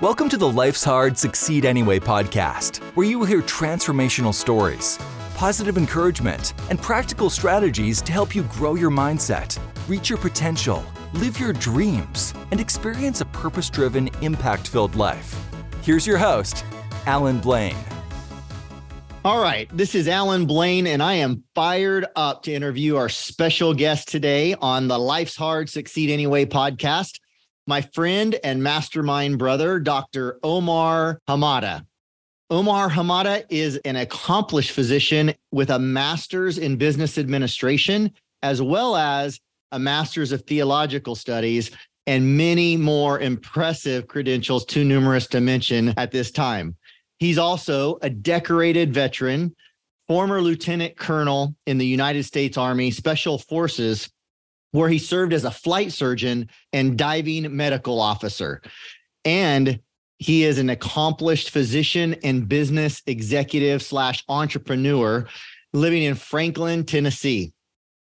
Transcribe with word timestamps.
Welcome 0.00 0.28
to 0.28 0.36
the 0.36 0.48
Life's 0.48 0.84
Hard, 0.84 1.18
Succeed 1.18 1.64
Anyway 1.64 1.98
podcast, 1.98 2.76
where 2.94 3.04
you 3.04 3.18
will 3.18 3.26
hear 3.26 3.42
transformational 3.42 4.32
stories, 4.32 4.96
positive 5.34 5.76
encouragement, 5.76 6.54
and 6.70 6.80
practical 6.80 7.28
strategies 7.28 8.00
to 8.02 8.12
help 8.12 8.32
you 8.32 8.44
grow 8.44 8.76
your 8.76 8.92
mindset, 8.92 9.58
reach 9.88 10.08
your 10.08 10.18
potential, 10.18 10.84
live 11.14 11.40
your 11.40 11.52
dreams, 11.52 12.32
and 12.52 12.60
experience 12.60 13.22
a 13.22 13.24
purpose 13.24 13.68
driven, 13.68 14.06
impact 14.22 14.68
filled 14.68 14.94
life. 14.94 15.36
Here's 15.82 16.06
your 16.06 16.18
host, 16.18 16.64
Alan 17.06 17.40
Blaine. 17.40 17.74
All 19.24 19.42
right, 19.42 19.68
this 19.76 19.96
is 19.96 20.06
Alan 20.06 20.46
Blaine, 20.46 20.86
and 20.86 21.02
I 21.02 21.14
am 21.14 21.42
fired 21.56 22.06
up 22.14 22.44
to 22.44 22.52
interview 22.52 22.94
our 22.94 23.08
special 23.08 23.74
guest 23.74 24.06
today 24.06 24.54
on 24.60 24.86
the 24.86 24.96
Life's 24.96 25.34
Hard, 25.34 25.68
Succeed 25.68 26.08
Anyway 26.08 26.44
podcast 26.44 27.18
my 27.68 27.82
friend 27.82 28.34
and 28.42 28.62
mastermind 28.62 29.38
brother, 29.38 29.78
Dr. 29.78 30.38
Omar 30.42 31.20
Hamada. 31.28 31.84
Omar 32.48 32.88
Hamada 32.88 33.44
is 33.50 33.76
an 33.84 33.96
accomplished 33.96 34.70
physician 34.70 35.34
with 35.52 35.68
a 35.68 35.78
master's 35.78 36.56
in 36.56 36.76
business 36.76 37.18
administration, 37.18 38.10
as 38.42 38.62
well 38.62 38.96
as 38.96 39.38
a 39.72 39.78
master's 39.78 40.32
of 40.32 40.46
theological 40.46 41.14
studies 41.14 41.70
and 42.06 42.38
many 42.38 42.78
more 42.78 43.20
impressive 43.20 44.08
credentials, 44.08 44.64
too 44.64 44.82
numerous 44.82 45.26
to 45.26 45.42
mention 45.42 45.92
at 45.98 46.10
this 46.10 46.30
time. 46.30 46.74
He's 47.18 47.36
also 47.36 47.98
a 48.00 48.08
decorated 48.08 48.94
veteran, 48.94 49.54
former 50.06 50.40
lieutenant 50.40 50.96
colonel 50.96 51.54
in 51.66 51.76
the 51.76 51.86
United 51.86 52.22
States 52.22 52.56
Army 52.56 52.90
Special 52.90 53.36
Forces 53.36 54.08
where 54.72 54.88
he 54.88 54.98
served 54.98 55.32
as 55.32 55.44
a 55.44 55.50
flight 55.50 55.92
surgeon 55.92 56.48
and 56.72 56.98
diving 56.98 57.56
medical 57.56 58.00
officer. 58.00 58.60
And 59.24 59.80
he 60.18 60.44
is 60.44 60.58
an 60.58 60.70
accomplished 60.70 61.50
physician 61.50 62.14
and 62.24 62.48
business 62.48 63.02
executive 63.06 63.82
slash 63.82 64.24
entrepreneur 64.28 65.26
living 65.72 66.02
in 66.02 66.14
Franklin, 66.14 66.84
Tennessee. 66.84 67.52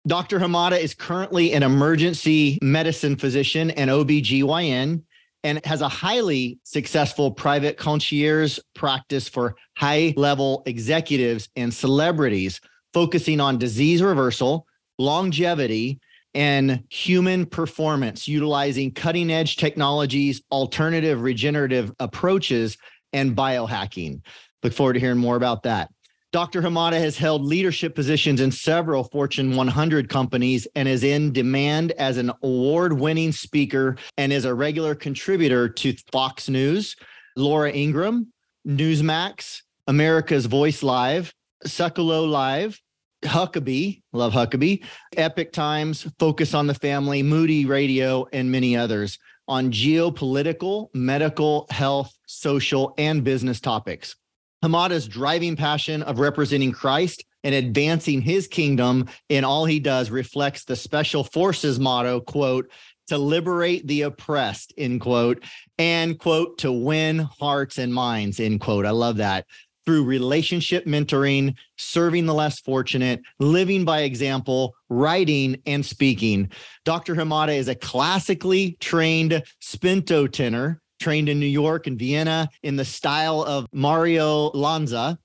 Dr. 0.08 0.39
Hamada 0.39 0.80
is 0.80 0.94
currently 0.94 1.53
an 1.53 1.64
emergency 1.64 2.59
medicine 2.62 3.16
physician 3.16 3.72
and 3.72 3.90
OBGYN 3.90 5.02
and 5.44 5.66
has 5.66 5.81
a 5.81 5.90
highly 5.90 6.59
successful 6.64 7.31
private 7.31 7.78
concierge 7.78 8.59
practice 8.75 9.28
for 9.28 9.56
high 9.78 10.14
level 10.16 10.62
executives 10.67 11.50
and 11.56 11.73
celebrities, 11.73 12.62
focusing 12.94 13.40
on 13.40 13.58
disease 13.58 14.02
reversal, 14.02 14.67
longevity, 15.00 16.00
and 16.36 16.83
human 16.89 17.45
performance, 17.45 18.28
utilizing 18.28 18.91
cutting 18.91 19.31
edge 19.31 19.55
technologies, 19.55 20.44
alternative 20.52 21.22
regenerative 21.22 21.91
approaches, 22.00 22.78
and 23.14 23.36
biohacking. 23.36 24.22
Look 24.61 24.73
forward 24.73 24.94
to 24.94 25.00
hearing 25.00 25.17
more 25.17 25.38
about 25.38 25.63
that. 25.63 25.89
Dr. 26.33 26.61
Hamada 26.61 27.00
has 27.00 27.17
held 27.17 27.44
leadership 27.44 27.95
positions 27.95 28.41
in 28.41 28.52
several 28.52 29.06
Fortune 29.06 29.56
100 29.56 30.09
companies 30.09 30.67
and 30.75 30.86
is 30.86 31.06
in 31.06 31.31
demand 31.31 31.94
as 31.94 32.17
an 32.17 32.30
award 32.44 32.91
winning 32.91 33.31
speaker 33.31 33.95
and 34.17 34.33
is 34.33 34.44
a 34.44 34.53
regular 34.53 34.95
contributor 34.95 35.69
to 35.69 35.94
Fox 36.11 36.50
News, 36.50 36.97
Laura 37.38 37.72
Ingraham, 37.72 38.33
Newsmax, 38.67 39.61
America's 39.88 40.47
Voice 40.47 40.83
Live, 40.83 41.33
Sekulow 41.66 42.30
Live, 42.30 42.81
Huckabee, 43.26 44.02
love 44.14 44.34
Huckabee, 44.34 44.84
Epoch 45.18 45.52
Times, 45.52 46.08
Focus 46.20 46.54
on 46.54 46.68
the 46.68 46.73
Family, 46.73 47.23
Moody 47.23 47.66
Radio, 47.66 48.28
and 48.31 48.52
many 48.52 48.78
others 48.78 49.20
on 49.48 49.72
geopolitical, 49.72 50.90
medical, 50.94 51.68
health, 51.70 52.16
social, 52.28 52.94
and 52.98 53.23
business 53.23 53.59
topics. 53.59 54.16
Hamada's 54.64 55.08
driving 55.08 55.56
passion 55.56 56.02
of 56.03 56.20
representing 56.20 56.72
Christ 56.72 57.23
and 57.44 57.53
advancing 57.53 58.22
his 58.22 58.48
kingdom 58.48 59.08
in 59.30 59.44
all 59.44 59.66
he 59.66 59.80
does 59.80 60.09
reflects 60.09 60.66
the 60.66 60.75
special 60.75 61.24
forces 61.24 61.80
motto, 61.80 62.19
quote, 62.19 62.72
to 63.07 63.18
liberate 63.19 63.86
the 63.86 64.02
oppressed, 64.03 64.74
end 64.78 65.02
quote, 65.02 65.44
and 65.78 66.18
quote, 66.18 66.57
to 66.57 66.72
win 66.72 67.19
hearts 67.19 67.78
and 67.78 67.94
minds, 67.94 68.40
end 68.40 68.62
quote. 68.62 68.86
I 68.86 68.92
love 68.92 69.18
that 69.18 69.46
through 69.85 70.03
relationship 70.03 70.85
mentoring, 70.85 71.56
serving 71.78 72.25
the 72.25 72.34
less 72.34 72.59
fortunate, 72.59 73.22
living 73.40 73.85
by 73.85 74.01
example, 74.01 74.73
writing, 74.90 75.62
and 75.66 75.85
speaking. 75.85 76.50
Dr. 76.84 77.16
Hamada 77.16 77.56
is 77.56 77.68
a 77.68 77.75
classically 77.75 78.78
trained 78.79 79.44
spinto 79.62 80.28
tenor, 80.28 80.81
trained 81.00 81.29
in 81.29 81.40
New 81.40 81.45
York 81.45 81.88
and 81.88 82.00
Vienna 82.00 82.50
in 82.63 82.75
the 82.75 82.85
style 82.85 83.44
of 83.44 83.68
Mario 83.72 84.50
Lanza, 84.51 85.18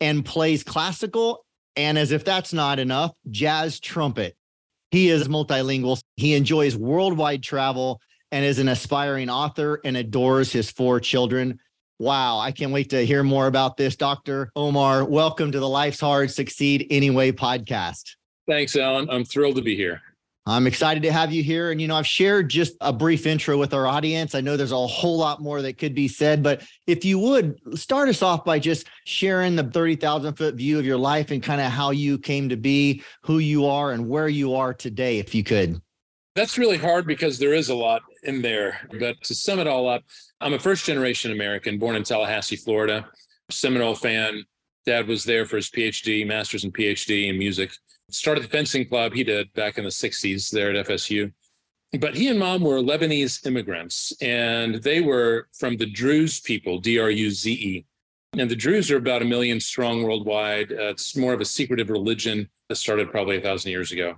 and 0.00 0.24
plays 0.24 0.62
classical 0.62 1.44
and, 1.76 1.96
as 1.96 2.12
if 2.12 2.24
that's 2.24 2.52
not 2.52 2.78
enough, 2.78 3.12
jazz 3.30 3.78
trumpet. 3.78 4.36
He 4.90 5.10
is 5.10 5.28
multilingual. 5.28 6.00
He 6.16 6.34
enjoys 6.34 6.76
worldwide 6.76 7.42
travel 7.42 8.00
and 8.32 8.44
is 8.44 8.58
an 8.58 8.68
aspiring 8.68 9.30
author 9.30 9.80
and 9.84 9.96
adores 9.96 10.52
his 10.52 10.70
four 10.70 11.00
children. 11.00 11.60
Wow, 12.00 12.38
I 12.38 12.52
can't 12.52 12.70
wait 12.70 12.90
to 12.90 13.04
hear 13.04 13.24
more 13.24 13.48
about 13.48 13.76
this. 13.76 13.96
Dr. 13.96 14.52
Omar, 14.54 15.04
welcome 15.04 15.50
to 15.50 15.58
the 15.58 15.68
Life's 15.68 15.98
Hard 15.98 16.30
Succeed 16.30 16.86
Anyway 16.90 17.32
podcast. 17.32 18.14
Thanks, 18.46 18.76
Alan. 18.76 19.10
I'm 19.10 19.24
thrilled 19.24 19.56
to 19.56 19.62
be 19.62 19.74
here. 19.74 20.00
I'm 20.46 20.68
excited 20.68 21.02
to 21.02 21.10
have 21.10 21.32
you 21.32 21.42
here. 21.42 21.72
And, 21.72 21.80
you 21.80 21.88
know, 21.88 21.96
I've 21.96 22.06
shared 22.06 22.50
just 22.50 22.74
a 22.80 22.92
brief 22.92 23.26
intro 23.26 23.58
with 23.58 23.74
our 23.74 23.88
audience. 23.88 24.36
I 24.36 24.40
know 24.40 24.56
there's 24.56 24.70
a 24.70 24.86
whole 24.86 25.18
lot 25.18 25.42
more 25.42 25.60
that 25.60 25.76
could 25.76 25.92
be 25.92 26.06
said, 26.06 26.40
but 26.40 26.62
if 26.86 27.04
you 27.04 27.18
would 27.18 27.58
start 27.76 28.08
us 28.08 28.22
off 28.22 28.44
by 28.44 28.60
just 28.60 28.86
sharing 29.04 29.56
the 29.56 29.64
30,000 29.64 30.34
foot 30.34 30.54
view 30.54 30.78
of 30.78 30.86
your 30.86 30.98
life 30.98 31.32
and 31.32 31.42
kind 31.42 31.60
of 31.60 31.72
how 31.72 31.90
you 31.90 32.16
came 32.16 32.48
to 32.48 32.56
be, 32.56 33.02
who 33.24 33.40
you 33.40 33.66
are, 33.66 33.90
and 33.90 34.08
where 34.08 34.28
you 34.28 34.54
are 34.54 34.72
today, 34.72 35.18
if 35.18 35.34
you 35.34 35.42
could. 35.42 35.82
That's 36.38 36.56
really 36.56 36.78
hard 36.78 37.04
because 37.04 37.36
there 37.36 37.52
is 37.52 37.68
a 37.68 37.74
lot 37.74 38.02
in 38.22 38.40
there. 38.40 38.88
But 39.00 39.20
to 39.24 39.34
sum 39.34 39.58
it 39.58 39.66
all 39.66 39.88
up, 39.88 40.04
I'm 40.40 40.54
a 40.54 40.58
first 40.60 40.84
generation 40.84 41.32
American 41.32 41.80
born 41.80 41.96
in 41.96 42.04
Tallahassee, 42.04 42.54
Florida, 42.54 43.08
Seminole 43.50 43.96
fan. 43.96 44.44
Dad 44.86 45.08
was 45.08 45.24
there 45.24 45.46
for 45.46 45.56
his 45.56 45.68
PhD, 45.68 46.24
master's 46.24 46.62
and 46.62 46.72
PhD 46.72 47.28
in 47.28 47.38
music. 47.40 47.72
Started 48.12 48.44
the 48.44 48.48
fencing 48.48 48.88
club 48.88 49.14
he 49.14 49.24
did 49.24 49.52
back 49.54 49.78
in 49.78 49.84
the 49.84 49.90
60s 49.90 50.48
there 50.52 50.70
at 50.70 50.86
FSU. 50.86 51.32
But 51.98 52.14
he 52.14 52.28
and 52.28 52.38
mom 52.38 52.62
were 52.62 52.78
Lebanese 52.78 53.44
immigrants, 53.44 54.12
and 54.22 54.76
they 54.76 55.00
were 55.00 55.48
from 55.58 55.76
the 55.76 55.86
Druze 55.86 56.38
people, 56.38 56.78
D 56.78 57.00
R 57.00 57.10
U 57.10 57.32
Z 57.32 57.50
E. 57.50 57.84
And 58.38 58.48
the 58.48 58.54
Druze 58.54 58.92
are 58.92 58.98
about 58.98 59.22
a 59.22 59.24
million 59.24 59.58
strong 59.58 60.04
worldwide. 60.04 60.70
Uh, 60.70 60.90
it's 60.90 61.16
more 61.16 61.32
of 61.32 61.40
a 61.40 61.44
secretive 61.44 61.90
religion 61.90 62.48
that 62.68 62.76
started 62.76 63.10
probably 63.10 63.38
a 63.38 63.40
thousand 63.40 63.72
years 63.72 63.90
ago. 63.90 64.14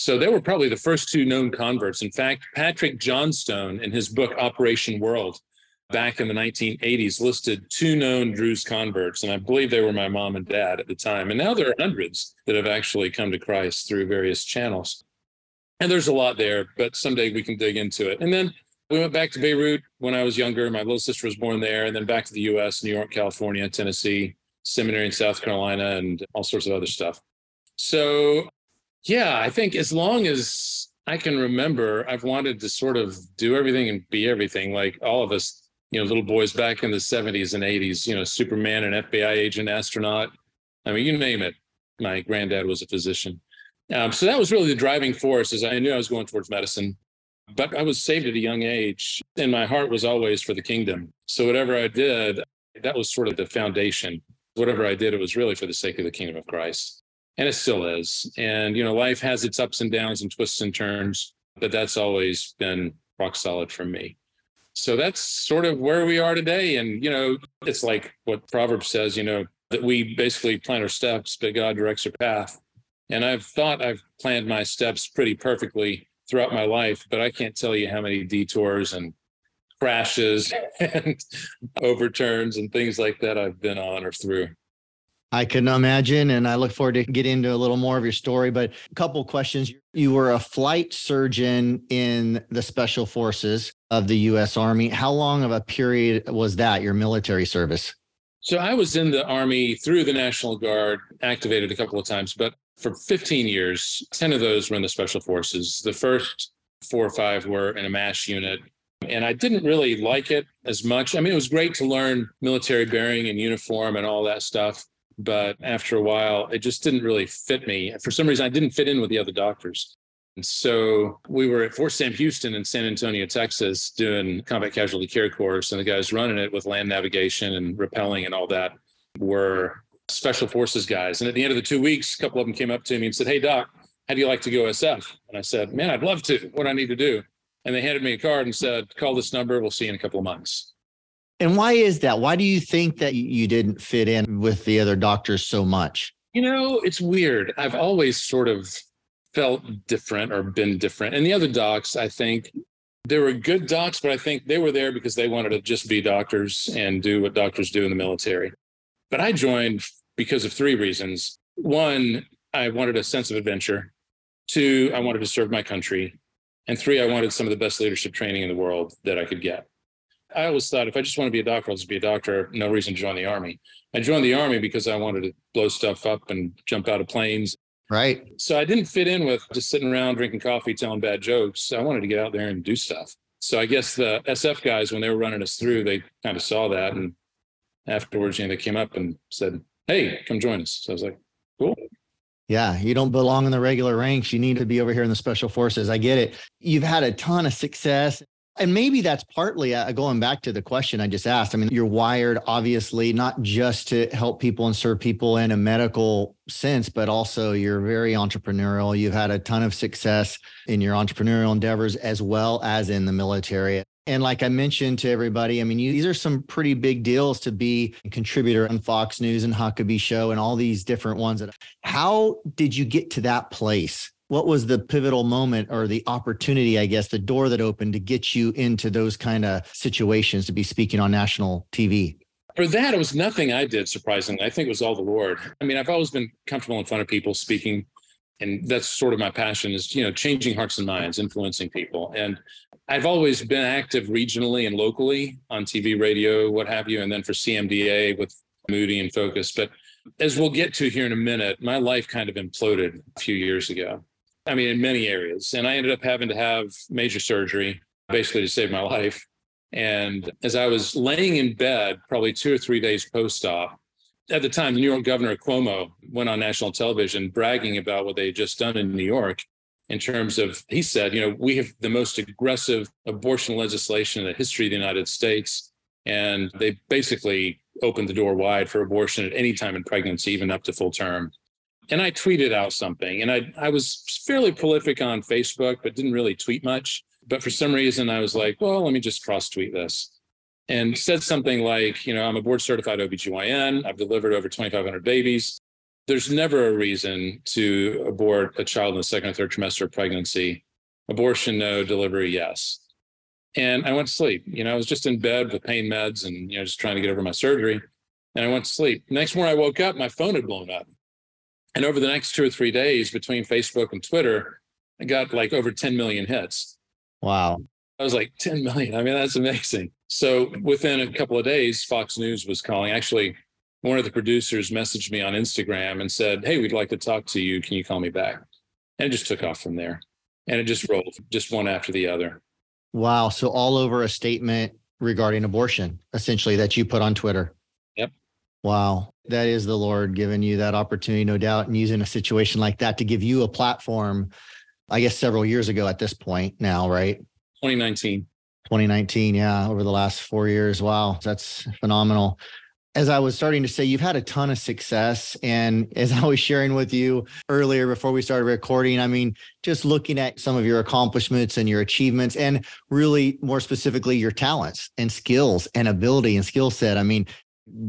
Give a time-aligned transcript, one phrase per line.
[0.00, 2.00] So they were probably the first two known converts.
[2.00, 5.38] In fact, Patrick Johnstone, in his book Operation World,
[5.90, 9.24] back in the 1980s, listed two known Druze converts.
[9.24, 11.30] And I believe they were my mom and dad at the time.
[11.30, 15.04] And now there are hundreds that have actually come to Christ through various channels.
[15.80, 18.22] And there's a lot there, but someday we can dig into it.
[18.22, 18.54] And then
[18.88, 20.70] we went back to Beirut when I was younger.
[20.70, 23.68] My little sister was born there, and then back to the US, New York, California,
[23.68, 27.20] Tennessee, seminary in South Carolina, and all sorts of other stuff.
[27.76, 28.48] So
[29.04, 33.56] yeah, I think as long as I can remember, I've wanted to sort of do
[33.56, 36.98] everything and be everything, like all of us, you know, little boys back in the
[36.98, 40.30] 70s and 80s, you know, Superman, and FBI agent, astronaut.
[40.86, 41.54] I mean, you name it.
[42.00, 43.40] My granddad was a physician.
[43.92, 46.50] Um, so that was really the driving force as I knew I was going towards
[46.50, 46.96] medicine.
[47.56, 50.62] But I was saved at a young age, and my heart was always for the
[50.62, 51.12] kingdom.
[51.26, 52.40] So whatever I did,
[52.82, 54.22] that was sort of the foundation.
[54.54, 56.99] Whatever I did, it was really for the sake of the kingdom of Christ
[57.40, 58.30] and it still is.
[58.36, 61.96] And you know, life has its ups and downs and twists and turns, but that's
[61.96, 64.18] always been rock solid for me.
[64.74, 66.76] So that's sort of where we are today.
[66.76, 70.88] And you know, it's like what Proverbs says, you know, that we basically plan our
[70.88, 72.60] steps, but God directs our path.
[73.08, 77.56] And I've thought I've planned my steps pretty perfectly throughout my life, but I can't
[77.56, 79.14] tell you how many detours and
[79.80, 81.18] crashes and
[81.82, 84.48] overturns and things like that I've been on or through.
[85.32, 88.12] I can imagine, and I look forward to get into a little more of your
[88.12, 88.50] story.
[88.50, 89.72] But a couple questions.
[89.92, 94.56] You were a flight surgeon in the Special Forces of the U.S.
[94.56, 94.88] Army.
[94.88, 96.82] How long of a period was that?
[96.82, 97.94] Your military service?
[98.40, 102.34] So I was in the Army through the National Guard, activated a couple of times,
[102.34, 105.80] but for 15 years, 10 of those were in the Special Forces.
[105.84, 106.52] The first
[106.90, 108.60] four or five were in a MASH unit.
[109.06, 111.14] And I didn't really like it as much.
[111.14, 114.84] I mean, it was great to learn military bearing and uniform and all that stuff.
[115.20, 117.94] But after a while, it just didn't really fit me.
[118.02, 119.96] For some reason, I didn't fit in with the other doctors.
[120.36, 125.06] And so we were at Fort Sam Houston in San Antonio, Texas, doing combat casualty
[125.06, 125.72] care course.
[125.72, 128.72] And the guys running it with land navigation and rappelling and all that
[129.18, 131.20] were special forces guys.
[131.20, 132.98] And at the end of the two weeks, a couple of them came up to
[132.98, 133.68] me and said, Hey, Doc,
[134.08, 135.16] how do you like to go SF?
[135.28, 136.50] And I said, Man, I'd love to.
[136.54, 137.22] What do I need to do?
[137.66, 139.60] And they handed me a card and said, Call this number.
[139.60, 140.72] We'll see you in a couple of months.
[141.40, 142.20] And why is that?
[142.20, 146.14] Why do you think that you didn't fit in with the other doctors so much?
[146.34, 147.54] You know, it's weird.
[147.56, 148.72] I've always sort of
[149.34, 151.14] felt different or been different.
[151.14, 152.52] And the other docs, I think
[153.08, 155.88] they were good docs, but I think they were there because they wanted to just
[155.88, 158.52] be doctors and do what doctors do in the military.
[159.10, 159.82] But I joined
[160.16, 161.38] because of three reasons.
[161.56, 163.92] One, I wanted a sense of adventure.
[164.46, 166.18] Two, I wanted to serve my country.
[166.66, 169.24] And three, I wanted some of the best leadership training in the world that I
[169.24, 169.66] could get.
[170.34, 172.00] I always thought if I just want to be a doctor, I'll just be a
[172.00, 172.48] doctor.
[172.52, 173.60] No reason to join the army.
[173.94, 177.08] I joined the army because I wanted to blow stuff up and jump out of
[177.08, 177.56] planes.
[177.90, 178.32] Right.
[178.36, 181.72] So I didn't fit in with just sitting around drinking coffee, telling bad jokes.
[181.72, 183.12] I wanted to get out there and do stuff.
[183.40, 186.42] So I guess the SF guys, when they were running us through, they kind of
[186.42, 186.92] saw that.
[186.92, 187.14] And
[187.88, 190.82] afterwards, you know, they came up and said, Hey, come join us.
[190.82, 191.18] So I was like,
[191.58, 191.74] cool.
[192.46, 194.32] Yeah, you don't belong in the regular ranks.
[194.32, 195.88] You need to be over here in the special forces.
[195.88, 196.34] I get it.
[196.58, 198.22] You've had a ton of success.
[198.58, 201.54] And maybe that's partly uh, going back to the question I just asked.
[201.54, 205.56] I mean, you're wired, obviously, not just to help people and serve people in a
[205.56, 208.98] medical sense, but also you're very entrepreneurial.
[208.98, 213.12] You've had a ton of success in your entrepreneurial endeavors as well as in the
[213.12, 213.82] military.
[214.06, 217.38] And like I mentioned to everybody, I mean, you, these are some pretty big deals
[217.40, 221.42] to be a contributor on Fox News and Huckabee Show and all these different ones.
[221.82, 224.10] How did you get to that place?
[224.30, 228.00] What was the pivotal moment or the opportunity, I guess, the door that opened to
[228.00, 232.16] get you into those kind of situations to be speaking on national TV?
[232.54, 234.44] For that, it was nothing I did, surprisingly.
[234.44, 235.38] I think it was all the Lord.
[235.60, 237.86] I mean, I've always been comfortable in front of people speaking
[238.42, 242.10] and that's sort of my passion is you know changing hearts and minds influencing people
[242.16, 242.40] and
[242.88, 247.22] I've always been active regionally and locally on TV, radio, what have you, and then
[247.22, 248.34] for CMDA with
[248.68, 249.52] Moody and Focus.
[249.52, 249.70] But
[250.18, 253.36] as we'll get to here in a minute, my life kind of imploded a few
[253.36, 254.02] years ago.
[254.46, 255.54] I mean, in many areas.
[255.54, 259.26] And I ended up having to have major surgery basically to save my life.
[259.72, 263.78] And as I was laying in bed, probably two or three days post op,
[264.30, 268.16] at the time, the New York governor Cuomo went on national television bragging about what
[268.16, 269.42] they had just done in New York
[269.88, 274.28] in terms of, he said, you know, we have the most aggressive abortion legislation in
[274.28, 275.72] the history of the United States.
[276.06, 280.50] And they basically opened the door wide for abortion at any time in pregnancy, even
[280.50, 281.32] up to full term.
[281.90, 286.12] And I tweeted out something, and I, I was fairly prolific on Facebook, but didn't
[286.12, 287.04] really tweet much.
[287.26, 290.10] But for some reason, I was like, well, let me just cross tweet this
[290.68, 293.84] and said something like, you know, I'm a board certified OBGYN.
[293.84, 295.60] I've delivered over 2,500 babies
[296.10, 299.92] there's never a reason to abort a child in the second or third trimester of
[299.92, 300.64] pregnancy.
[301.08, 301.84] Abortion, no.
[301.84, 302.80] Delivery, yes.
[303.56, 304.42] And I went to sleep.
[304.46, 306.96] You know, I was just in bed with pain meds and, you know, just trying
[306.96, 307.80] to get over my surgery.
[308.34, 309.04] And I went to sleep.
[309.08, 310.88] Next morning, I woke up, my phone had blown up.
[311.74, 314.60] And over the next two or three days between Facebook and Twitter,
[315.00, 316.76] I got like over 10 million hits.
[317.22, 317.58] Wow.
[317.98, 318.94] I was like, 10 million.
[318.94, 319.92] I mean, that's amazing.
[320.08, 322.92] So within a couple of days, Fox News was calling.
[322.92, 323.36] Actually,
[323.82, 327.26] one of the producers messaged me on Instagram and said, Hey, we'd like to talk
[327.26, 327.62] to you.
[327.62, 328.40] Can you call me back?
[328.98, 330.00] And it just took off from there.
[330.48, 332.42] And it just rolled, just one after the other.
[332.92, 333.28] Wow.
[333.28, 337.54] So, all over a statement regarding abortion, essentially, that you put on Twitter.
[337.96, 338.10] Yep.
[338.62, 339.09] Wow.
[339.26, 342.78] That is the Lord giving you that opportunity, no doubt, and using a situation like
[342.78, 344.30] that to give you a platform,
[344.88, 347.18] I guess, several years ago at this point now, right?
[347.62, 348.26] 2019.
[348.66, 349.34] 2019.
[349.34, 349.68] Yeah.
[349.68, 350.80] Over the last four years.
[350.80, 351.18] Wow.
[351.22, 352.38] That's phenomenal
[352.94, 355.36] as I was starting to say, you've had a ton of success.
[355.42, 359.84] And as I was sharing with you earlier before we started recording, I mean, just
[359.84, 364.90] looking at some of your accomplishments and your achievements, and really more specifically, your talents
[364.98, 366.98] and skills and ability and skill set.
[366.98, 367.26] I mean,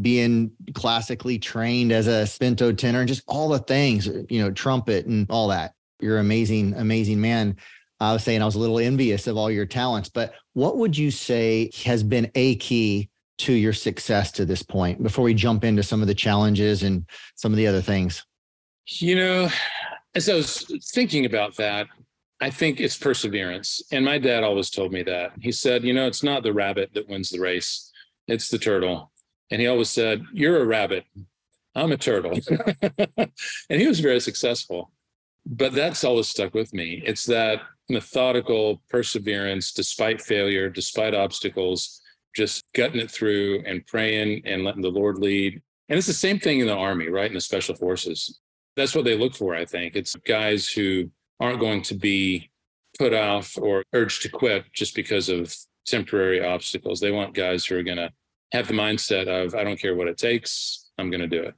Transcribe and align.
being 0.01 0.51
classically 0.73 1.39
trained 1.39 1.91
as 1.91 2.07
a 2.07 2.25
spinto 2.25 2.71
tenor 2.71 2.99
and 2.99 3.07
just 3.07 3.23
all 3.27 3.49
the 3.49 3.59
things, 3.59 4.07
you 4.29 4.41
know, 4.41 4.51
trumpet 4.51 5.05
and 5.05 5.27
all 5.29 5.47
that. 5.47 5.73
You're 5.99 6.19
amazing, 6.19 6.73
amazing 6.75 7.21
man. 7.21 7.57
I 7.99 8.13
was 8.13 8.23
saying 8.23 8.41
I 8.41 8.45
was 8.45 8.55
a 8.55 8.59
little 8.59 8.79
envious 8.79 9.27
of 9.27 9.37
all 9.37 9.51
your 9.51 9.65
talents, 9.65 10.09
but 10.09 10.33
what 10.53 10.77
would 10.77 10.97
you 10.97 11.11
say 11.11 11.69
has 11.85 12.01
been 12.03 12.31
a 12.33 12.55
key 12.55 13.09
to 13.39 13.53
your 13.53 13.73
success 13.73 14.31
to 14.33 14.45
this 14.45 14.63
point 14.63 15.01
before 15.03 15.23
we 15.23 15.33
jump 15.33 15.63
into 15.63 15.83
some 15.83 16.01
of 16.01 16.07
the 16.07 16.15
challenges 16.15 16.83
and 16.83 17.05
some 17.35 17.51
of 17.53 17.57
the 17.57 17.67
other 17.67 17.81
things? 17.81 18.25
You 18.87 19.15
know, 19.15 19.49
as 20.15 20.29
I 20.29 20.33
was 20.33 20.65
thinking 20.93 21.25
about 21.25 21.55
that, 21.57 21.87
I 22.41 22.49
think 22.49 22.79
it's 22.79 22.97
perseverance. 22.97 23.83
And 23.91 24.03
my 24.03 24.17
dad 24.17 24.43
always 24.43 24.71
told 24.71 24.91
me 24.91 25.03
that. 25.03 25.33
He 25.39 25.51
said, 25.51 25.83
you 25.83 25.93
know, 25.93 26.07
it's 26.07 26.23
not 26.23 26.41
the 26.41 26.53
rabbit 26.53 26.89
that 26.95 27.07
wins 27.07 27.29
the 27.29 27.39
race, 27.39 27.91
it's 28.27 28.49
the 28.49 28.57
turtle. 28.57 29.10
And 29.51 29.61
he 29.61 29.67
always 29.67 29.89
said, 29.89 30.23
You're 30.33 30.61
a 30.61 30.65
rabbit. 30.65 31.05
I'm 31.75 31.91
a 31.91 31.97
turtle. 31.97 32.37
and 33.17 33.81
he 33.81 33.87
was 33.87 33.99
very 33.99 34.19
successful. 34.19 34.91
But 35.45 35.73
that's 35.73 36.03
always 36.03 36.29
stuck 36.29 36.53
with 36.53 36.73
me. 36.73 37.01
It's 37.05 37.25
that 37.25 37.61
methodical 37.89 38.81
perseverance 38.89 39.71
despite 39.71 40.21
failure, 40.21 40.69
despite 40.69 41.13
obstacles, 41.13 42.01
just 42.35 42.63
gutting 42.73 42.99
it 42.99 43.11
through 43.11 43.63
and 43.65 43.85
praying 43.85 44.41
and 44.45 44.63
letting 44.63 44.81
the 44.81 44.89
Lord 44.89 45.19
lead. 45.19 45.61
And 45.89 45.97
it's 45.97 46.07
the 46.07 46.13
same 46.13 46.39
thing 46.39 46.59
in 46.59 46.67
the 46.67 46.75
army, 46.75 47.09
right? 47.09 47.29
In 47.29 47.33
the 47.33 47.41
special 47.41 47.75
forces. 47.75 48.39
That's 48.77 48.95
what 48.95 49.03
they 49.03 49.17
look 49.17 49.35
for, 49.35 49.55
I 49.55 49.65
think. 49.65 49.95
It's 49.95 50.15
guys 50.15 50.67
who 50.67 51.09
aren't 51.39 51.59
going 51.59 51.81
to 51.83 51.95
be 51.95 52.49
put 52.97 53.13
off 53.13 53.57
or 53.57 53.83
urged 53.93 54.21
to 54.21 54.29
quit 54.29 54.65
just 54.73 54.95
because 54.95 55.27
of 55.27 55.53
temporary 55.85 56.43
obstacles. 56.45 56.99
They 56.99 57.11
want 57.11 57.33
guys 57.33 57.65
who 57.65 57.77
are 57.77 57.83
going 57.83 57.97
to 57.97 58.11
have 58.51 58.67
the 58.67 58.73
mindset 58.73 59.27
of, 59.27 59.55
I 59.55 59.63
don't 59.63 59.79
care 59.79 59.95
what 59.95 60.07
it 60.07 60.17
takes, 60.17 60.91
I'm 60.97 61.09
going 61.09 61.21
to 61.21 61.27
do 61.27 61.43
it. 61.43 61.55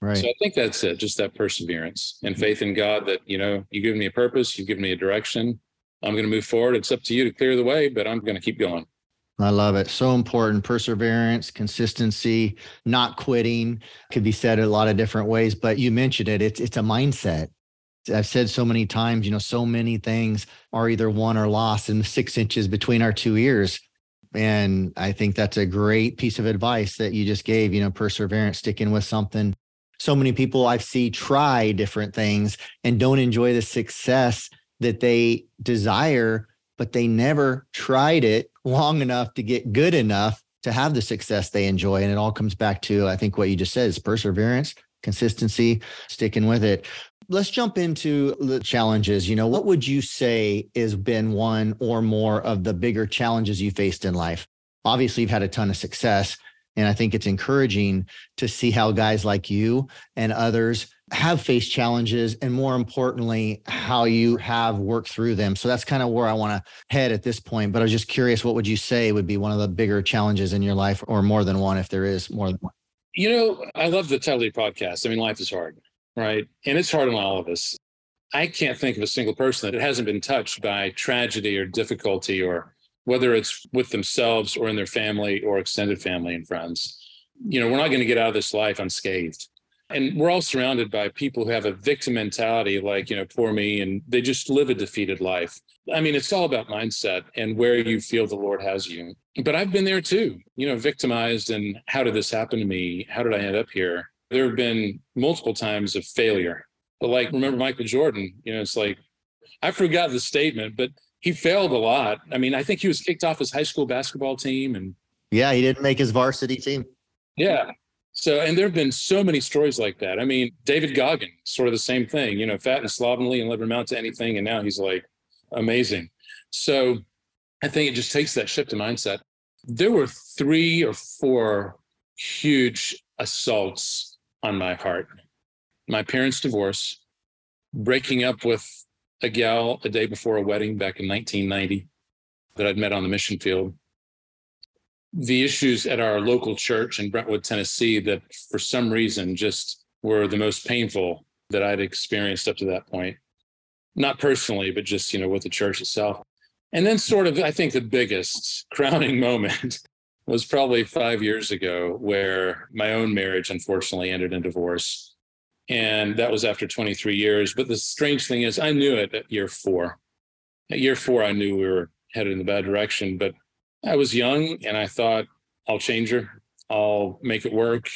Right. 0.00 0.16
So 0.16 0.28
I 0.28 0.34
think 0.38 0.54
that's 0.54 0.84
it, 0.84 0.98
just 0.98 1.16
that 1.18 1.34
perseverance 1.34 2.18
and 2.22 2.34
mm-hmm. 2.34 2.42
faith 2.42 2.62
in 2.62 2.74
God 2.74 3.06
that, 3.06 3.20
you 3.26 3.38
know, 3.38 3.64
you 3.70 3.82
give 3.82 3.96
me 3.96 4.06
a 4.06 4.10
purpose, 4.10 4.58
you 4.58 4.64
give 4.64 4.78
me 4.78 4.92
a 4.92 4.96
direction. 4.96 5.58
I'm 6.04 6.12
going 6.12 6.24
to 6.24 6.30
move 6.30 6.44
forward. 6.44 6.76
It's 6.76 6.92
up 6.92 7.02
to 7.04 7.14
you 7.14 7.24
to 7.24 7.32
clear 7.32 7.56
the 7.56 7.64
way, 7.64 7.88
but 7.88 8.06
I'm 8.06 8.20
going 8.20 8.36
to 8.36 8.40
keep 8.40 8.58
going. 8.58 8.86
I 9.40 9.50
love 9.50 9.76
it. 9.76 9.88
So 9.88 10.14
important. 10.14 10.64
Perseverance, 10.64 11.50
consistency, 11.50 12.56
not 12.84 13.16
quitting 13.16 13.82
could 14.12 14.24
be 14.24 14.32
said 14.32 14.58
a 14.58 14.66
lot 14.66 14.88
of 14.88 14.96
different 14.96 15.28
ways, 15.28 15.54
but 15.54 15.78
you 15.78 15.90
mentioned 15.92 16.28
it. 16.28 16.42
It's 16.42 16.60
it's 16.60 16.76
a 16.76 16.80
mindset. 16.80 17.48
I've 18.12 18.26
said 18.26 18.48
so 18.48 18.64
many 18.64 18.86
times, 18.86 19.26
you 19.26 19.32
know, 19.32 19.38
so 19.38 19.66
many 19.66 19.98
things 19.98 20.46
are 20.72 20.88
either 20.88 21.10
won 21.10 21.36
or 21.36 21.46
lost 21.46 21.88
in 21.88 21.98
the 21.98 22.04
six 22.04 22.38
inches 22.38 22.66
between 22.66 23.02
our 23.02 23.12
two 23.12 23.36
ears. 23.36 23.80
And 24.34 24.92
I 24.96 25.12
think 25.12 25.34
that's 25.34 25.56
a 25.56 25.66
great 25.66 26.18
piece 26.18 26.38
of 26.38 26.46
advice 26.46 26.96
that 26.98 27.14
you 27.14 27.24
just 27.24 27.44
gave, 27.44 27.72
you 27.72 27.80
know, 27.80 27.90
perseverance, 27.90 28.58
sticking 28.58 28.90
with 28.90 29.04
something. 29.04 29.54
So 29.98 30.14
many 30.14 30.32
people 30.32 30.66
I 30.66 30.76
see 30.78 31.10
try 31.10 31.72
different 31.72 32.14
things 32.14 32.56
and 32.84 33.00
don't 33.00 33.18
enjoy 33.18 33.54
the 33.54 33.62
success 33.62 34.48
that 34.80 35.00
they 35.00 35.46
desire, 35.62 36.48
but 36.76 36.92
they 36.92 37.08
never 37.08 37.66
tried 37.72 38.24
it 38.24 38.50
long 38.64 39.02
enough 39.02 39.34
to 39.34 39.42
get 39.42 39.72
good 39.72 39.94
enough 39.94 40.42
to 40.62 40.72
have 40.72 40.94
the 40.94 41.02
success 41.02 41.50
they 41.50 41.66
enjoy. 41.66 42.02
And 42.02 42.12
it 42.12 42.18
all 42.18 42.32
comes 42.32 42.54
back 42.54 42.82
to, 42.82 43.08
I 43.08 43.16
think, 43.16 43.38
what 43.38 43.48
you 43.48 43.56
just 43.56 43.72
said 43.72 43.88
is 43.88 43.98
perseverance, 43.98 44.74
consistency, 45.02 45.82
sticking 46.08 46.46
with 46.46 46.62
it. 46.62 46.86
Let's 47.28 47.50
jump 47.50 47.76
into 47.76 48.34
the 48.40 48.60
challenges. 48.60 49.28
You 49.28 49.36
know, 49.36 49.48
what 49.48 49.66
would 49.66 49.86
you 49.86 50.00
say 50.00 50.68
has 50.74 50.96
been 50.96 51.32
one 51.32 51.76
or 51.78 52.00
more 52.00 52.40
of 52.40 52.64
the 52.64 52.72
bigger 52.72 53.06
challenges 53.06 53.60
you 53.60 53.70
faced 53.70 54.04
in 54.04 54.14
life? 54.14 54.46
Obviously, 54.84 55.22
you've 55.22 55.30
had 55.30 55.42
a 55.42 55.48
ton 55.48 55.68
of 55.68 55.76
success. 55.76 56.38
And 56.76 56.86
I 56.86 56.94
think 56.94 57.14
it's 57.14 57.26
encouraging 57.26 58.06
to 58.36 58.48
see 58.48 58.70
how 58.70 58.92
guys 58.92 59.24
like 59.24 59.50
you 59.50 59.88
and 60.16 60.32
others 60.32 60.86
have 61.12 61.40
faced 61.40 61.72
challenges 61.72 62.34
and 62.36 62.52
more 62.52 62.74
importantly 62.74 63.62
how 63.66 64.04
you 64.04 64.36
have 64.36 64.78
worked 64.78 65.08
through 65.08 65.34
them 65.34 65.56
so 65.56 65.68
that's 65.68 65.84
kind 65.84 66.02
of 66.02 66.10
where 66.10 66.26
i 66.26 66.32
want 66.32 66.52
to 66.52 66.70
head 66.94 67.12
at 67.12 67.22
this 67.22 67.40
point 67.40 67.72
but 67.72 67.80
i 67.80 67.82
was 67.82 67.90
just 67.90 68.08
curious 68.08 68.44
what 68.44 68.54
would 68.54 68.66
you 68.66 68.76
say 68.76 69.10
would 69.10 69.26
be 69.26 69.36
one 69.36 69.52
of 69.52 69.58
the 69.58 69.68
bigger 69.68 70.02
challenges 70.02 70.52
in 70.52 70.62
your 70.62 70.74
life 70.74 71.02
or 71.08 71.22
more 71.22 71.44
than 71.44 71.58
one 71.58 71.78
if 71.78 71.88
there 71.88 72.04
is 72.04 72.30
more 72.30 72.48
than 72.48 72.58
one 72.60 72.72
you 73.14 73.30
know 73.30 73.64
i 73.74 73.88
love 73.88 74.08
the 74.08 74.18
title 74.18 74.40
podcast 74.50 75.06
i 75.06 75.08
mean 75.08 75.18
life 75.18 75.40
is 75.40 75.50
hard 75.50 75.78
right 76.18 76.46
and 76.66 76.78
it's 76.78 76.92
hard 76.92 77.08
on 77.08 77.14
all 77.14 77.38
of 77.38 77.48
us 77.48 77.76
i 78.34 78.46
can't 78.46 78.78
think 78.78 78.96
of 78.96 79.02
a 79.02 79.06
single 79.06 79.34
person 79.34 79.70
that 79.70 79.80
hasn't 79.80 80.06
been 80.06 80.20
touched 80.20 80.60
by 80.62 80.90
tragedy 80.90 81.56
or 81.56 81.64
difficulty 81.64 82.42
or 82.42 82.74
whether 83.04 83.34
it's 83.34 83.66
with 83.72 83.88
themselves 83.90 84.56
or 84.56 84.68
in 84.68 84.76
their 84.76 84.86
family 84.86 85.42
or 85.42 85.58
extended 85.58 86.00
family 86.00 86.34
and 86.34 86.46
friends 86.46 86.98
you 87.46 87.60
know 87.60 87.68
we're 87.68 87.78
not 87.78 87.88
going 87.88 88.00
to 88.00 88.06
get 88.06 88.18
out 88.18 88.28
of 88.28 88.34
this 88.34 88.52
life 88.52 88.78
unscathed 88.78 89.48
and 89.90 90.16
we're 90.16 90.30
all 90.30 90.42
surrounded 90.42 90.90
by 90.90 91.08
people 91.08 91.44
who 91.44 91.50
have 91.50 91.64
a 91.64 91.72
victim 91.72 92.14
mentality, 92.14 92.80
like, 92.80 93.08
you 93.08 93.16
know, 93.16 93.24
poor 93.24 93.52
me, 93.52 93.80
and 93.80 94.02
they 94.06 94.20
just 94.20 94.50
live 94.50 94.68
a 94.68 94.74
defeated 94.74 95.20
life. 95.20 95.58
I 95.92 96.00
mean, 96.00 96.14
it's 96.14 96.32
all 96.32 96.44
about 96.44 96.68
mindset 96.68 97.24
and 97.36 97.56
where 97.56 97.76
you 97.76 98.00
feel 98.00 98.26
the 98.26 98.36
Lord 98.36 98.60
has 98.60 98.86
you. 98.86 99.14
But 99.42 99.54
I've 99.54 99.72
been 99.72 99.86
there 99.86 100.02
too, 100.02 100.40
you 100.56 100.68
know, 100.68 100.76
victimized 100.76 101.50
and 101.50 101.78
how 101.86 102.02
did 102.02 102.14
this 102.14 102.30
happen 102.30 102.58
to 102.58 102.64
me? 102.66 103.06
How 103.08 103.22
did 103.22 103.34
I 103.34 103.38
end 103.38 103.56
up 103.56 103.70
here? 103.70 104.10
There 104.30 104.46
have 104.46 104.56
been 104.56 105.00
multiple 105.16 105.54
times 105.54 105.96
of 105.96 106.04
failure. 106.04 106.66
But 107.00 107.08
like, 107.08 107.28
remember 107.28 107.52
mm-hmm. 107.52 107.58
Michael 107.60 107.84
Jordan, 107.84 108.34
you 108.44 108.54
know, 108.54 108.60
it's 108.60 108.76
like, 108.76 108.98
I 109.62 109.70
forgot 109.70 110.10
the 110.10 110.20
statement, 110.20 110.76
but 110.76 110.90
he 111.20 111.32
failed 111.32 111.72
a 111.72 111.78
lot. 111.78 112.18
I 112.32 112.38
mean, 112.38 112.54
I 112.54 112.62
think 112.62 112.80
he 112.80 112.88
was 112.88 113.00
kicked 113.00 113.24
off 113.24 113.38
his 113.38 113.52
high 113.52 113.62
school 113.62 113.86
basketball 113.86 114.36
team 114.36 114.74
and 114.74 114.94
yeah, 115.30 115.52
he 115.52 115.60
didn't 115.60 115.82
make 115.82 115.98
his 115.98 116.10
varsity 116.10 116.56
team. 116.56 116.84
Yeah. 117.36 117.70
So, 118.12 118.40
and 118.40 118.56
there 118.56 118.66
have 118.66 118.74
been 118.74 118.90
so 118.90 119.22
many 119.22 119.40
stories 119.40 119.78
like 119.78 119.98
that. 120.00 120.18
I 120.18 120.24
mean, 120.24 120.52
David 120.64 120.94
Goggin, 120.94 121.30
sort 121.44 121.68
of 121.68 121.72
the 121.72 121.78
same 121.78 122.06
thing, 122.06 122.38
you 122.38 122.46
know, 122.46 122.58
fat 122.58 122.80
and 122.80 122.90
slovenly 122.90 123.40
and 123.40 123.50
never 123.50 123.64
amount 123.64 123.88
to 123.88 123.98
anything. 123.98 124.38
And 124.38 124.44
now 124.44 124.62
he's 124.62 124.78
like 124.78 125.04
amazing. 125.52 126.10
So 126.50 126.98
I 127.62 127.68
think 127.68 127.90
it 127.90 127.94
just 127.94 128.12
takes 128.12 128.34
that 128.34 128.48
shift 128.48 128.72
in 128.72 128.78
mindset. 128.78 129.18
There 129.64 129.90
were 129.90 130.06
three 130.06 130.82
or 130.82 130.94
four 130.94 131.76
huge 132.16 133.04
assaults 133.18 134.07
on 134.42 134.56
my 134.56 134.74
heart. 134.74 135.08
My 135.88 136.02
parents' 136.02 136.40
divorce, 136.40 137.00
breaking 137.72 138.24
up 138.24 138.44
with 138.44 138.66
a 139.22 139.28
gal 139.28 139.80
a 139.84 139.88
day 139.88 140.06
before 140.06 140.36
a 140.36 140.42
wedding 140.42 140.76
back 140.76 141.00
in 141.00 141.08
1990 141.08 141.88
that 142.56 142.66
I'd 142.66 142.78
met 142.78 142.92
on 142.92 143.02
the 143.02 143.08
mission 143.08 143.38
field, 143.38 143.74
the 145.12 145.42
issues 145.42 145.86
at 145.86 146.00
our 146.00 146.20
local 146.20 146.54
church 146.54 147.00
in 147.00 147.10
Brentwood, 147.10 147.44
Tennessee, 147.44 147.98
that 148.00 148.22
for 148.50 148.58
some 148.58 148.90
reason 148.90 149.34
just 149.34 149.84
were 150.02 150.28
the 150.28 150.36
most 150.36 150.66
painful 150.66 151.24
that 151.50 151.62
I'd 151.62 151.80
experienced 151.80 152.46
up 152.46 152.56
to 152.58 152.66
that 152.66 152.86
point. 152.86 153.16
Not 153.94 154.18
personally, 154.18 154.70
but 154.70 154.84
just, 154.84 155.12
you 155.12 155.20
know, 155.20 155.28
with 155.28 155.42
the 155.42 155.48
church 155.48 155.80
itself. 155.80 156.22
And 156.72 156.86
then, 156.86 156.98
sort 156.98 157.26
of, 157.26 157.38
I 157.38 157.50
think 157.50 157.72
the 157.72 157.80
biggest 157.80 158.66
crowning 158.72 159.18
moment 159.18 159.80
was 160.28 160.44
probably 160.44 160.84
five 160.84 161.22
years 161.22 161.50
ago, 161.50 161.96
where 162.00 162.68
my 162.70 162.92
own 162.92 163.14
marriage 163.14 163.48
unfortunately 163.48 164.10
ended 164.10 164.34
in 164.34 164.42
divorce. 164.42 165.16
And 165.70 166.16
that 166.18 166.30
was 166.30 166.44
after 166.44 166.66
23 166.66 167.16
years. 167.16 167.54
But 167.54 167.66
the 167.66 167.76
strange 167.76 168.26
thing 168.28 168.42
is, 168.42 168.58
I 168.58 168.72
knew 168.72 168.94
it 168.94 169.14
at 169.14 169.32
year 169.32 169.48
four. 169.48 169.98
At 170.70 170.80
year 170.80 170.96
four, 170.96 171.24
I 171.24 171.32
knew 171.32 171.56
we 171.56 171.66
were 171.66 171.90
headed 172.12 172.32
in 172.32 172.38
the 172.38 172.44
bad 172.44 172.66
direction. 172.66 173.16
But 173.16 173.34
I 173.86 173.96
was 173.96 174.14
young 174.14 174.58
and 174.66 174.76
I 174.76 174.86
thought, 174.86 175.24
I'll 175.66 175.78
change 175.78 176.10
her. 176.10 176.42
I'll 176.68 177.18
make 177.22 177.46
it 177.46 177.52
work. 177.52 177.88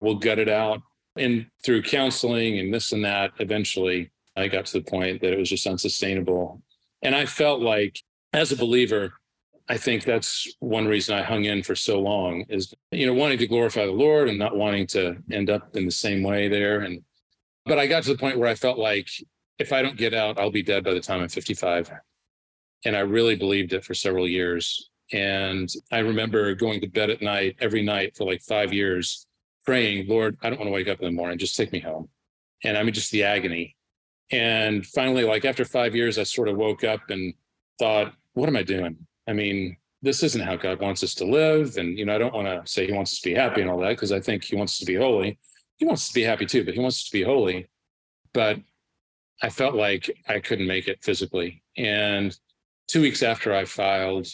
We'll 0.00 0.16
gut 0.16 0.38
it 0.38 0.48
out. 0.48 0.80
And 1.18 1.46
through 1.64 1.82
counseling 1.82 2.58
and 2.60 2.72
this 2.72 2.92
and 2.92 3.04
that, 3.04 3.32
eventually 3.40 4.10
I 4.36 4.48
got 4.48 4.64
to 4.66 4.78
the 4.78 4.90
point 4.90 5.20
that 5.20 5.34
it 5.34 5.38
was 5.38 5.50
just 5.50 5.66
unsustainable. 5.66 6.62
And 7.02 7.14
I 7.14 7.26
felt 7.26 7.60
like, 7.60 7.98
as 8.32 8.50
a 8.52 8.56
believer, 8.56 9.12
I 9.68 9.78
think 9.78 10.04
that's 10.04 10.52
one 10.60 10.86
reason 10.86 11.16
I 11.16 11.22
hung 11.22 11.44
in 11.44 11.62
for 11.62 11.74
so 11.74 11.98
long 11.98 12.44
is, 12.50 12.74
you 12.90 13.06
know, 13.06 13.14
wanting 13.14 13.38
to 13.38 13.46
glorify 13.46 13.86
the 13.86 13.92
Lord 13.92 14.28
and 14.28 14.38
not 14.38 14.56
wanting 14.56 14.86
to 14.88 15.16
end 15.30 15.48
up 15.48 15.74
in 15.74 15.86
the 15.86 15.90
same 15.90 16.22
way 16.22 16.48
there. 16.48 16.80
And, 16.80 17.02
but 17.64 17.78
I 17.78 17.86
got 17.86 18.02
to 18.02 18.10
the 18.10 18.18
point 18.18 18.38
where 18.38 18.48
I 18.48 18.54
felt 18.54 18.78
like 18.78 19.08
if 19.58 19.72
I 19.72 19.80
don't 19.80 19.96
get 19.96 20.12
out, 20.12 20.38
I'll 20.38 20.50
be 20.50 20.62
dead 20.62 20.84
by 20.84 20.92
the 20.92 21.00
time 21.00 21.22
I'm 21.22 21.28
55. 21.28 21.90
And 22.84 22.94
I 22.94 23.00
really 23.00 23.36
believed 23.36 23.72
it 23.72 23.84
for 23.84 23.94
several 23.94 24.28
years. 24.28 24.90
And 25.12 25.70
I 25.90 25.98
remember 26.00 26.54
going 26.54 26.80
to 26.82 26.86
bed 26.86 27.08
at 27.08 27.22
night 27.22 27.56
every 27.60 27.82
night 27.82 28.16
for 28.16 28.24
like 28.24 28.42
five 28.42 28.72
years, 28.72 29.26
praying, 29.64 30.08
Lord, 30.08 30.36
I 30.42 30.50
don't 30.50 30.58
want 30.58 30.68
to 30.68 30.74
wake 30.74 30.88
up 30.88 31.00
in 31.00 31.06
the 31.06 31.12
morning. 31.12 31.38
Just 31.38 31.56
take 31.56 31.72
me 31.72 31.80
home. 31.80 32.10
And 32.64 32.76
I 32.76 32.82
mean, 32.82 32.92
just 32.92 33.12
the 33.12 33.24
agony. 33.24 33.76
And 34.30 34.84
finally, 34.84 35.24
like 35.24 35.44
after 35.44 35.64
five 35.64 35.94
years, 35.94 36.18
I 36.18 36.24
sort 36.24 36.48
of 36.48 36.56
woke 36.56 36.84
up 36.84 37.00
and 37.08 37.32
thought, 37.78 38.14
what 38.34 38.48
am 38.48 38.56
I 38.56 38.62
doing? 38.62 39.06
I 39.28 39.32
mean, 39.32 39.76
this 40.02 40.22
isn't 40.22 40.42
how 40.42 40.56
God 40.56 40.80
wants 40.80 41.02
us 41.02 41.14
to 41.16 41.24
live. 41.24 41.76
And, 41.76 41.98
you 41.98 42.04
know, 42.04 42.14
I 42.14 42.18
don't 42.18 42.34
want 42.34 42.46
to 42.46 42.70
say 42.70 42.86
he 42.86 42.92
wants 42.92 43.12
us 43.14 43.20
to 43.20 43.30
be 43.30 43.34
happy 43.34 43.62
and 43.62 43.70
all 43.70 43.80
that, 43.80 43.90
because 43.90 44.12
I 44.12 44.20
think 44.20 44.44
he 44.44 44.56
wants 44.56 44.74
us 44.74 44.78
to 44.80 44.86
be 44.86 44.96
holy. 44.96 45.38
He 45.76 45.86
wants 45.86 46.02
us 46.02 46.08
to 46.08 46.14
be 46.14 46.22
happy 46.22 46.46
too, 46.46 46.64
but 46.64 46.74
he 46.74 46.80
wants 46.80 46.98
us 46.98 47.04
to 47.04 47.12
be 47.12 47.22
holy. 47.22 47.68
But 48.32 48.60
I 49.42 49.48
felt 49.48 49.74
like 49.74 50.10
I 50.28 50.40
couldn't 50.40 50.66
make 50.66 50.88
it 50.88 51.02
physically. 51.02 51.62
And 51.76 52.36
two 52.86 53.00
weeks 53.00 53.22
after 53.22 53.54
I 53.54 53.64
filed, 53.64 54.28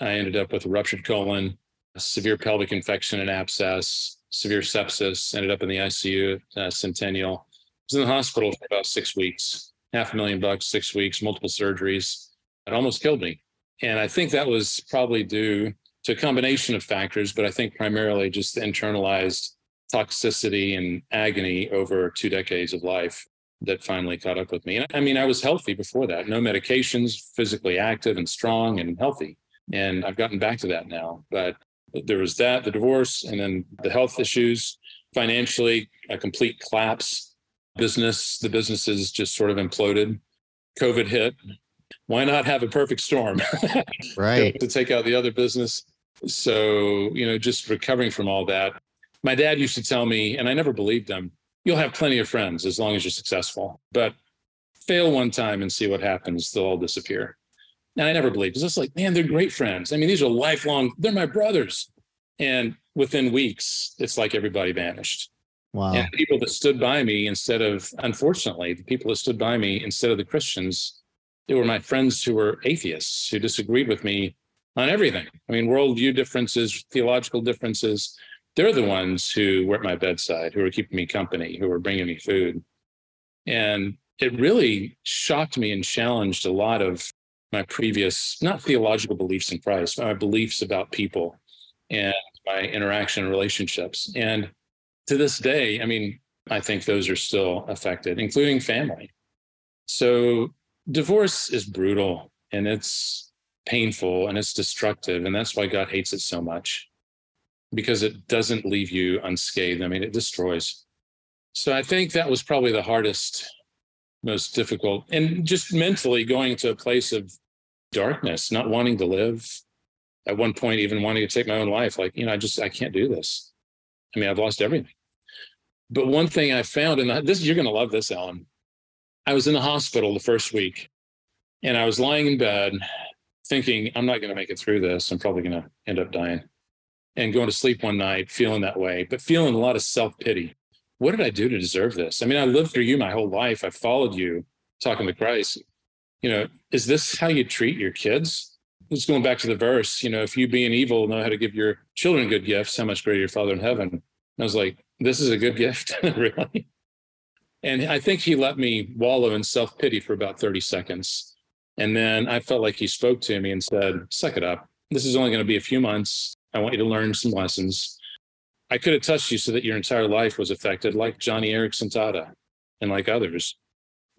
I 0.00 0.10
ended 0.10 0.36
up 0.36 0.52
with 0.52 0.66
a 0.66 0.68
ruptured 0.68 1.04
colon, 1.04 1.56
a 1.94 2.00
severe 2.00 2.36
pelvic 2.36 2.72
infection 2.72 3.20
and 3.20 3.30
abscess, 3.30 4.18
severe 4.30 4.60
sepsis, 4.60 5.34
ended 5.34 5.50
up 5.50 5.62
in 5.62 5.68
the 5.68 5.78
ICU 5.78 6.40
at 6.56 6.62
uh, 6.62 6.70
Centennial. 6.70 7.46
I 7.48 7.52
was 7.90 7.94
in 7.94 8.00
the 8.02 8.14
hospital 8.14 8.52
for 8.52 8.66
about 8.70 8.86
six 8.86 9.16
weeks, 9.16 9.72
half 9.92 10.12
a 10.12 10.16
million 10.16 10.40
bucks, 10.40 10.66
six 10.66 10.94
weeks, 10.94 11.22
multiple 11.22 11.48
surgeries. 11.48 12.28
It 12.66 12.74
almost 12.74 13.02
killed 13.02 13.22
me. 13.22 13.40
And 13.82 13.98
I 13.98 14.08
think 14.08 14.30
that 14.30 14.46
was 14.46 14.80
probably 14.88 15.22
due 15.22 15.74
to 16.04 16.12
a 16.12 16.16
combination 16.16 16.74
of 16.74 16.82
factors, 16.82 17.32
but 17.32 17.44
I 17.44 17.50
think 17.50 17.74
primarily 17.74 18.30
just 18.30 18.54
the 18.54 18.60
internalized 18.62 19.50
toxicity 19.92 20.76
and 20.76 21.02
agony 21.12 21.70
over 21.70 22.10
two 22.10 22.28
decades 22.28 22.72
of 22.72 22.82
life 22.82 23.24
that 23.62 23.82
finally 23.84 24.16
caught 24.16 24.38
up 24.38 24.52
with 24.52 24.64
me. 24.66 24.76
And 24.76 24.86
I 24.94 25.00
mean, 25.00 25.16
I 25.16 25.24
was 25.24 25.42
healthy 25.42 25.74
before 25.74 26.06
that, 26.06 26.28
no 26.28 26.40
medications, 26.40 27.32
physically 27.34 27.78
active 27.78 28.16
and 28.16 28.28
strong 28.28 28.80
and 28.80 28.98
healthy. 28.98 29.36
And 29.72 30.04
I've 30.04 30.16
gotten 30.16 30.38
back 30.38 30.58
to 30.60 30.66
that 30.68 30.88
now. 30.88 31.24
But 31.30 31.56
there 32.04 32.18
was 32.18 32.36
that, 32.36 32.64
the 32.64 32.70
divorce, 32.70 33.24
and 33.24 33.40
then 33.40 33.64
the 33.82 33.90
health 33.90 34.20
issues, 34.20 34.78
financially, 35.14 35.88
a 36.10 36.18
complete 36.18 36.60
collapse. 36.60 37.34
Business, 37.76 38.38
the 38.38 38.48
businesses 38.48 39.10
just 39.10 39.34
sort 39.34 39.50
of 39.50 39.56
imploded. 39.56 40.18
COVID 40.80 41.08
hit. 41.08 41.34
Why 42.06 42.24
not 42.24 42.46
have 42.46 42.62
a 42.62 42.68
perfect 42.68 43.00
storm? 43.00 43.40
right. 44.16 44.58
to 44.60 44.66
take 44.66 44.90
out 44.90 45.04
the 45.04 45.14
other 45.14 45.32
business. 45.32 45.84
So, 46.26 47.10
you 47.12 47.26
know, 47.26 47.36
just 47.36 47.68
recovering 47.68 48.10
from 48.10 48.28
all 48.28 48.44
that. 48.46 48.80
My 49.22 49.34
dad 49.34 49.58
used 49.58 49.74
to 49.74 49.82
tell 49.82 50.06
me, 50.06 50.38
and 50.38 50.48
I 50.48 50.54
never 50.54 50.72
believed 50.72 51.08
him, 51.08 51.32
you'll 51.64 51.76
have 51.76 51.92
plenty 51.92 52.18
of 52.18 52.28
friends 52.28 52.64
as 52.64 52.78
long 52.78 52.94
as 52.94 53.04
you're 53.04 53.10
successful, 53.10 53.80
but 53.92 54.14
fail 54.86 55.10
one 55.10 55.30
time 55.30 55.62
and 55.62 55.72
see 55.72 55.88
what 55.88 56.00
happens. 56.00 56.52
They'll 56.52 56.64
all 56.64 56.76
disappear. 56.76 57.36
And 57.96 58.06
I 58.06 58.12
never 58.12 58.30
believed. 58.30 58.56
It's 58.56 58.62
just 58.62 58.76
like, 58.76 58.94
man, 58.94 59.14
they're 59.14 59.24
great 59.24 59.52
friends. 59.52 59.92
I 59.92 59.96
mean, 59.96 60.08
these 60.08 60.22
are 60.22 60.28
lifelong, 60.28 60.92
they're 60.98 61.12
my 61.12 61.26
brothers. 61.26 61.90
And 62.38 62.76
within 62.94 63.32
weeks, 63.32 63.94
it's 63.98 64.18
like 64.18 64.34
everybody 64.34 64.72
vanished. 64.72 65.30
Wow. 65.72 65.92
And 65.92 66.10
people 66.12 66.38
that 66.38 66.50
stood 66.50 66.78
by 66.78 67.02
me 67.02 67.26
instead 67.26 67.62
of, 67.62 67.90
unfortunately, 67.98 68.74
the 68.74 68.84
people 68.84 69.10
that 69.10 69.16
stood 69.16 69.38
by 69.38 69.58
me 69.58 69.82
instead 69.82 70.10
of 70.10 70.18
the 70.18 70.24
Christians, 70.24 71.02
they 71.48 71.54
were 71.54 71.64
my 71.64 71.78
friends 71.78 72.22
who 72.22 72.34
were 72.34 72.58
atheists, 72.64 73.28
who 73.28 73.38
disagreed 73.38 73.88
with 73.88 74.04
me 74.04 74.36
on 74.76 74.88
everything. 74.88 75.26
I 75.48 75.52
mean, 75.52 75.68
worldview 75.68 76.14
differences, 76.14 76.84
theological 76.90 77.40
differences. 77.40 78.16
They're 78.56 78.72
the 78.72 78.84
ones 78.84 79.30
who 79.30 79.66
were 79.66 79.76
at 79.76 79.82
my 79.82 79.96
bedside, 79.96 80.52
who 80.52 80.62
were 80.62 80.70
keeping 80.70 80.96
me 80.96 81.06
company, 81.06 81.56
who 81.58 81.68
were 81.68 81.78
bringing 81.78 82.06
me 82.06 82.18
food. 82.18 82.62
And 83.46 83.96
it 84.18 84.38
really 84.38 84.98
shocked 85.02 85.58
me 85.58 85.72
and 85.72 85.84
challenged 85.84 86.46
a 86.46 86.52
lot 86.52 86.82
of 86.82 87.10
my 87.52 87.62
previous, 87.64 88.42
not 88.42 88.60
theological 88.60 89.16
beliefs 89.16 89.52
in 89.52 89.60
Christ, 89.60 90.00
my 90.00 90.14
beliefs 90.14 90.62
about 90.62 90.90
people 90.90 91.38
and 91.90 92.14
my 92.44 92.60
interaction 92.60 93.24
and 93.24 93.32
relationships. 93.32 94.12
And 94.16 94.50
to 95.06 95.16
this 95.16 95.38
day, 95.38 95.80
I 95.80 95.86
mean, 95.86 96.18
I 96.50 96.60
think 96.60 96.84
those 96.84 97.08
are 97.08 97.16
still 97.16 97.64
affected, 97.68 98.18
including 98.18 98.60
family. 98.60 99.10
So 99.86 100.54
divorce 100.90 101.50
is 101.50 101.64
brutal 101.64 102.30
and 102.52 102.66
it's 102.66 103.32
painful 103.66 104.28
and 104.28 104.38
it's 104.38 104.52
destructive. 104.52 105.24
And 105.24 105.34
that's 105.34 105.56
why 105.56 105.66
God 105.66 105.88
hates 105.88 106.12
it 106.12 106.20
so 106.20 106.40
much 106.40 106.88
because 107.74 108.02
it 108.02 108.28
doesn't 108.28 108.64
leave 108.64 108.90
you 108.90 109.20
unscathed. 109.22 109.82
I 109.82 109.88
mean, 109.88 110.02
it 110.02 110.12
destroys. 110.12 110.84
So 111.52 111.74
I 111.74 111.82
think 111.82 112.12
that 112.12 112.30
was 112.30 112.42
probably 112.42 112.72
the 112.72 112.82
hardest, 112.82 113.50
most 114.22 114.54
difficult, 114.54 115.04
and 115.10 115.44
just 115.44 115.72
mentally 115.72 116.24
going 116.24 116.56
to 116.56 116.70
a 116.70 116.76
place 116.76 117.12
of 117.12 117.32
darkness, 117.92 118.52
not 118.52 118.68
wanting 118.68 118.98
to 118.98 119.06
live. 119.06 119.48
At 120.28 120.36
one 120.36 120.54
point, 120.54 120.80
even 120.80 121.02
wanting 121.02 121.26
to 121.26 121.32
take 121.32 121.46
my 121.46 121.56
own 121.56 121.68
life. 121.68 121.98
Like, 121.98 122.16
you 122.16 122.26
know, 122.26 122.32
I 122.32 122.36
just, 122.36 122.60
I 122.60 122.68
can't 122.68 122.92
do 122.92 123.08
this. 123.08 123.52
I 124.14 124.18
mean, 124.18 124.28
I've 124.28 124.40
lost 124.40 124.60
everything. 124.60 124.92
But 125.88 126.08
one 126.08 126.26
thing 126.26 126.52
I 126.52 126.62
found, 126.62 127.00
and 127.00 127.26
this, 127.26 127.42
you're 127.42 127.54
going 127.54 127.66
to 127.66 127.70
love 127.70 127.92
this, 127.92 128.10
Alan. 128.10 128.46
I 129.26 129.34
was 129.34 129.46
in 129.46 129.54
the 129.54 129.60
hospital 129.60 130.14
the 130.14 130.20
first 130.20 130.52
week 130.52 130.88
and 131.62 131.76
I 131.76 131.84
was 131.84 131.98
lying 131.98 132.26
in 132.26 132.38
bed 132.38 132.74
thinking, 133.48 133.90
I'm 133.94 134.06
not 134.06 134.20
going 134.20 134.28
to 134.28 134.34
make 134.34 134.50
it 134.50 134.58
through 134.58 134.80
this. 134.80 135.10
I'm 135.10 135.18
probably 135.18 135.42
going 135.42 135.62
to 135.62 135.68
end 135.86 135.98
up 135.98 136.12
dying. 136.12 136.42
And 137.16 137.32
going 137.32 137.46
to 137.46 137.52
sleep 137.52 137.82
one 137.82 137.96
night 137.96 138.30
feeling 138.30 138.60
that 138.60 138.78
way, 138.78 139.06
but 139.08 139.22
feeling 139.22 139.54
a 139.54 139.58
lot 139.58 139.74
of 139.74 139.82
self 139.82 140.16
pity. 140.18 140.54
What 140.98 141.12
did 141.12 141.22
I 141.22 141.30
do 141.30 141.48
to 141.48 141.58
deserve 141.58 141.94
this? 141.94 142.22
I 142.22 142.26
mean, 142.26 142.38
I 142.38 142.44
lived 142.44 142.72
through 142.72 142.82
you 142.82 142.98
my 142.98 143.10
whole 143.10 143.28
life. 143.28 143.64
I 143.64 143.70
followed 143.70 144.14
you 144.14 144.44
talking 144.82 145.06
to 145.06 145.14
Christ. 145.14 145.62
You 146.20 146.30
know, 146.30 146.46
is 146.72 146.86
this 146.86 147.18
how 147.18 147.28
you 147.28 147.44
treat 147.44 147.78
your 147.78 147.90
kids? 147.90 148.58
Just 148.92 149.08
going 149.08 149.22
back 149.22 149.38
to 149.38 149.46
the 149.46 149.56
verse, 149.56 150.02
you 150.02 150.10
know, 150.10 150.22
if 150.22 150.36
you 150.36 150.46
being 150.46 150.72
evil 150.72 151.08
know 151.08 151.22
how 151.22 151.28
to 151.28 151.36
give 151.36 151.54
your 151.54 151.78
children 151.94 152.28
good 152.28 152.44
gifts, 152.44 152.76
how 152.76 152.84
much 152.84 153.02
greater 153.02 153.20
your 153.20 153.28
Father 153.28 153.52
in 153.52 153.60
heaven? 153.60 153.88
And 153.88 154.02
I 154.38 154.42
was 154.42 154.54
like, 154.54 154.84
this 155.00 155.20
is 155.20 155.30
a 155.30 155.38
good 155.38 155.56
gift, 155.56 155.96
really. 156.02 156.68
And 157.62 157.84
I 157.84 157.98
think 157.98 158.20
he 158.20 158.36
let 158.36 158.58
me 158.58 158.94
wallow 158.96 159.34
in 159.34 159.42
self 159.42 159.76
pity 159.78 160.00
for 160.00 160.12
about 160.12 160.38
30 160.38 160.60
seconds. 160.60 161.34
And 161.78 161.94
then 161.94 162.28
I 162.28 162.40
felt 162.40 162.62
like 162.62 162.76
he 162.76 162.86
spoke 162.86 163.20
to 163.22 163.40
me 163.40 163.52
and 163.52 163.62
said, 163.62 164.06
Suck 164.10 164.36
it 164.36 164.44
up. 164.44 164.68
This 164.90 165.04
is 165.04 165.16
only 165.16 165.30
going 165.30 165.40
to 165.40 165.48
be 165.48 165.56
a 165.56 165.60
few 165.60 165.80
months. 165.80 166.36
I 166.54 166.60
want 166.60 166.74
you 166.74 166.78
to 166.78 166.84
learn 166.84 167.12
some 167.12 167.32
lessons. 167.32 167.98
I 168.70 168.78
could 168.78 168.92
have 168.92 169.02
touched 169.02 169.30
you 169.30 169.38
so 169.38 169.52
that 169.52 169.64
your 169.64 169.76
entire 169.76 170.08
life 170.08 170.38
was 170.38 170.50
affected, 170.50 170.94
like 170.94 171.18
Joni 171.18 171.50
Eareckson 171.50 171.90
Tada 171.90 172.32
and 172.80 172.90
like 172.90 173.08
others. 173.08 173.56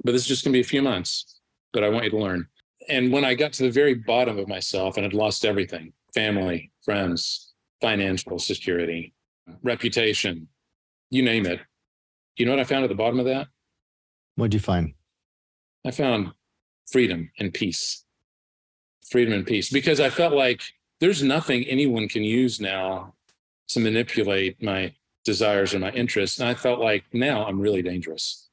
But 0.04 0.12
this 0.12 0.22
is 0.22 0.28
just 0.28 0.44
going 0.44 0.54
to 0.54 0.58
be 0.58 0.62
a 0.62 0.68
few 0.68 0.82
months, 0.82 1.40
but 1.74 1.84
I 1.84 1.90
want 1.90 2.06
you 2.06 2.12
to 2.12 2.18
learn. 2.18 2.48
And 2.90 3.12
when 3.12 3.26
I 3.26 3.34
got 3.34 3.54
to 3.54 3.64
the 3.64 3.72
very 3.72 3.94
bottom 3.94 4.38
of 4.38 4.48
myself 4.48 4.98
and 4.98 5.04
had 5.04 5.14
lost 5.14 5.46
everything 5.46 5.94
family, 6.14 6.72
friends, 6.84 7.54
financial 7.82 8.40
security, 8.40 9.14
reputation, 9.62 10.48
you 11.10 11.22
name 11.22 11.46
it. 11.46 11.60
You 12.38 12.46
know 12.46 12.52
what 12.52 12.60
I 12.60 12.66
found 12.66 12.84
at 12.84 12.90
the 12.90 12.96
bottom 12.96 13.20
of 13.20 13.26
that? 13.26 13.48
What'd 14.36 14.54
you 14.54 14.60
find? 14.60 14.94
I 15.86 15.92
found 15.92 16.32
freedom 16.92 17.32
and 17.40 17.54
peace. 17.54 18.06
Freedom 19.10 19.34
and 19.34 19.46
peace. 19.46 19.72
Because 19.72 20.00
I 20.00 20.10
felt 20.10 20.34
like 20.34 20.62
there's 21.00 21.24
nothing 21.24 21.64
anyone 21.64 22.08
can 22.08 22.24
use 22.24 22.62
now 22.62 23.16
to 23.70 23.80
manipulate 23.80 24.62
my 24.62 24.94
desires 25.26 25.74
or 25.74 25.80
my 25.80 25.92
interests. 25.92 26.40
And 26.40 26.48
I 26.48 26.54
felt 26.54 26.80
like 26.80 27.04
now 27.12 27.46
I'm 27.46 27.60
really 27.60 27.82
dangerous 27.82 28.48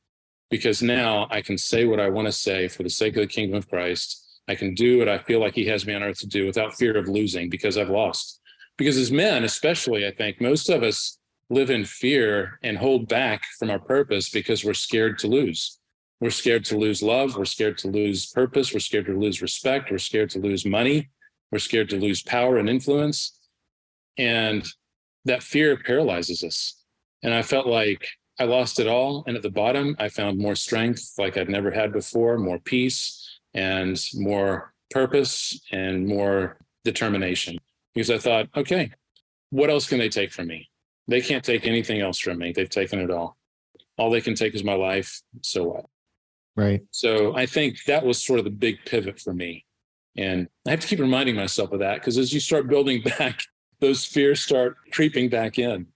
because 0.50 0.82
now 0.82 1.26
I 1.30 1.42
can 1.42 1.58
say 1.58 1.84
what 1.84 2.00
I 2.00 2.08
want 2.08 2.26
to 2.26 2.32
say 2.32 2.68
for 2.68 2.82
the 2.82 2.90
sake 2.90 3.16
of 3.16 3.20
the 3.20 3.26
kingdom 3.26 3.56
of 3.56 3.68
Christ. 3.68 4.40
I 4.48 4.54
can 4.54 4.74
do 4.74 4.98
what 4.98 5.08
I 5.08 5.18
feel 5.18 5.40
like 5.40 5.54
he 5.54 5.66
has 5.66 5.86
me 5.86 5.94
on 5.94 6.02
earth 6.02 6.18
to 6.20 6.26
do 6.26 6.46
without 6.46 6.74
fear 6.74 6.96
of 6.96 7.08
losing 7.08 7.50
because 7.50 7.76
I've 7.76 7.90
lost. 7.90 8.40
Because 8.76 8.96
as 8.96 9.12
men, 9.12 9.44
especially, 9.44 10.06
I 10.06 10.10
think 10.10 10.40
most 10.40 10.68
of 10.68 10.82
us 10.82 11.18
live 11.50 11.70
in 11.70 11.85
fear 11.85 12.59
and 12.62 12.78
hold 12.78 13.09
back 13.09 13.42
from 13.59 13.70
our 13.70 13.78
purpose 13.78 14.30
because 14.30 14.64
we're 14.64 14.74
scared 14.74 15.18
to 15.18 15.28
lose. 15.28 15.78
We're 16.20 16.30
scared 16.30 16.64
to 16.66 16.78
lose 16.78 17.02
love. 17.02 17.37
We're 17.37 17.44
scared 17.44 17.78
to 17.78 17.88
lose 17.88 18.26
purpose. 18.26 18.72
We're 18.72 18.80
scared 18.80 19.07
to 19.07 19.18
lose 19.18 19.42
respect. 19.42 19.90
We're 19.90 19.98
scared 19.98 20.30
to 20.30 20.38
lose 20.38 20.64
money. 20.64 21.11
We're 21.52 21.59
scared 21.59 21.90
to 21.90 21.98
lose 21.98 22.22
power 22.22 22.57
and 22.57 22.68
influence. 22.68 23.38
And 24.16 24.66
that 25.24 25.42
fear 25.42 25.76
paralyzes 25.76 26.42
us. 26.42 26.83
And 27.22 27.35
I 27.35 27.42
felt 27.42 27.66
like 27.66 28.09
I 28.38 28.44
lost 28.44 28.80
it 28.80 28.87
all. 28.87 29.24
And 29.26 29.37
at 29.37 29.42
the 29.42 29.50
bottom, 29.50 29.96
I 29.98 30.09
found 30.09 30.38
more 30.38 30.54
strength 30.54 31.12
like 31.18 31.37
I'd 31.37 31.48
never 31.48 31.70
had 31.70 31.92
before, 31.92 32.38
more 32.38 32.59
peace 32.59 33.38
and 33.52 34.00
more 34.14 34.72
purpose 34.90 35.61
and 35.72 36.07
more 36.07 36.59
determination. 36.85 37.59
Because 37.94 38.11
I 38.11 38.18
thought, 38.18 38.48
okay, 38.57 38.90
what 39.50 39.70
else 39.70 39.88
can 39.88 39.98
they 39.98 40.09
take 40.09 40.33
from 40.33 40.48
me? 40.48 40.68
They 41.06 41.20
can't 41.20 41.44
take 41.44 41.66
anything 41.66 42.00
else 42.00 42.18
from 42.18 42.38
me. 42.38 42.52
They've 42.52 42.68
taken 42.68 43.00
it 43.00 43.10
all. 43.10 43.36
All 43.98 44.10
they 44.10 44.20
can 44.20 44.34
take 44.34 44.54
is 44.54 44.64
my 44.64 44.74
life. 44.74 45.22
So 45.42 45.64
what? 45.64 45.86
Right. 46.56 46.82
So 46.90 47.34
I 47.36 47.46
think 47.46 47.84
that 47.84 48.04
was 48.04 48.24
sort 48.24 48.38
of 48.38 48.44
the 48.44 48.50
big 48.50 48.78
pivot 48.86 49.20
for 49.20 49.34
me. 49.34 49.64
And 50.16 50.48
I 50.66 50.70
have 50.70 50.80
to 50.80 50.86
keep 50.86 51.00
reminding 51.00 51.34
myself 51.34 51.72
of 51.72 51.80
that 51.80 51.96
because 51.96 52.18
as 52.18 52.32
you 52.32 52.40
start 52.40 52.68
building 52.68 53.02
back, 53.18 53.42
those 53.80 54.04
fears 54.04 54.40
start 54.40 54.76
creeping 54.92 55.28
back 55.28 55.58
in. 55.58 55.86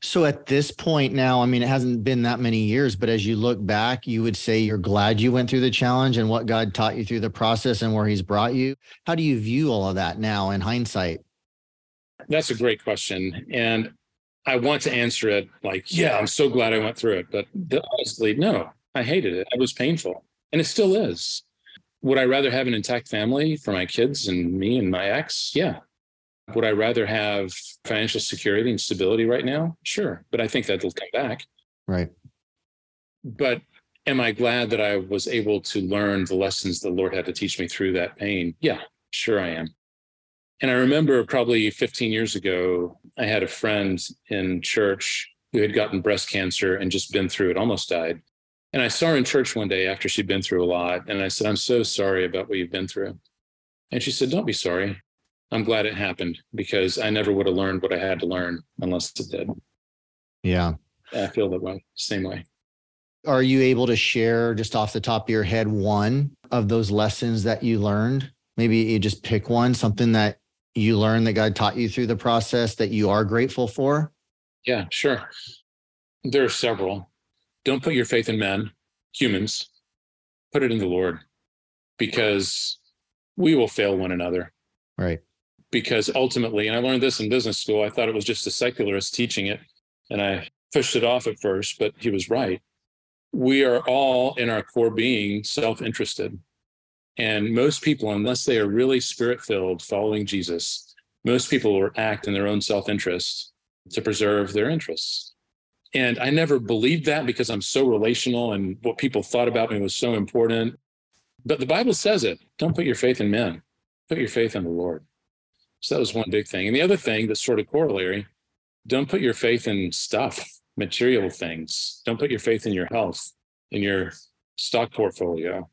So 0.00 0.24
at 0.24 0.46
this 0.46 0.70
point 0.70 1.12
now, 1.12 1.42
I 1.42 1.46
mean, 1.46 1.62
it 1.62 1.68
hasn't 1.68 2.04
been 2.04 2.22
that 2.22 2.38
many 2.38 2.58
years, 2.58 2.94
but 2.94 3.08
as 3.08 3.26
you 3.26 3.34
look 3.34 3.64
back, 3.64 4.06
you 4.06 4.22
would 4.22 4.36
say 4.36 4.60
you're 4.60 4.78
glad 4.78 5.20
you 5.20 5.32
went 5.32 5.50
through 5.50 5.60
the 5.60 5.72
challenge 5.72 6.18
and 6.18 6.28
what 6.28 6.46
God 6.46 6.72
taught 6.72 6.96
you 6.96 7.04
through 7.04 7.20
the 7.20 7.30
process 7.30 7.82
and 7.82 7.92
where 7.92 8.06
he's 8.06 8.22
brought 8.22 8.54
you. 8.54 8.76
How 9.06 9.16
do 9.16 9.24
you 9.24 9.40
view 9.40 9.72
all 9.72 9.88
of 9.88 9.96
that 9.96 10.20
now 10.20 10.50
in 10.50 10.60
hindsight? 10.60 11.20
That's 12.28 12.50
a 12.50 12.54
great 12.54 12.84
question. 12.84 13.46
And 13.52 13.90
I 14.48 14.56
want 14.56 14.80
to 14.82 14.92
answer 14.92 15.28
it 15.28 15.46
like, 15.62 15.94
yeah, 15.94 16.16
I'm 16.16 16.26
so 16.26 16.48
glad 16.48 16.72
I 16.72 16.78
went 16.78 16.96
through 16.96 17.18
it. 17.18 17.26
But 17.30 17.46
honestly, 17.92 18.34
no, 18.34 18.70
I 18.94 19.02
hated 19.02 19.34
it. 19.34 19.46
It 19.52 19.60
was 19.60 19.74
painful. 19.74 20.24
And 20.52 20.60
it 20.60 20.64
still 20.64 20.96
is. 20.96 21.42
Would 22.00 22.16
I 22.16 22.24
rather 22.24 22.50
have 22.50 22.66
an 22.66 22.72
intact 22.72 23.08
family 23.08 23.56
for 23.56 23.72
my 23.72 23.84
kids 23.84 24.26
and 24.26 24.54
me 24.54 24.78
and 24.78 24.90
my 24.90 25.04
ex? 25.04 25.52
Yeah. 25.54 25.80
Would 26.54 26.64
I 26.64 26.70
rather 26.70 27.04
have 27.04 27.52
financial 27.84 28.20
security 28.20 28.70
and 28.70 28.80
stability 28.80 29.26
right 29.26 29.44
now? 29.44 29.76
Sure. 29.82 30.24
But 30.30 30.40
I 30.40 30.48
think 30.48 30.64
that'll 30.64 30.92
come 30.92 31.08
back. 31.12 31.44
Right. 31.86 32.08
But 33.22 33.60
am 34.06 34.18
I 34.18 34.32
glad 34.32 34.70
that 34.70 34.80
I 34.80 34.96
was 34.96 35.28
able 35.28 35.60
to 35.60 35.82
learn 35.82 36.24
the 36.24 36.36
lessons 36.36 36.80
the 36.80 36.88
Lord 36.88 37.14
had 37.14 37.26
to 37.26 37.34
teach 37.34 37.60
me 37.60 37.68
through 37.68 37.92
that 37.94 38.16
pain? 38.16 38.54
Yeah, 38.60 38.80
sure 39.10 39.40
I 39.40 39.48
am. 39.48 39.68
And 40.60 40.70
I 40.70 40.74
remember 40.74 41.24
probably 41.24 41.70
15 41.70 42.10
years 42.10 42.34
ago, 42.34 42.98
I 43.18 43.26
had 43.26 43.42
a 43.42 43.48
friend 43.48 44.00
in 44.28 44.60
church 44.60 45.30
who 45.52 45.60
had 45.60 45.74
gotten 45.74 46.00
breast 46.00 46.30
cancer 46.30 46.76
and 46.76 46.90
just 46.90 47.12
been 47.12 47.28
through 47.28 47.50
it, 47.50 47.56
almost 47.56 47.88
died. 47.88 48.20
And 48.72 48.82
I 48.82 48.88
saw 48.88 49.08
her 49.08 49.16
in 49.16 49.24
church 49.24 49.56
one 49.56 49.68
day 49.68 49.86
after 49.86 50.08
she'd 50.08 50.26
been 50.26 50.42
through 50.42 50.64
a 50.64 50.66
lot. 50.66 51.08
And 51.08 51.22
I 51.22 51.28
said, 51.28 51.46
I'm 51.46 51.56
so 51.56 51.82
sorry 51.82 52.26
about 52.26 52.48
what 52.48 52.58
you've 52.58 52.72
been 52.72 52.88
through. 52.88 53.18
And 53.90 54.02
she 54.02 54.10
said, 54.10 54.30
Don't 54.30 54.46
be 54.46 54.52
sorry. 54.52 55.00
I'm 55.50 55.64
glad 55.64 55.86
it 55.86 55.94
happened 55.94 56.38
because 56.54 56.98
I 56.98 57.08
never 57.08 57.32
would 57.32 57.46
have 57.46 57.54
learned 57.54 57.80
what 57.80 57.94
I 57.94 57.98
had 57.98 58.20
to 58.20 58.26
learn 58.26 58.62
unless 58.80 59.18
it 59.18 59.30
did. 59.30 59.48
Yeah. 60.42 60.74
I 61.14 61.28
feel 61.28 61.48
that 61.50 61.62
way, 61.62 61.82
same 61.94 62.24
way. 62.24 62.44
Are 63.26 63.42
you 63.42 63.62
able 63.62 63.86
to 63.86 63.96
share 63.96 64.54
just 64.54 64.76
off 64.76 64.92
the 64.92 65.00
top 65.00 65.24
of 65.24 65.30
your 65.30 65.42
head 65.42 65.66
one 65.66 66.32
of 66.50 66.68
those 66.68 66.90
lessons 66.90 67.42
that 67.44 67.62
you 67.62 67.78
learned? 67.78 68.30
Maybe 68.58 68.76
you 68.78 68.98
just 68.98 69.22
pick 69.22 69.48
one, 69.48 69.72
something 69.72 70.12
that 70.12 70.38
you 70.78 70.98
learned 70.98 71.26
that 71.26 71.34
God 71.34 71.56
taught 71.56 71.76
you 71.76 71.88
through 71.88 72.06
the 72.06 72.16
process 72.16 72.74
that 72.76 72.90
you 72.90 73.10
are 73.10 73.24
grateful 73.24 73.68
for? 73.68 74.12
Yeah, 74.64 74.86
sure. 74.90 75.28
There 76.24 76.44
are 76.44 76.48
several. 76.48 77.10
Don't 77.64 77.82
put 77.82 77.94
your 77.94 78.04
faith 78.04 78.28
in 78.28 78.38
men, 78.38 78.70
humans, 79.12 79.70
put 80.52 80.62
it 80.62 80.72
in 80.72 80.78
the 80.78 80.86
Lord 80.86 81.20
because 81.98 82.78
we 83.36 83.54
will 83.54 83.68
fail 83.68 83.96
one 83.96 84.12
another. 84.12 84.52
Right. 84.96 85.20
Because 85.70 86.10
ultimately, 86.14 86.68
and 86.68 86.76
I 86.76 86.80
learned 86.80 87.02
this 87.02 87.20
in 87.20 87.28
business 87.28 87.58
school, 87.58 87.82
I 87.82 87.90
thought 87.90 88.08
it 88.08 88.14
was 88.14 88.24
just 88.24 88.46
a 88.46 88.50
secularist 88.50 89.14
teaching 89.14 89.46
it. 89.46 89.60
And 90.10 90.22
I 90.22 90.48
pushed 90.72 90.96
it 90.96 91.04
off 91.04 91.26
at 91.26 91.40
first, 91.40 91.78
but 91.78 91.92
he 91.98 92.10
was 92.10 92.30
right. 92.30 92.62
We 93.32 93.64
are 93.64 93.80
all 93.80 94.34
in 94.36 94.48
our 94.48 94.62
core 94.62 94.90
being 94.90 95.44
self 95.44 95.82
interested. 95.82 96.38
And 97.18 97.52
most 97.52 97.82
people, 97.82 98.12
unless 98.12 98.44
they 98.44 98.58
are 98.58 98.68
really 98.68 99.00
spirit 99.00 99.40
filled, 99.40 99.82
following 99.82 100.24
Jesus, 100.24 100.94
most 101.24 101.50
people 101.50 101.78
will 101.78 101.90
act 101.96 102.28
in 102.28 102.34
their 102.34 102.46
own 102.46 102.60
self 102.60 102.88
interest 102.88 103.52
to 103.90 104.00
preserve 104.00 104.52
their 104.52 104.70
interests. 104.70 105.34
And 105.94 106.18
I 106.18 106.30
never 106.30 106.58
believed 106.58 107.06
that 107.06 107.26
because 107.26 107.50
I'm 107.50 107.62
so 107.62 107.86
relational 107.86 108.52
and 108.52 108.76
what 108.82 108.98
people 108.98 109.22
thought 109.22 109.48
about 109.48 109.70
me 109.70 109.80
was 109.80 109.94
so 109.94 110.14
important. 110.14 110.78
But 111.44 111.60
the 111.60 111.66
Bible 111.66 111.94
says 111.94 112.24
it 112.24 112.38
don't 112.58 112.74
put 112.74 112.84
your 112.84 112.94
faith 112.94 113.20
in 113.20 113.30
men, 113.30 113.62
put 114.08 114.18
your 114.18 114.28
faith 114.28 114.54
in 114.54 114.64
the 114.64 114.70
Lord. 114.70 115.04
So 115.80 115.94
that 115.94 116.00
was 116.00 116.14
one 116.14 116.30
big 116.30 116.46
thing. 116.46 116.66
And 116.66 116.76
the 116.76 116.82
other 116.82 116.96
thing 116.96 117.26
that's 117.26 117.44
sort 117.44 117.60
of 117.60 117.68
corollary 117.68 118.26
don't 118.86 119.08
put 119.08 119.20
your 119.20 119.34
faith 119.34 119.68
in 119.68 119.92
stuff, 119.92 120.42
material 120.76 121.28
things. 121.28 122.00
Don't 122.06 122.18
put 122.18 122.30
your 122.30 122.38
faith 122.38 122.66
in 122.66 122.72
your 122.72 122.86
health, 122.90 123.32
in 123.70 123.82
your 123.82 124.12
stock 124.56 124.92
portfolio, 124.92 125.68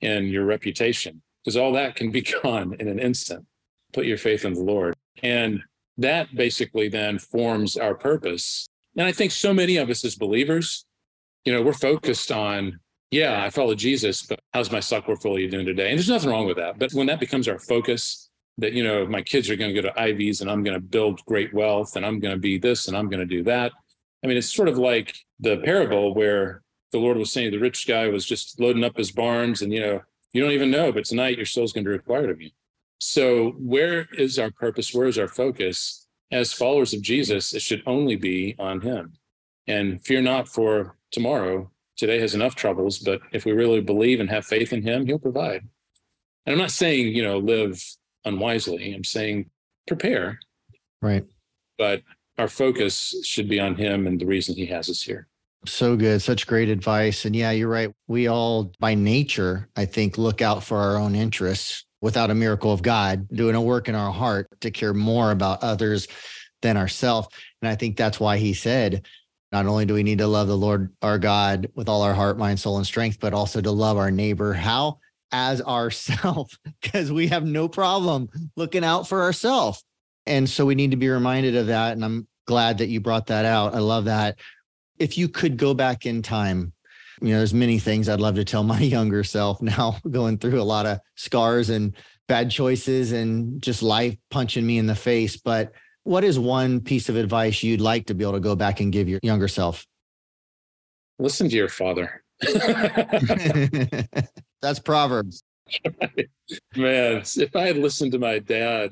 in 0.00 0.26
your 0.26 0.44
reputation, 0.44 1.22
because 1.42 1.56
all 1.56 1.72
that 1.72 1.96
can 1.96 2.10
be 2.10 2.22
gone 2.42 2.76
in 2.78 2.88
an 2.88 2.98
instant. 2.98 3.46
Put 3.92 4.06
your 4.06 4.18
faith 4.18 4.44
in 4.44 4.54
the 4.54 4.62
Lord. 4.62 4.94
And 5.22 5.62
that 5.98 6.34
basically 6.34 6.88
then 6.88 7.18
forms 7.18 7.76
our 7.76 7.94
purpose. 7.94 8.68
And 8.96 9.06
I 9.06 9.12
think 9.12 9.32
so 9.32 9.54
many 9.54 9.76
of 9.76 9.90
us 9.90 10.04
as 10.04 10.16
believers, 10.16 10.84
you 11.44 11.52
know, 11.52 11.62
we're 11.62 11.72
focused 11.72 12.32
on, 12.32 12.80
yeah, 13.10 13.44
I 13.44 13.50
follow 13.50 13.74
Jesus, 13.74 14.22
but 14.22 14.40
how's 14.52 14.72
my 14.72 14.80
stock 14.80 15.04
portfolio 15.04 15.48
doing 15.48 15.66
today? 15.66 15.90
And 15.90 15.98
there's 15.98 16.08
nothing 16.08 16.30
wrong 16.30 16.46
with 16.46 16.56
that. 16.56 16.78
But 16.78 16.92
when 16.92 17.06
that 17.06 17.20
becomes 17.20 17.48
our 17.48 17.58
focus, 17.58 18.30
that, 18.58 18.72
you 18.72 18.84
know, 18.84 19.06
my 19.06 19.22
kids 19.22 19.50
are 19.50 19.56
going 19.56 19.74
to 19.74 19.80
go 19.80 19.88
to 19.88 20.00
Ivies 20.00 20.40
and 20.40 20.50
I'm 20.50 20.62
going 20.62 20.74
to 20.74 20.80
build 20.80 21.24
great 21.26 21.52
wealth 21.52 21.96
and 21.96 22.06
I'm 22.06 22.20
going 22.20 22.34
to 22.34 22.40
be 22.40 22.58
this 22.58 22.88
and 22.88 22.96
I'm 22.96 23.08
going 23.08 23.20
to 23.20 23.26
do 23.26 23.42
that. 23.44 23.72
I 24.22 24.26
mean, 24.26 24.36
it's 24.36 24.52
sort 24.52 24.68
of 24.68 24.78
like 24.78 25.14
the 25.40 25.58
parable 25.58 26.14
where 26.14 26.62
the 26.94 27.00
Lord 27.00 27.16
was 27.16 27.32
saying 27.32 27.50
the 27.50 27.58
rich 27.58 27.88
guy 27.88 28.06
was 28.06 28.24
just 28.24 28.60
loading 28.60 28.84
up 28.84 28.96
his 28.96 29.10
barns 29.10 29.62
and, 29.62 29.72
you 29.72 29.80
know, 29.80 30.00
you 30.32 30.40
don't 30.40 30.52
even 30.52 30.70
know, 30.70 30.92
but 30.92 31.04
tonight 31.04 31.36
your 31.36 31.44
soul's 31.44 31.72
going 31.72 31.84
to 31.84 31.88
be 31.88 31.92
required 31.92 32.30
of 32.30 32.40
you. 32.40 32.50
So, 32.98 33.50
where 33.58 34.06
is 34.16 34.38
our 34.38 34.52
purpose? 34.52 34.94
Where 34.94 35.08
is 35.08 35.18
our 35.18 35.26
focus? 35.26 36.06
As 36.30 36.52
followers 36.52 36.94
of 36.94 37.02
Jesus, 37.02 37.52
it 37.52 37.62
should 37.62 37.82
only 37.84 38.14
be 38.14 38.54
on 38.60 38.80
Him. 38.80 39.14
And 39.66 40.00
fear 40.06 40.22
not 40.22 40.48
for 40.48 40.96
tomorrow. 41.10 41.68
Today 41.96 42.20
has 42.20 42.34
enough 42.34 42.54
troubles, 42.54 43.00
but 43.00 43.20
if 43.32 43.44
we 43.44 43.50
really 43.50 43.80
believe 43.80 44.20
and 44.20 44.30
have 44.30 44.46
faith 44.46 44.72
in 44.72 44.82
Him, 44.82 45.04
He'll 45.04 45.18
provide. 45.18 45.62
And 46.46 46.52
I'm 46.52 46.58
not 46.58 46.70
saying, 46.70 47.08
you 47.08 47.24
know, 47.24 47.38
live 47.38 47.82
unwisely. 48.24 48.94
I'm 48.94 49.04
saying 49.04 49.50
prepare. 49.88 50.38
Right. 51.02 51.24
But 51.76 52.02
our 52.38 52.48
focus 52.48 53.16
should 53.24 53.48
be 53.48 53.58
on 53.58 53.74
Him 53.74 54.06
and 54.06 54.20
the 54.20 54.26
reason 54.26 54.54
He 54.54 54.66
has 54.66 54.88
us 54.88 55.02
here. 55.02 55.26
So 55.66 55.96
good. 55.96 56.20
Such 56.20 56.46
great 56.46 56.68
advice. 56.68 57.24
And 57.24 57.34
yeah, 57.34 57.50
you're 57.50 57.68
right. 57.68 57.90
We 58.06 58.28
all, 58.28 58.72
by 58.80 58.94
nature, 58.94 59.68
I 59.76 59.86
think, 59.86 60.18
look 60.18 60.42
out 60.42 60.62
for 60.62 60.78
our 60.78 60.96
own 60.96 61.14
interests 61.14 61.84
without 62.00 62.30
a 62.30 62.34
miracle 62.34 62.72
of 62.72 62.82
God 62.82 63.26
doing 63.32 63.54
a 63.54 63.60
work 63.60 63.88
in 63.88 63.94
our 63.94 64.12
heart 64.12 64.48
to 64.60 64.70
care 64.70 64.92
more 64.92 65.30
about 65.30 65.62
others 65.62 66.06
than 66.60 66.76
ourselves. 66.76 67.28
And 67.62 67.68
I 67.68 67.76
think 67.76 67.96
that's 67.96 68.20
why 68.20 68.36
he 68.36 68.52
said, 68.52 69.06
not 69.52 69.66
only 69.66 69.86
do 69.86 69.94
we 69.94 70.02
need 70.02 70.18
to 70.18 70.26
love 70.26 70.48
the 70.48 70.56
Lord 70.56 70.92
our 71.00 71.18
God 71.18 71.68
with 71.74 71.88
all 71.88 72.02
our 72.02 72.12
heart, 72.12 72.36
mind, 72.36 72.58
soul, 72.60 72.76
and 72.76 72.86
strength, 72.86 73.20
but 73.20 73.32
also 73.32 73.60
to 73.60 73.70
love 73.70 73.96
our 73.96 74.10
neighbor. 74.10 74.52
How? 74.52 74.98
As 75.32 75.62
ourself, 75.62 76.58
because 76.82 77.10
we 77.10 77.28
have 77.28 77.44
no 77.44 77.68
problem 77.68 78.28
looking 78.56 78.84
out 78.84 79.08
for 79.08 79.22
ourselves. 79.22 79.82
And 80.26 80.48
so 80.48 80.66
we 80.66 80.74
need 80.74 80.90
to 80.90 80.96
be 80.96 81.08
reminded 81.08 81.56
of 81.56 81.68
that. 81.68 81.92
And 81.92 82.04
I'm 82.04 82.26
glad 82.46 82.78
that 82.78 82.88
you 82.88 83.00
brought 83.00 83.26
that 83.26 83.44
out. 83.44 83.74
I 83.74 83.78
love 83.78 84.06
that. 84.06 84.38
If 84.98 85.18
you 85.18 85.28
could 85.28 85.56
go 85.56 85.74
back 85.74 86.06
in 86.06 86.22
time 86.22 86.72
you 87.20 87.28
know, 87.28 87.38
there's 87.38 87.54
many 87.54 87.78
things 87.78 88.08
I'd 88.08 88.20
love 88.20 88.34
to 88.36 88.44
tell 88.44 88.62
my 88.62 88.80
younger 88.80 89.24
self 89.24 89.62
now, 89.62 89.96
going 90.10 90.38
through 90.38 90.60
a 90.60 90.62
lot 90.62 90.86
of 90.86 91.00
scars 91.16 91.70
and 91.70 91.96
bad 92.28 92.50
choices 92.50 93.12
and 93.12 93.62
just 93.62 93.82
life 93.82 94.16
punching 94.30 94.66
me 94.66 94.78
in 94.78 94.86
the 94.86 94.94
face. 94.94 95.36
But 95.36 95.72
what 96.04 96.24
is 96.24 96.38
one 96.38 96.80
piece 96.80 97.08
of 97.08 97.16
advice 97.16 97.62
you'd 97.62 97.80
like 97.80 98.06
to 98.06 98.14
be 98.14 98.24
able 98.24 98.34
to 98.34 98.40
go 98.40 98.56
back 98.56 98.80
and 98.80 98.92
give 98.92 99.08
your 99.08 99.20
younger 99.22 99.48
self? 99.48 99.86
Listen 101.18 101.48
to 101.48 101.56
your 101.56 101.68
father. 101.68 102.22
That's 104.60 104.80
Proverbs. 104.80 105.42
Man, 106.76 107.22
if 107.36 107.56
I 107.56 107.66
had 107.66 107.76
listened 107.78 108.12
to 108.12 108.18
my 108.18 108.38
dad, 108.38 108.90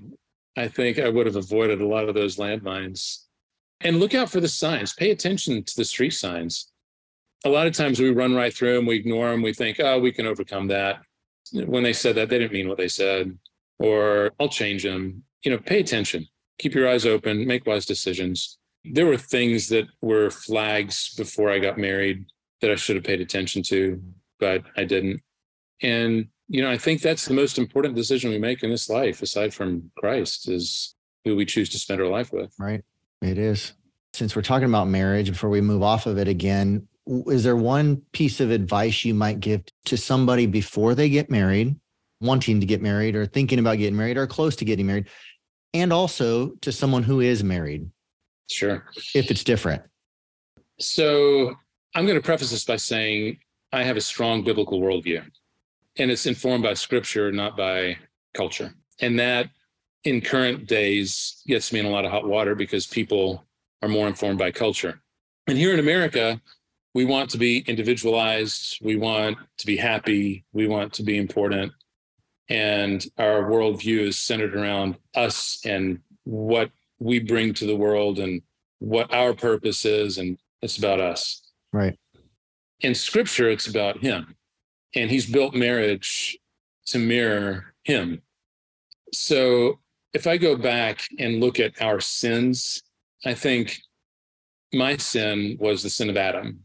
I 0.57 0.69
think 0.69 0.99
I 0.99 1.09
would 1.09 1.27
have 1.27 1.37
avoided 1.37 1.81
a 1.81 1.87
lot 1.87 2.09
of 2.09 2.15
those 2.15 2.37
landmines. 2.37 3.25
And 3.85 3.99
look 3.99 4.15
out 4.15 4.31
for 4.31 4.41
the 4.41 4.49
signs. 4.49 4.93
Pay 4.95 5.11
attention 5.11 5.63
to 5.65 5.77
the 5.77 5.85
street 5.85 6.15
signs 6.15 6.73
a 7.45 7.49
lot 7.49 7.67
of 7.67 7.73
times 7.73 8.01
we 8.01 8.11
run 8.11 8.35
right 8.35 8.55
through 8.55 8.77
them, 8.77 8.87
we 8.87 8.97
ignore 8.97 9.31
them, 9.31 9.43
we 9.43 9.53
think, 9.53 9.81
oh, 9.81 9.99
we 9.99 10.13
can 10.13 10.27
overcome 10.27 10.69
that. 10.69 11.01
When 11.53 11.83
they 11.83 11.93
said 11.93 12.15
that, 12.17 12.29
they 12.29 12.39
didn't 12.39 12.53
mean 12.53 12.69
what 12.69 12.79
they 12.79 12.89
said, 12.89 13.37
or 13.79 14.31
I'll 14.39 14.49
change 14.49 14.85
them. 14.85 15.25
You 15.45 15.51
know, 15.51 15.59
pay 15.59 15.81
attention, 15.81 16.27
keep 16.59 16.75
your 16.75 16.89
eyes 16.89 17.05
open, 17.05 17.47
make 17.47 17.67
wise 17.67 17.85
decisions. 17.85 18.59
There 18.85 19.07
were 19.07 19.17
things 19.17 19.69
that 19.69 19.87
were 20.01 20.31
flags 20.31 21.15
before 21.15 21.51
I 21.51 21.59
got 21.59 21.79
married 21.79 22.27
that 22.61 22.71
I 22.71 22.77
should 22.77 22.97
have 22.97 23.05
paid 23.05 23.21
attention 23.21 23.63
to, 23.65 24.01
but 24.39 24.63
I 24.77 24.85
didn't. 24.85 25.21
And, 25.83 26.29
you 26.49 26.63
know, 26.63 26.71
I 26.71 26.79
think 26.79 27.03
that's 27.03 27.27
the 27.27 27.35
most 27.35 27.59
important 27.59 27.97
decision 27.97 28.31
we 28.31 28.39
make 28.39 28.63
in 28.63 28.71
this 28.71 28.89
life, 28.89 29.21
aside 29.21 29.53
from 29.53 29.91
Christ, 29.99 30.49
is 30.49 30.95
who 31.25 31.35
we 31.35 31.45
choose 31.45 31.69
to 31.71 31.79
spend 31.79 32.01
our 32.01 32.09
life 32.09 32.33
with. 32.33 32.55
Right. 32.59 32.83
It 33.23 33.39
is. 33.39 33.73
Since 34.13 34.37
we're 34.37 34.43
talking 34.43 34.69
about 34.69 34.89
marriage, 34.89 35.31
before 35.31 35.49
we 35.49 35.61
move 35.61 35.83
off 35.83 36.07
of 36.07 36.19
it 36.19 36.29
again, 36.29 36.87
is 37.07 37.45
there 37.45 37.57
one 37.57 38.03
piece 38.13 38.41
of 38.41 38.51
advice 38.51 39.05
you 39.05 39.15
might 39.15 39.41
give 39.41 39.63
to 39.87 39.97
somebody 39.97 40.47
before 40.47 40.95
they 40.95 41.09
get 41.09 41.31
married, 41.31 41.77
wanting 42.21 42.61
to 42.61 42.67
get 42.67 42.83
married 42.83 43.17
or 43.17 43.27
thinking 43.27 43.59
about 43.59 43.79
getting 43.79 43.97
married 43.97 44.17
or 44.17 44.27
close 44.27 44.57
to 44.57 44.65
getting 44.65 44.87
married, 44.87 45.09
and 45.73 45.93
also 45.93 46.51
to 46.61 46.71
someone 46.71 47.03
who 47.03 47.21
is 47.21 47.43
married? 47.43 47.89
Sure. 48.51 48.85
If 49.15 49.31
it's 49.31 49.45
different. 49.45 49.83
So 50.79 51.55
I'm 51.95 52.05
going 52.05 52.19
to 52.19 52.25
preface 52.25 52.51
this 52.51 52.65
by 52.65 52.77
saying 52.77 53.39
I 53.73 53.83
have 53.85 53.97
a 53.97 54.01
strong 54.01 54.45
biblical 54.45 54.81
worldview, 54.81 55.25
and 55.97 56.11
it's 56.11 56.27
informed 56.27 56.65
by 56.65 56.75
scripture, 56.75 57.33
not 57.33 57.57
by 57.57 57.97
culture. 58.35 58.75
And 59.01 59.19
that 59.19 59.49
in 60.05 60.21
current 60.21 60.67
days 60.67 61.43
gets 61.47 61.73
me 61.73 61.81
in 61.81 61.87
a 61.87 61.91
lot 61.91 62.05
of 62.05 62.11
hot 62.11 62.27
water 62.27 62.55
because 62.55 62.87
people 62.87 63.45
are 63.83 63.89
more 63.89 64.09
informed 64.09 64.39
by 64.39 64.51
culture. 64.51 65.01
And 65.47 65.59
here 65.59 65.73
in 65.73 65.81
America, 65.81 66.41
we 66.95 67.05
want 67.05 67.31
to 67.31 67.39
be 67.39 67.59
individualized. 67.67 68.79
We 68.83 68.97
want 68.97 69.39
to 69.59 69.67
be 69.67 69.77
happy. 69.77 70.45
We 70.53 70.67
want 70.67 70.93
to 70.95 71.03
be 71.03 71.17
important. 71.17 71.73
And 72.49 73.05
our 73.19 73.45
worldview 73.45 74.01
is 74.09 74.19
centered 74.19 74.55
around 74.55 74.97
us 75.15 75.61
and 75.65 76.01
what 76.25 76.71
we 76.99 77.19
bring 77.19 77.55
to 77.55 77.67
the 77.67 77.77
world 77.77 78.19
and 78.19 78.43
what 78.79 79.13
our 79.13 79.33
purpose 79.33 79.85
is. 79.85 80.19
And 80.19 80.39
it's 80.61 80.79
about 80.79 81.01
us. 81.01 81.43
Right. 81.73 81.99
In 82.81 82.95
scripture, 82.95 83.49
it's 83.49 83.67
about 83.67 83.99
him. 83.99 84.37
And 84.95 85.11
he's 85.11 85.27
built 85.27 85.55
marriage 85.55 86.37
to 86.87 86.99
mirror 86.99 87.75
him. 87.85 88.21
So 89.13 89.79
if 90.13 90.27
I 90.27 90.37
go 90.37 90.57
back 90.57 91.07
and 91.19 91.41
look 91.41 91.59
at 91.61 91.81
our 91.81 92.01
sins, 92.01 92.83
I 93.25 93.35
think 93.35 93.81
my 94.73 94.97
sin 94.97 95.57
was 95.61 95.83
the 95.83 95.91
sin 95.91 96.11
of 96.11 96.17
Adam 96.17 96.61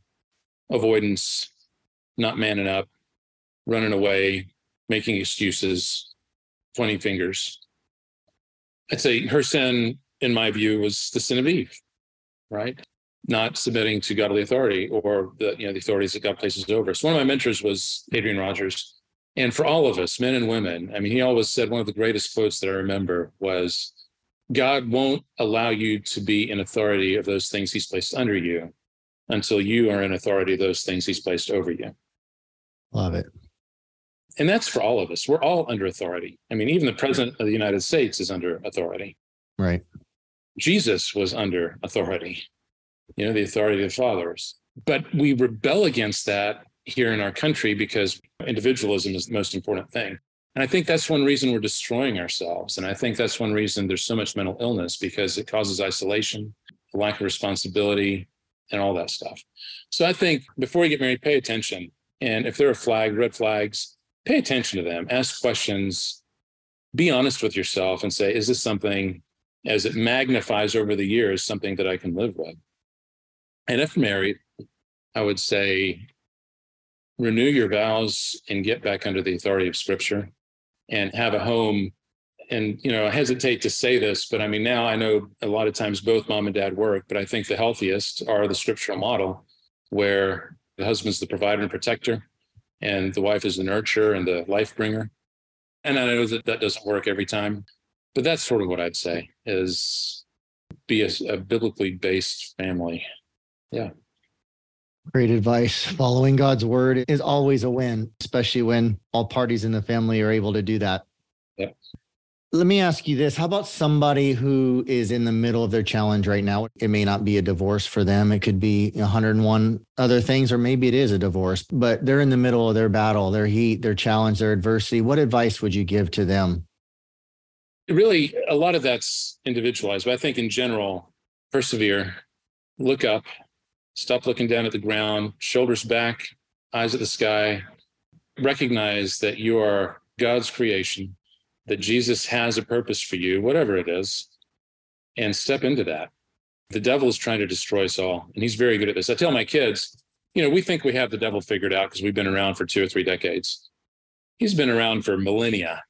avoidance, 0.69 1.49
not 2.17 2.37
manning 2.37 2.67
up, 2.67 2.89
running 3.65 3.93
away, 3.93 4.47
making 4.89 5.15
excuses, 5.15 6.13
pointing 6.75 6.99
fingers. 6.99 7.59
I'd 8.91 8.99
say 8.99 9.25
her 9.27 9.43
sin, 9.43 9.99
in 10.19 10.33
my 10.33 10.51
view, 10.51 10.81
was 10.81 11.09
the 11.11 11.21
sin 11.21 11.37
of 11.37 11.47
Eve, 11.47 11.71
right? 12.49 12.77
not 13.27 13.57
submitting 13.57 13.99
to 13.99 14.15
godly 14.15 14.41
authority 14.41 14.87
or 14.87 15.33
the 15.37 15.55
you 15.59 15.67
know 15.67 15.73
the 15.73 15.79
authorities 15.79 16.13
that 16.13 16.23
God 16.23 16.37
places 16.37 16.69
over. 16.69 16.93
So 16.93 17.07
one 17.07 17.15
of 17.15 17.19
my 17.19 17.25
mentors 17.25 17.61
was 17.61 18.05
Adrian 18.13 18.37
Rogers. 18.37 18.96
And 19.37 19.53
for 19.53 19.65
all 19.65 19.85
of 19.85 19.99
us, 19.99 20.19
men 20.19 20.33
and 20.33 20.47
women, 20.47 20.91
I 20.95 20.99
mean, 20.99 21.11
he 21.11 21.21
always 21.21 21.47
said 21.47 21.69
one 21.69 21.79
of 21.79 21.85
the 21.85 21.93
greatest 21.93 22.33
quotes 22.33 22.59
that 22.59 22.67
I 22.69 22.73
remember 22.73 23.31
was 23.39 23.93
God 24.51 24.89
won't 24.89 25.23
allow 25.37 25.69
you 25.69 25.99
to 25.99 26.21
be 26.21 26.49
in 26.49 26.59
authority 26.59 27.15
of 27.15 27.25
those 27.25 27.47
things 27.47 27.71
he's 27.71 27.85
placed 27.85 28.15
under 28.15 28.35
you 28.35 28.73
until 29.29 29.61
you 29.61 29.91
are 29.91 30.01
in 30.01 30.13
authority 30.13 30.53
of 30.53 30.59
those 30.59 30.81
things 30.81 31.05
he's 31.05 31.19
placed 31.19 31.51
over 31.51 31.69
you. 31.69 31.95
Love 32.91 33.13
it. 33.13 33.27
And 34.39 34.49
that's 34.49 34.67
for 34.67 34.81
all 34.81 34.99
of 34.99 35.11
us. 35.11 35.27
We're 35.27 35.43
all 35.43 35.69
under 35.69 35.85
authority. 35.85 36.39
I 36.51 36.55
mean, 36.55 36.69
even 36.69 36.87
the 36.87 36.93
president 36.93 37.35
of 37.39 37.45
the 37.45 37.51
United 37.51 37.83
States 37.83 38.19
is 38.19 38.31
under 38.31 38.59
authority. 38.65 39.17
Right. 39.59 39.83
Jesus 40.57 41.13
was 41.13 41.35
under 41.35 41.77
authority, 41.83 42.43
you 43.15 43.27
know, 43.27 43.33
the 43.33 43.43
authority 43.43 43.83
of 43.83 43.89
the 43.89 43.95
fathers. 43.95 44.55
But 44.85 45.13
we 45.13 45.33
rebel 45.33 45.85
against 45.85 46.25
that 46.25 46.63
here 46.87 47.11
in 47.13 47.19
our 47.19 47.31
country 47.31 47.73
because 47.73 48.21
individualism 48.45 49.13
is 49.13 49.25
the 49.25 49.33
most 49.33 49.53
important 49.53 49.91
thing. 49.91 50.17
And 50.55 50.63
I 50.63 50.67
think 50.67 50.87
that's 50.87 51.09
one 51.09 51.25
reason 51.25 51.51
we're 51.51 51.59
destroying 51.59 52.17
ourselves. 52.17 52.77
And 52.77 52.87
I 52.87 52.93
think 52.93 53.17
that's 53.17 53.39
one 53.39 53.53
reason 53.53 53.87
there's 53.87 54.05
so 54.05 54.15
much 54.15 54.35
mental 54.35 54.57
illness 54.59 54.97
because 54.97 55.37
it 55.37 55.47
causes 55.47 55.81
isolation, 55.81 56.55
lack 56.93 57.15
of 57.15 57.21
responsibility, 57.21 58.27
and 58.71 58.81
all 58.81 58.93
that 58.95 59.09
stuff. 59.09 59.43
So 59.89 60.05
I 60.05 60.13
think 60.13 60.45
before 60.57 60.83
you 60.83 60.89
get 60.89 61.01
married, 61.01 61.21
pay 61.21 61.35
attention. 61.35 61.91
And 62.21 62.47
if 62.47 62.57
there 62.57 62.69
are 62.69 62.73
flags, 62.73 63.15
red 63.15 63.35
flags, 63.35 63.97
pay 64.25 64.37
attention 64.37 64.83
to 64.83 64.89
them, 64.89 65.07
ask 65.09 65.41
questions, 65.41 66.23
be 66.95 67.11
honest 67.11 67.43
with 67.43 67.55
yourself 67.55 68.03
and 68.03 68.11
say, 68.11 68.33
is 68.33 68.47
this 68.47 68.61
something 68.61 69.21
as 69.65 69.85
it 69.85 69.95
magnifies 69.95 70.75
over 70.75 70.95
the 70.95 71.05
years, 71.05 71.43
something 71.43 71.75
that 71.75 71.87
I 71.87 71.97
can 71.97 72.15
live 72.15 72.35
with? 72.37 72.55
And 73.67 73.81
if 73.81 73.97
married, 73.97 74.37
I 75.13 75.21
would 75.21 75.39
say 75.39 76.07
renew 77.17 77.43
your 77.43 77.69
vows 77.69 78.39
and 78.49 78.63
get 78.63 78.83
back 78.83 79.07
under 79.07 79.21
the 79.21 79.35
authority 79.35 79.67
of 79.67 79.75
scripture 79.75 80.29
and 80.89 81.13
have 81.13 81.33
a 81.33 81.39
home. 81.39 81.91
And 82.49 82.79
you 82.81 82.93
know 82.93 83.05
i 83.05 83.09
hesitate 83.09 83.61
to 83.63 83.69
say 83.69 83.99
this 83.99 84.27
but 84.29 84.39
i 84.39 84.47
mean 84.47 84.63
now 84.63 84.85
i 84.85 84.95
know 84.95 85.27
a 85.41 85.47
lot 85.47 85.67
of 85.67 85.73
times 85.73 85.99
both 85.99 86.29
mom 86.29 86.47
and 86.47 86.55
dad 86.55 86.77
work 86.77 87.03
but 87.09 87.17
i 87.17 87.25
think 87.25 87.45
the 87.45 87.57
healthiest 87.57 88.23
are 88.25 88.47
the 88.47 88.55
scriptural 88.55 88.97
model 88.97 89.43
where 89.89 90.55
the 90.77 90.85
husband's 90.85 91.19
the 91.19 91.27
provider 91.27 91.61
and 91.61 91.69
protector 91.69 92.23
and 92.79 93.13
the 93.13 93.19
wife 93.19 93.43
is 93.43 93.57
the 93.57 93.63
nurturer 93.63 94.15
and 94.15 94.25
the 94.25 94.45
life 94.47 94.77
bringer. 94.77 95.11
And 95.83 95.99
i 95.99 96.05
know 96.05 96.25
that 96.25 96.45
that 96.45 96.61
doesn't 96.61 96.85
work 96.85 97.05
every 97.05 97.25
time 97.25 97.65
but 98.15 98.23
that's 98.23 98.43
sort 98.43 98.61
of 98.61 98.69
what 98.69 98.79
i'd 98.79 98.95
say 98.95 99.29
is 99.45 100.23
be 100.87 101.01
a, 101.01 101.09
a 101.27 101.37
biblically 101.37 101.91
based 101.91 102.55
family. 102.57 103.05
Yeah 103.71 103.89
Great 105.13 105.29
advice. 105.29 105.85
Following 105.85 106.35
God's 106.35 106.65
word 106.65 107.05
is 107.07 107.21
always 107.21 107.63
a 107.63 107.69
win, 107.69 108.11
especially 108.19 108.61
when 108.61 108.99
all 109.13 109.25
parties 109.25 109.63
in 109.63 109.71
the 109.71 109.81
family 109.81 110.21
are 110.21 110.31
able 110.31 110.53
to 110.53 110.61
do 110.61 110.79
that. 110.79 111.05
Yeah. 111.57 111.69
Let 112.51 112.67
me 112.67 112.79
ask 112.81 113.07
you 113.07 113.15
this. 113.15 113.35
How 113.35 113.45
about 113.45 113.67
somebody 113.67 114.33
who 114.33 114.83
is 114.87 115.11
in 115.11 115.25
the 115.25 115.31
middle 115.31 115.63
of 115.63 115.71
their 115.71 115.83
challenge 115.83 116.27
right 116.27 116.43
now? 116.43 116.67
It 116.75 116.89
may 116.89 117.03
not 117.03 117.25
be 117.25 117.37
a 117.37 117.41
divorce 117.41 117.85
for 117.85 118.03
them. 118.03 118.31
It 118.31 118.41
could 118.41 118.59
be 118.59 118.91
101 118.91 119.85
other 119.97 120.21
things, 120.21 120.51
or 120.51 120.57
maybe 120.57 120.87
it 120.87 120.93
is 120.93 121.11
a 121.11 121.19
divorce, 121.19 121.63
but 121.63 122.05
they're 122.05 122.21
in 122.21 122.29
the 122.29 122.37
middle 122.37 122.69
of 122.69 122.75
their 122.75 122.89
battle, 122.89 123.31
their 123.31 123.47
heat, 123.47 123.81
their 123.81 123.95
challenge, 123.95 124.39
their 124.39 124.53
adversity. 124.53 125.01
What 125.01 125.19
advice 125.19 125.61
would 125.61 125.75
you 125.75 125.83
give 125.83 126.11
to 126.11 126.25
them? 126.25 126.65
Really, 127.89 128.35
a 128.49 128.55
lot 128.55 128.75
of 128.75 128.81
that's 128.81 129.39
individualized, 129.45 130.05
but 130.05 130.13
I 130.13 130.17
think 130.17 130.37
in 130.37 130.49
general, 130.49 131.13
persevere, 131.51 132.15
look 132.77 133.03
up, 133.03 133.23
Stop 133.97 134.27
looking 134.27 134.45
down 134.45 134.67
at 134.67 134.71
the 134.71 134.77
ground, 134.77 135.33
shoulders 135.39 135.83
back, 135.83 136.27
eyes 136.71 136.93
at 136.93 136.99
the 136.99 137.05
sky. 137.07 137.63
Recognize 138.39 139.17
that 139.17 139.39
you 139.39 139.57
are 139.57 140.03
God's 140.19 140.51
creation, 140.51 141.15
that 141.65 141.79
Jesus 141.79 142.27
has 142.27 142.59
a 142.59 142.61
purpose 142.61 143.01
for 143.01 143.15
you, 143.15 143.41
whatever 143.41 143.75
it 143.75 143.89
is, 143.89 144.29
and 145.17 145.35
step 145.35 145.63
into 145.63 145.83
that. 145.85 146.11
The 146.69 146.79
devil 146.79 147.07
is 147.07 147.17
trying 147.17 147.39
to 147.39 147.47
destroy 147.47 147.85
us 147.85 147.97
all, 147.97 148.27
and 148.35 148.43
he's 148.43 148.53
very 148.53 148.77
good 148.77 148.87
at 148.87 148.93
this. 148.93 149.09
I 149.09 149.15
tell 149.15 149.31
my 149.31 149.43
kids, 149.43 149.97
you 150.35 150.43
know, 150.43 150.49
we 150.51 150.61
think 150.61 150.83
we 150.83 150.93
have 150.93 151.09
the 151.09 151.17
devil 151.17 151.41
figured 151.41 151.73
out 151.73 151.89
because 151.89 152.03
we've 152.03 152.13
been 152.13 152.27
around 152.27 152.53
for 152.53 152.67
two 152.67 152.83
or 152.83 152.87
three 152.87 153.03
decades. 153.03 153.67
He's 154.37 154.53
been 154.53 154.69
around 154.69 155.05
for 155.05 155.17
millennia. 155.17 155.83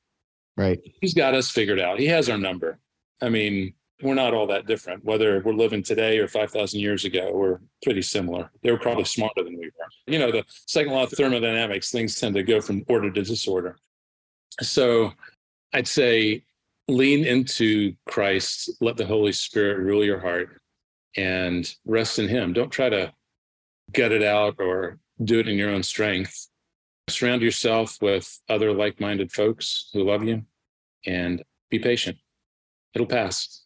Right. 0.56 0.80
He's 1.02 1.14
got 1.14 1.36
us 1.36 1.52
figured 1.52 1.82
out. 1.82 2.00
He 2.00 2.08
has 2.08 2.30
our 2.30 2.38
number. 2.38 2.80
I 3.22 3.28
mean, 3.28 3.74
we're 4.02 4.14
not 4.14 4.34
all 4.34 4.48
that 4.48 4.68
different. 4.68 5.04
Whether 5.04 5.42
we're 5.44 5.54
living 5.54 5.82
today 5.82 6.20
or 6.20 6.28
5,000 6.28 6.80
years 6.80 7.06
ago, 7.06 7.32
we're 7.34 7.60
pretty 7.84 8.02
similar. 8.02 8.52
They 8.62 8.72
were 8.72 8.78
probably 8.78 9.06
smarter 9.06 9.44
than 9.44 9.58
we 9.58 9.66
were. 9.66 10.12
You 10.14 10.20
know, 10.20 10.32
the 10.32 10.44
second 10.68 10.94
law 10.94 11.04
of 11.04 11.12
thermodynamics, 11.12 11.92
things 11.92 12.20
tend 12.20 12.36
to 12.36 12.44
go 12.44 12.62
from 12.62 12.84
order 12.88 13.12
to 13.12 13.24
disorder. 13.24 13.78
So 14.62 15.14
I'd 15.74 15.88
say 15.88 16.44
lean 16.88 17.26
into 17.26 17.96
Christ, 18.08 18.72
let 18.82 18.98
the 18.98 19.06
Holy 19.06 19.32
Spirit 19.32 19.80
rule 19.80 20.04
your 20.04 20.20
heart 20.20 20.62
and 21.16 21.70
rest 21.86 22.20
in 22.20 22.28
Him. 22.28 22.54
Don't 22.54 22.72
try 22.72 22.90
to 22.90 23.12
gut 23.94 24.12
it 24.12 24.24
out 24.24 24.56
or 24.60 25.00
do 25.24 25.40
it 25.40 25.48
in 25.48 25.58
your 25.58 25.72
own 25.72 25.84
strength. 25.84 26.48
Surround 27.10 27.42
yourself 27.42 27.98
with 28.02 28.40
other 28.50 28.74
like 28.74 29.00
minded 29.00 29.32
folks 29.32 29.90
who 29.94 30.04
love 30.04 30.24
you 30.24 30.44
and 31.06 31.44
be 31.70 31.80
patient. 31.80 32.18
It'll 32.94 33.08
pass. 33.08 33.64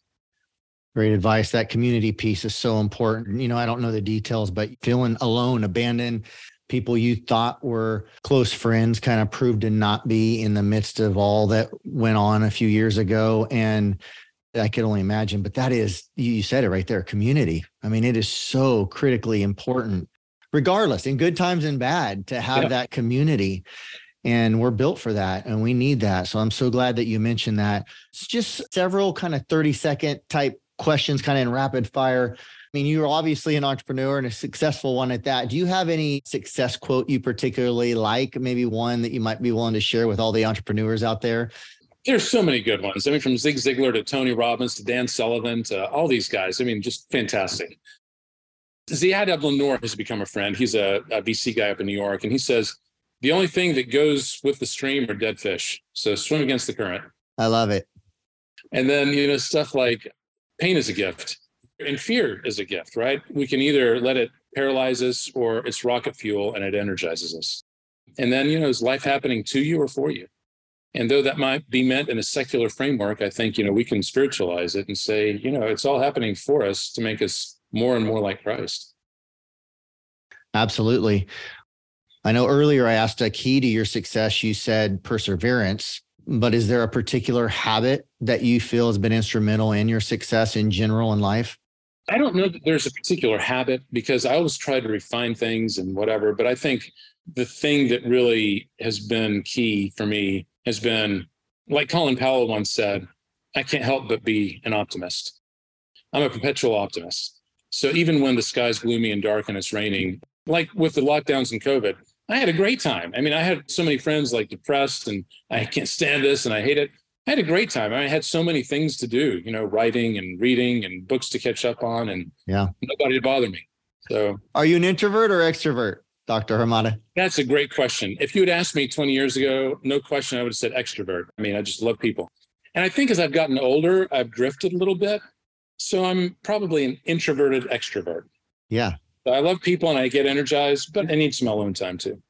Great 0.94 1.12
advice. 1.12 1.50
That 1.50 1.70
community 1.70 2.12
piece 2.12 2.44
is 2.44 2.54
so 2.54 2.78
important. 2.78 3.40
You 3.40 3.48
know, 3.48 3.56
I 3.56 3.64
don't 3.64 3.80
know 3.80 3.92
the 3.92 4.00
details, 4.00 4.50
but 4.50 4.70
feeling 4.82 5.16
alone, 5.20 5.64
abandoned, 5.64 6.26
people 6.68 6.98
you 6.98 7.16
thought 7.16 7.64
were 7.64 8.06
close 8.22 8.52
friends 8.52 9.00
kind 9.00 9.20
of 9.20 9.30
proved 9.30 9.62
to 9.62 9.70
not 9.70 10.06
be 10.06 10.42
in 10.42 10.54
the 10.54 10.62
midst 10.62 11.00
of 11.00 11.16
all 11.16 11.46
that 11.46 11.70
went 11.84 12.16
on 12.16 12.42
a 12.42 12.50
few 12.50 12.68
years 12.68 12.98
ago. 12.98 13.46
And 13.50 14.02
I 14.54 14.68
could 14.68 14.84
only 14.84 15.00
imagine, 15.00 15.42
but 15.42 15.54
that 15.54 15.72
is, 15.72 16.04
you 16.16 16.42
said 16.42 16.64
it 16.64 16.68
right 16.70 16.86
there 16.86 17.02
community. 17.02 17.64
I 17.82 17.88
mean, 17.88 18.04
it 18.04 18.16
is 18.16 18.28
so 18.28 18.84
critically 18.86 19.42
important, 19.42 20.10
regardless, 20.52 21.06
in 21.06 21.16
good 21.16 21.38
times 21.38 21.64
and 21.64 21.78
bad, 21.78 22.26
to 22.28 22.40
have 22.40 22.64
yeah. 22.64 22.68
that 22.68 22.90
community 22.90 23.64
and 24.24 24.60
we're 24.60 24.70
built 24.70 24.98
for 24.98 25.12
that 25.12 25.46
and 25.46 25.60
we 25.60 25.74
need 25.74 25.98
that 25.98 26.28
so 26.28 26.38
i'm 26.38 26.50
so 26.50 26.70
glad 26.70 26.94
that 26.94 27.06
you 27.06 27.18
mentioned 27.18 27.58
that 27.58 27.86
it's 28.12 28.26
just 28.26 28.72
several 28.72 29.12
kind 29.12 29.34
of 29.34 29.44
30 29.48 29.72
second 29.72 30.20
type 30.28 30.61
questions 30.82 31.22
kind 31.22 31.38
of 31.38 31.42
in 31.42 31.52
rapid 31.52 31.88
fire. 31.88 32.36
I 32.38 32.78
mean, 32.78 32.86
you're 32.86 33.06
obviously 33.06 33.56
an 33.56 33.64
entrepreneur 33.64 34.18
and 34.18 34.26
a 34.26 34.30
successful 34.30 34.96
one 34.96 35.12
at 35.12 35.24
that. 35.24 35.50
Do 35.50 35.56
you 35.56 35.66
have 35.66 35.88
any 35.88 36.22
success 36.24 36.76
quote 36.76 37.08
you 37.08 37.20
particularly 37.20 37.94
like? 37.94 38.38
Maybe 38.38 38.64
one 38.64 39.02
that 39.02 39.12
you 39.12 39.20
might 39.20 39.42
be 39.42 39.52
willing 39.52 39.74
to 39.74 39.80
share 39.80 40.08
with 40.08 40.18
all 40.18 40.32
the 40.32 40.46
entrepreneurs 40.46 41.02
out 41.02 41.20
there? 41.20 41.50
There's 42.06 42.28
so 42.28 42.42
many 42.42 42.60
good 42.60 42.80
ones. 42.80 43.06
I 43.06 43.10
mean, 43.10 43.20
from 43.20 43.36
Zig 43.36 43.56
Ziglar 43.56 43.92
to 43.92 44.02
Tony 44.02 44.32
Robbins 44.32 44.74
to 44.76 44.84
Dan 44.84 45.06
Sullivan 45.06 45.62
to 45.64 45.86
all 45.90 46.08
these 46.08 46.28
guys. 46.28 46.60
I 46.60 46.64
mean, 46.64 46.82
just 46.82 47.10
fantastic. 47.12 47.78
Ziad 48.90 49.28
Abdelnour 49.28 49.80
has 49.82 49.94
become 49.94 50.22
a 50.22 50.26
friend. 50.26 50.56
He's 50.56 50.74
a, 50.74 50.96
a 51.10 51.22
VC 51.22 51.54
guy 51.54 51.70
up 51.70 51.80
in 51.80 51.86
New 51.86 51.96
York, 51.96 52.24
and 52.24 52.32
he 52.32 52.38
says 52.38 52.76
the 53.20 53.32
only 53.32 53.46
thing 53.46 53.74
that 53.76 53.92
goes 53.92 54.40
with 54.42 54.58
the 54.58 54.66
stream 54.66 55.08
are 55.08 55.14
dead 55.14 55.38
fish. 55.38 55.80
So 55.92 56.14
swim 56.14 56.42
against 56.42 56.66
the 56.66 56.74
current. 56.74 57.04
I 57.38 57.46
love 57.46 57.70
it. 57.70 57.86
And 58.72 58.88
then 58.88 59.08
you 59.08 59.28
know 59.28 59.36
stuff 59.36 59.74
like 59.74 60.10
pain 60.62 60.76
is 60.76 60.88
a 60.88 60.92
gift 60.92 61.38
and 61.84 61.98
fear 61.98 62.40
is 62.44 62.60
a 62.60 62.64
gift, 62.64 62.94
right? 62.94 63.20
We 63.28 63.48
can 63.48 63.60
either 63.60 63.98
let 64.00 64.16
it 64.16 64.30
paralyze 64.54 65.02
us 65.02 65.28
or 65.34 65.66
it's 65.66 65.84
rocket 65.84 66.14
fuel 66.14 66.54
and 66.54 66.62
it 66.62 66.72
energizes 66.72 67.34
us. 67.34 67.64
And 68.16 68.32
then, 68.32 68.48
you 68.48 68.60
know, 68.60 68.68
is 68.68 68.80
life 68.80 69.02
happening 69.02 69.42
to 69.44 69.60
you 69.60 69.82
or 69.82 69.88
for 69.88 70.12
you? 70.12 70.28
And 70.94 71.10
though 71.10 71.22
that 71.22 71.36
might 71.36 71.68
be 71.68 71.82
meant 71.82 72.10
in 72.10 72.18
a 72.18 72.22
secular 72.22 72.68
framework, 72.68 73.22
I 73.22 73.28
think, 73.28 73.58
you 73.58 73.64
know, 73.64 73.72
we 73.72 73.84
can 73.84 74.04
spiritualize 74.04 74.76
it 74.76 74.86
and 74.86 74.96
say, 74.96 75.32
you 75.32 75.50
know, 75.50 75.62
it's 75.62 75.84
all 75.84 75.98
happening 75.98 76.36
for 76.36 76.64
us 76.64 76.92
to 76.92 77.00
make 77.00 77.22
us 77.22 77.58
more 77.72 77.96
and 77.96 78.06
more 78.06 78.20
like 78.20 78.44
Christ. 78.44 78.94
Absolutely. 80.54 81.26
I 82.22 82.30
know 82.30 82.46
earlier 82.46 82.86
I 82.86 82.92
asked 82.92 83.20
a 83.20 83.30
key 83.30 83.58
to 83.58 83.66
your 83.66 83.86
success. 83.86 84.44
You 84.44 84.54
said 84.54 85.02
perseverance 85.02 86.02
but 86.26 86.54
is 86.54 86.68
there 86.68 86.82
a 86.82 86.88
particular 86.88 87.48
habit 87.48 88.06
that 88.20 88.42
you 88.42 88.60
feel 88.60 88.86
has 88.86 88.98
been 88.98 89.12
instrumental 89.12 89.72
in 89.72 89.88
your 89.88 90.00
success 90.00 90.56
in 90.56 90.70
general 90.70 91.12
in 91.12 91.20
life? 91.20 91.58
I 92.08 92.18
don't 92.18 92.34
know 92.34 92.48
that 92.48 92.64
there's 92.64 92.86
a 92.86 92.92
particular 92.92 93.38
habit 93.38 93.82
because 93.92 94.26
I 94.26 94.34
always 94.34 94.56
try 94.56 94.80
to 94.80 94.88
refine 94.88 95.34
things 95.34 95.78
and 95.78 95.94
whatever. 95.94 96.34
But 96.34 96.46
I 96.46 96.54
think 96.54 96.90
the 97.34 97.44
thing 97.44 97.88
that 97.88 98.04
really 98.04 98.68
has 98.80 98.98
been 98.98 99.42
key 99.42 99.92
for 99.96 100.06
me 100.06 100.46
has 100.66 100.80
been, 100.80 101.26
like 101.68 101.88
Colin 101.88 102.16
Powell 102.16 102.48
once 102.48 102.70
said, 102.70 103.06
I 103.54 103.62
can't 103.62 103.84
help 103.84 104.08
but 104.08 104.24
be 104.24 104.60
an 104.64 104.72
optimist. 104.72 105.40
I'm 106.12 106.22
a 106.22 106.30
perpetual 106.30 106.74
optimist. 106.74 107.40
So 107.70 107.88
even 107.88 108.20
when 108.20 108.36
the 108.36 108.42
sky's 108.42 108.78
gloomy 108.78 109.12
and 109.12 109.22
dark 109.22 109.48
and 109.48 109.56
it's 109.56 109.72
raining, 109.72 110.20
like 110.46 110.68
with 110.74 110.94
the 110.94 111.00
lockdowns 111.00 111.52
and 111.52 111.62
COVID, 111.62 111.94
I 112.32 112.36
had 112.36 112.48
a 112.48 112.52
great 112.52 112.80
time. 112.80 113.12
I 113.14 113.20
mean, 113.20 113.34
I 113.34 113.42
had 113.42 113.70
so 113.70 113.84
many 113.84 113.98
friends 113.98 114.32
like 114.32 114.48
depressed 114.48 115.06
and 115.06 115.24
I 115.50 115.66
can't 115.66 115.88
stand 115.88 116.24
this 116.24 116.46
and 116.46 116.54
I 116.54 116.62
hate 116.62 116.78
it. 116.78 116.90
I 117.26 117.30
had 117.30 117.38
a 117.38 117.42
great 117.42 117.68
time. 117.68 117.92
I 117.92 118.08
had 118.08 118.24
so 118.24 118.42
many 118.42 118.62
things 118.62 118.96
to 118.96 119.06
do, 119.06 119.40
you 119.44 119.52
know, 119.52 119.64
writing 119.64 120.16
and 120.16 120.40
reading 120.40 120.84
and 120.86 121.06
books 121.06 121.28
to 121.28 121.38
catch 121.38 121.64
up 121.64 121.84
on, 121.84 122.08
and 122.08 122.32
yeah, 122.46 122.68
nobody 122.80 123.14
to 123.16 123.22
bother 123.22 123.48
me. 123.48 123.60
So, 124.10 124.40
are 124.56 124.64
you 124.64 124.74
an 124.74 124.82
introvert 124.82 125.30
or 125.30 125.40
extrovert, 125.40 125.98
Dr. 126.26 126.58
Hamada? 126.58 126.98
That's 127.14 127.38
a 127.38 127.44
great 127.44 127.72
question. 127.72 128.16
If 128.18 128.34
you 128.34 128.42
had 128.42 128.48
asked 128.48 128.74
me 128.74 128.88
20 128.88 129.12
years 129.12 129.36
ago, 129.36 129.78
no 129.84 130.00
question, 130.00 130.38
I 130.38 130.42
would 130.42 130.50
have 130.50 130.56
said 130.56 130.72
extrovert. 130.72 131.26
I 131.38 131.42
mean, 131.42 131.54
I 131.54 131.62
just 131.62 131.80
love 131.80 132.00
people. 132.00 132.28
And 132.74 132.84
I 132.84 132.88
think 132.88 133.12
as 133.12 133.20
I've 133.20 133.32
gotten 133.32 133.56
older, 133.56 134.08
I've 134.10 134.32
drifted 134.32 134.72
a 134.72 134.76
little 134.76 134.96
bit. 134.96 135.22
So 135.76 136.04
I'm 136.04 136.36
probably 136.42 136.84
an 136.86 136.98
introverted 137.04 137.64
extrovert. 137.64 138.24
Yeah. 138.68 138.94
I 139.26 139.40
love 139.40 139.60
people 139.60 139.90
and 139.90 139.98
I 139.98 140.08
get 140.08 140.26
energized, 140.26 140.92
but 140.92 141.10
I 141.10 141.14
need 141.14 141.34
some 141.34 141.48
alone 141.48 141.74
time 141.74 141.98
too. 141.98 142.20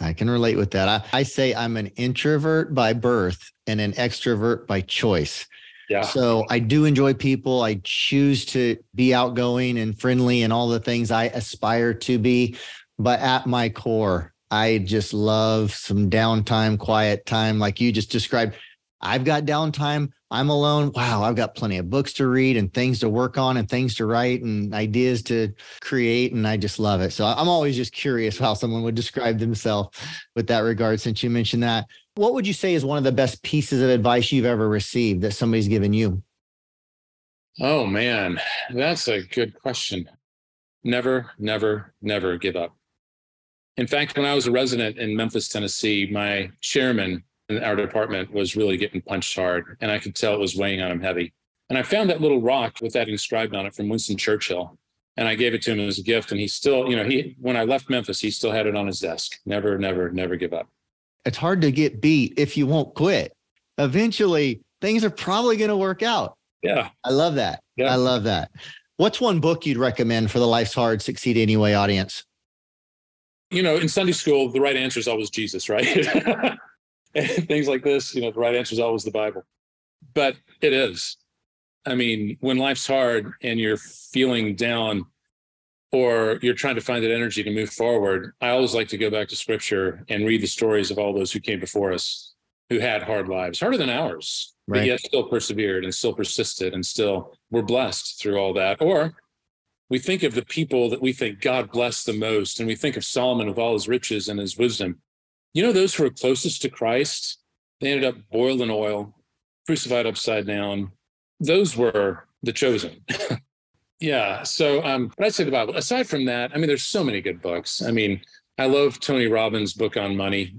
I 0.00 0.12
can 0.12 0.28
relate 0.28 0.56
with 0.56 0.72
that. 0.72 0.88
I, 0.88 1.18
I 1.18 1.22
say 1.22 1.54
I'm 1.54 1.76
an 1.76 1.88
introvert 1.88 2.74
by 2.74 2.92
birth 2.92 3.50
and 3.66 3.80
an 3.80 3.92
extrovert 3.92 4.66
by 4.66 4.80
choice. 4.80 5.46
Yeah. 5.88 6.02
So 6.02 6.44
I 6.48 6.58
do 6.58 6.84
enjoy 6.84 7.14
people. 7.14 7.62
I 7.62 7.80
choose 7.84 8.44
to 8.46 8.76
be 8.94 9.14
outgoing 9.14 9.78
and 9.78 9.98
friendly 9.98 10.42
and 10.42 10.52
all 10.52 10.68
the 10.68 10.80
things 10.80 11.10
I 11.10 11.24
aspire 11.24 11.94
to 11.94 12.18
be. 12.18 12.56
But 12.98 13.20
at 13.20 13.46
my 13.46 13.68
core, 13.68 14.32
I 14.50 14.78
just 14.78 15.14
love 15.14 15.72
some 15.72 16.10
downtime, 16.10 16.78
quiet 16.78 17.26
time, 17.26 17.58
like 17.58 17.80
you 17.80 17.92
just 17.92 18.10
described. 18.10 18.54
I've 19.02 19.24
got 19.24 19.44
downtime. 19.44 20.10
I'm 20.30 20.48
alone. 20.48 20.92
Wow, 20.94 21.24
I've 21.24 21.36
got 21.36 21.54
plenty 21.54 21.76
of 21.76 21.90
books 21.90 22.12
to 22.14 22.26
read 22.26 22.56
and 22.56 22.72
things 22.72 23.00
to 23.00 23.08
work 23.08 23.36
on 23.36 23.56
and 23.58 23.68
things 23.68 23.94
to 23.96 24.06
write 24.06 24.42
and 24.42 24.72
ideas 24.72 25.22
to 25.24 25.52
create. 25.80 26.32
And 26.32 26.46
I 26.48 26.56
just 26.56 26.78
love 26.78 27.00
it. 27.02 27.12
So 27.12 27.26
I'm 27.26 27.48
always 27.48 27.76
just 27.76 27.92
curious 27.92 28.38
how 28.38 28.54
someone 28.54 28.82
would 28.84 28.94
describe 28.94 29.38
themselves 29.38 29.98
with 30.34 30.46
that 30.46 30.60
regard, 30.60 31.00
since 31.00 31.22
you 31.22 31.28
mentioned 31.28 31.64
that. 31.64 31.86
What 32.14 32.32
would 32.34 32.46
you 32.46 32.52
say 32.52 32.74
is 32.74 32.84
one 32.84 32.98
of 32.98 33.04
the 33.04 33.12
best 33.12 33.42
pieces 33.42 33.82
of 33.82 33.90
advice 33.90 34.32
you've 34.32 34.46
ever 34.46 34.68
received 34.68 35.22
that 35.22 35.32
somebody's 35.32 35.68
given 35.68 35.92
you? 35.92 36.22
Oh, 37.60 37.84
man, 37.84 38.40
that's 38.72 39.08
a 39.08 39.22
good 39.22 39.54
question. 39.60 40.08
Never, 40.84 41.30
never, 41.38 41.92
never 42.00 42.38
give 42.38 42.56
up. 42.56 42.74
In 43.76 43.86
fact, 43.86 44.16
when 44.16 44.26
I 44.26 44.34
was 44.34 44.46
a 44.46 44.50
resident 44.50 44.98
in 44.98 45.16
Memphis, 45.16 45.48
Tennessee, 45.48 46.08
my 46.10 46.50
chairman 46.60 47.24
in 47.56 47.64
our 47.64 47.76
department 47.76 48.32
was 48.32 48.56
really 48.56 48.76
getting 48.76 49.00
punched 49.00 49.36
hard, 49.36 49.76
and 49.80 49.90
I 49.90 49.98
could 49.98 50.14
tell 50.14 50.34
it 50.34 50.40
was 50.40 50.56
weighing 50.56 50.80
on 50.80 50.90
him 50.90 51.00
heavy. 51.00 51.32
And 51.68 51.78
I 51.78 51.82
found 51.82 52.10
that 52.10 52.20
little 52.20 52.40
rock 52.40 52.76
with 52.82 52.92
that 52.92 53.08
inscribed 53.08 53.54
on 53.54 53.66
it 53.66 53.74
from 53.74 53.88
Winston 53.88 54.16
Churchill, 54.16 54.78
and 55.16 55.26
I 55.26 55.34
gave 55.34 55.54
it 55.54 55.62
to 55.62 55.72
him 55.72 55.80
as 55.80 55.98
a 55.98 56.02
gift. 56.02 56.30
And 56.30 56.40
he 56.40 56.48
still, 56.48 56.88
you 56.88 56.96
know, 56.96 57.04
he 57.04 57.36
when 57.40 57.56
I 57.56 57.64
left 57.64 57.88
Memphis, 57.88 58.20
he 58.20 58.30
still 58.30 58.52
had 58.52 58.66
it 58.66 58.76
on 58.76 58.86
his 58.86 59.00
desk. 59.00 59.38
Never, 59.46 59.78
never, 59.78 60.10
never 60.10 60.36
give 60.36 60.52
up. 60.52 60.68
It's 61.24 61.38
hard 61.38 61.60
to 61.62 61.70
get 61.70 62.00
beat 62.00 62.34
if 62.36 62.56
you 62.56 62.66
won't 62.66 62.94
quit. 62.94 63.32
Eventually, 63.78 64.60
things 64.80 65.04
are 65.04 65.10
probably 65.10 65.56
going 65.56 65.70
to 65.70 65.76
work 65.76 66.02
out. 66.02 66.36
Yeah, 66.62 66.90
I 67.04 67.10
love 67.10 67.36
that. 67.36 67.62
Yeah. 67.76 67.92
I 67.92 67.96
love 67.96 68.24
that. 68.24 68.50
What's 68.98 69.20
one 69.20 69.40
book 69.40 69.64
you'd 69.66 69.78
recommend 69.78 70.30
for 70.30 70.38
the 70.38 70.46
Life's 70.46 70.74
Hard, 70.74 71.00
Succeed 71.00 71.36
Anyway 71.36 71.72
audience? 71.72 72.24
You 73.50 73.62
know, 73.62 73.76
in 73.76 73.88
Sunday 73.88 74.12
school, 74.12 74.50
the 74.50 74.60
right 74.60 74.76
answer 74.76 75.00
is 75.00 75.08
always 75.08 75.30
Jesus, 75.30 75.68
right? 75.68 76.06
things 77.46 77.68
like 77.68 77.82
this, 77.82 78.14
you 78.14 78.22
know, 78.22 78.30
the 78.30 78.40
right 78.40 78.54
answer 78.54 78.72
is 78.72 78.80
always 78.80 79.04
the 79.04 79.10
Bible. 79.10 79.44
But 80.14 80.36
it 80.60 80.72
is. 80.72 81.16
I 81.84 81.94
mean, 81.94 82.36
when 82.40 82.58
life's 82.58 82.86
hard 82.86 83.32
and 83.42 83.58
you're 83.58 83.76
feeling 83.76 84.54
down 84.54 85.06
or 85.90 86.38
you're 86.42 86.54
trying 86.54 86.76
to 86.76 86.80
find 86.80 87.04
that 87.04 87.12
energy 87.12 87.42
to 87.42 87.50
move 87.50 87.70
forward, 87.70 88.32
I 88.40 88.50
always 88.50 88.74
like 88.74 88.88
to 88.88 88.98
go 88.98 89.10
back 89.10 89.28
to 89.28 89.36
scripture 89.36 90.04
and 90.08 90.26
read 90.26 90.42
the 90.42 90.46
stories 90.46 90.90
of 90.90 90.98
all 90.98 91.12
those 91.12 91.32
who 91.32 91.40
came 91.40 91.60
before 91.60 91.92
us 91.92 92.34
who 92.70 92.78
had 92.78 93.02
hard 93.02 93.28
lives, 93.28 93.60
harder 93.60 93.76
than 93.76 93.90
ours, 93.90 94.54
right. 94.66 94.80
but 94.80 94.86
yet 94.86 95.00
still 95.00 95.24
persevered 95.24 95.84
and 95.84 95.94
still 95.94 96.14
persisted 96.14 96.72
and 96.72 96.84
still 96.84 97.34
were 97.50 97.62
blessed 97.62 98.20
through 98.20 98.38
all 98.38 98.54
that. 98.54 98.80
Or 98.80 99.12
we 99.90 99.98
think 99.98 100.22
of 100.22 100.34
the 100.34 100.44
people 100.44 100.88
that 100.88 101.02
we 101.02 101.12
think 101.12 101.42
God 101.42 101.70
blessed 101.70 102.06
the 102.06 102.14
most, 102.14 102.58
and 102.58 102.66
we 102.66 102.74
think 102.74 102.96
of 102.96 103.04
Solomon 103.04 103.46
with 103.46 103.58
all 103.58 103.74
his 103.74 103.88
riches 103.88 104.28
and 104.28 104.40
his 104.40 104.56
wisdom. 104.56 105.00
You 105.54 105.62
know, 105.62 105.72
those 105.72 105.94
who 105.94 106.04
were 106.04 106.10
closest 106.10 106.62
to 106.62 106.70
Christ, 106.70 107.38
they 107.80 107.92
ended 107.92 108.04
up 108.04 108.16
boiled 108.30 108.60
in 108.60 108.70
oil, 108.70 109.14
crucified 109.66 110.06
upside 110.06 110.46
down. 110.46 110.92
Those 111.40 111.76
were 111.76 112.26
the 112.42 112.52
chosen. 112.52 113.04
yeah. 114.00 114.42
So, 114.42 114.82
um, 114.84 115.12
but 115.16 115.26
I'd 115.26 115.34
say 115.34 115.44
the 115.44 115.50
Bible. 115.50 115.76
Aside 115.76 116.08
from 116.08 116.24
that, 116.26 116.52
I 116.54 116.58
mean, 116.58 116.68
there's 116.68 116.84
so 116.84 117.04
many 117.04 117.20
good 117.20 117.42
books. 117.42 117.82
I 117.82 117.90
mean, 117.90 118.20
I 118.58 118.66
love 118.66 119.00
Tony 119.00 119.26
Robbins' 119.26 119.74
book 119.74 119.96
on 119.96 120.16
money. 120.16 120.56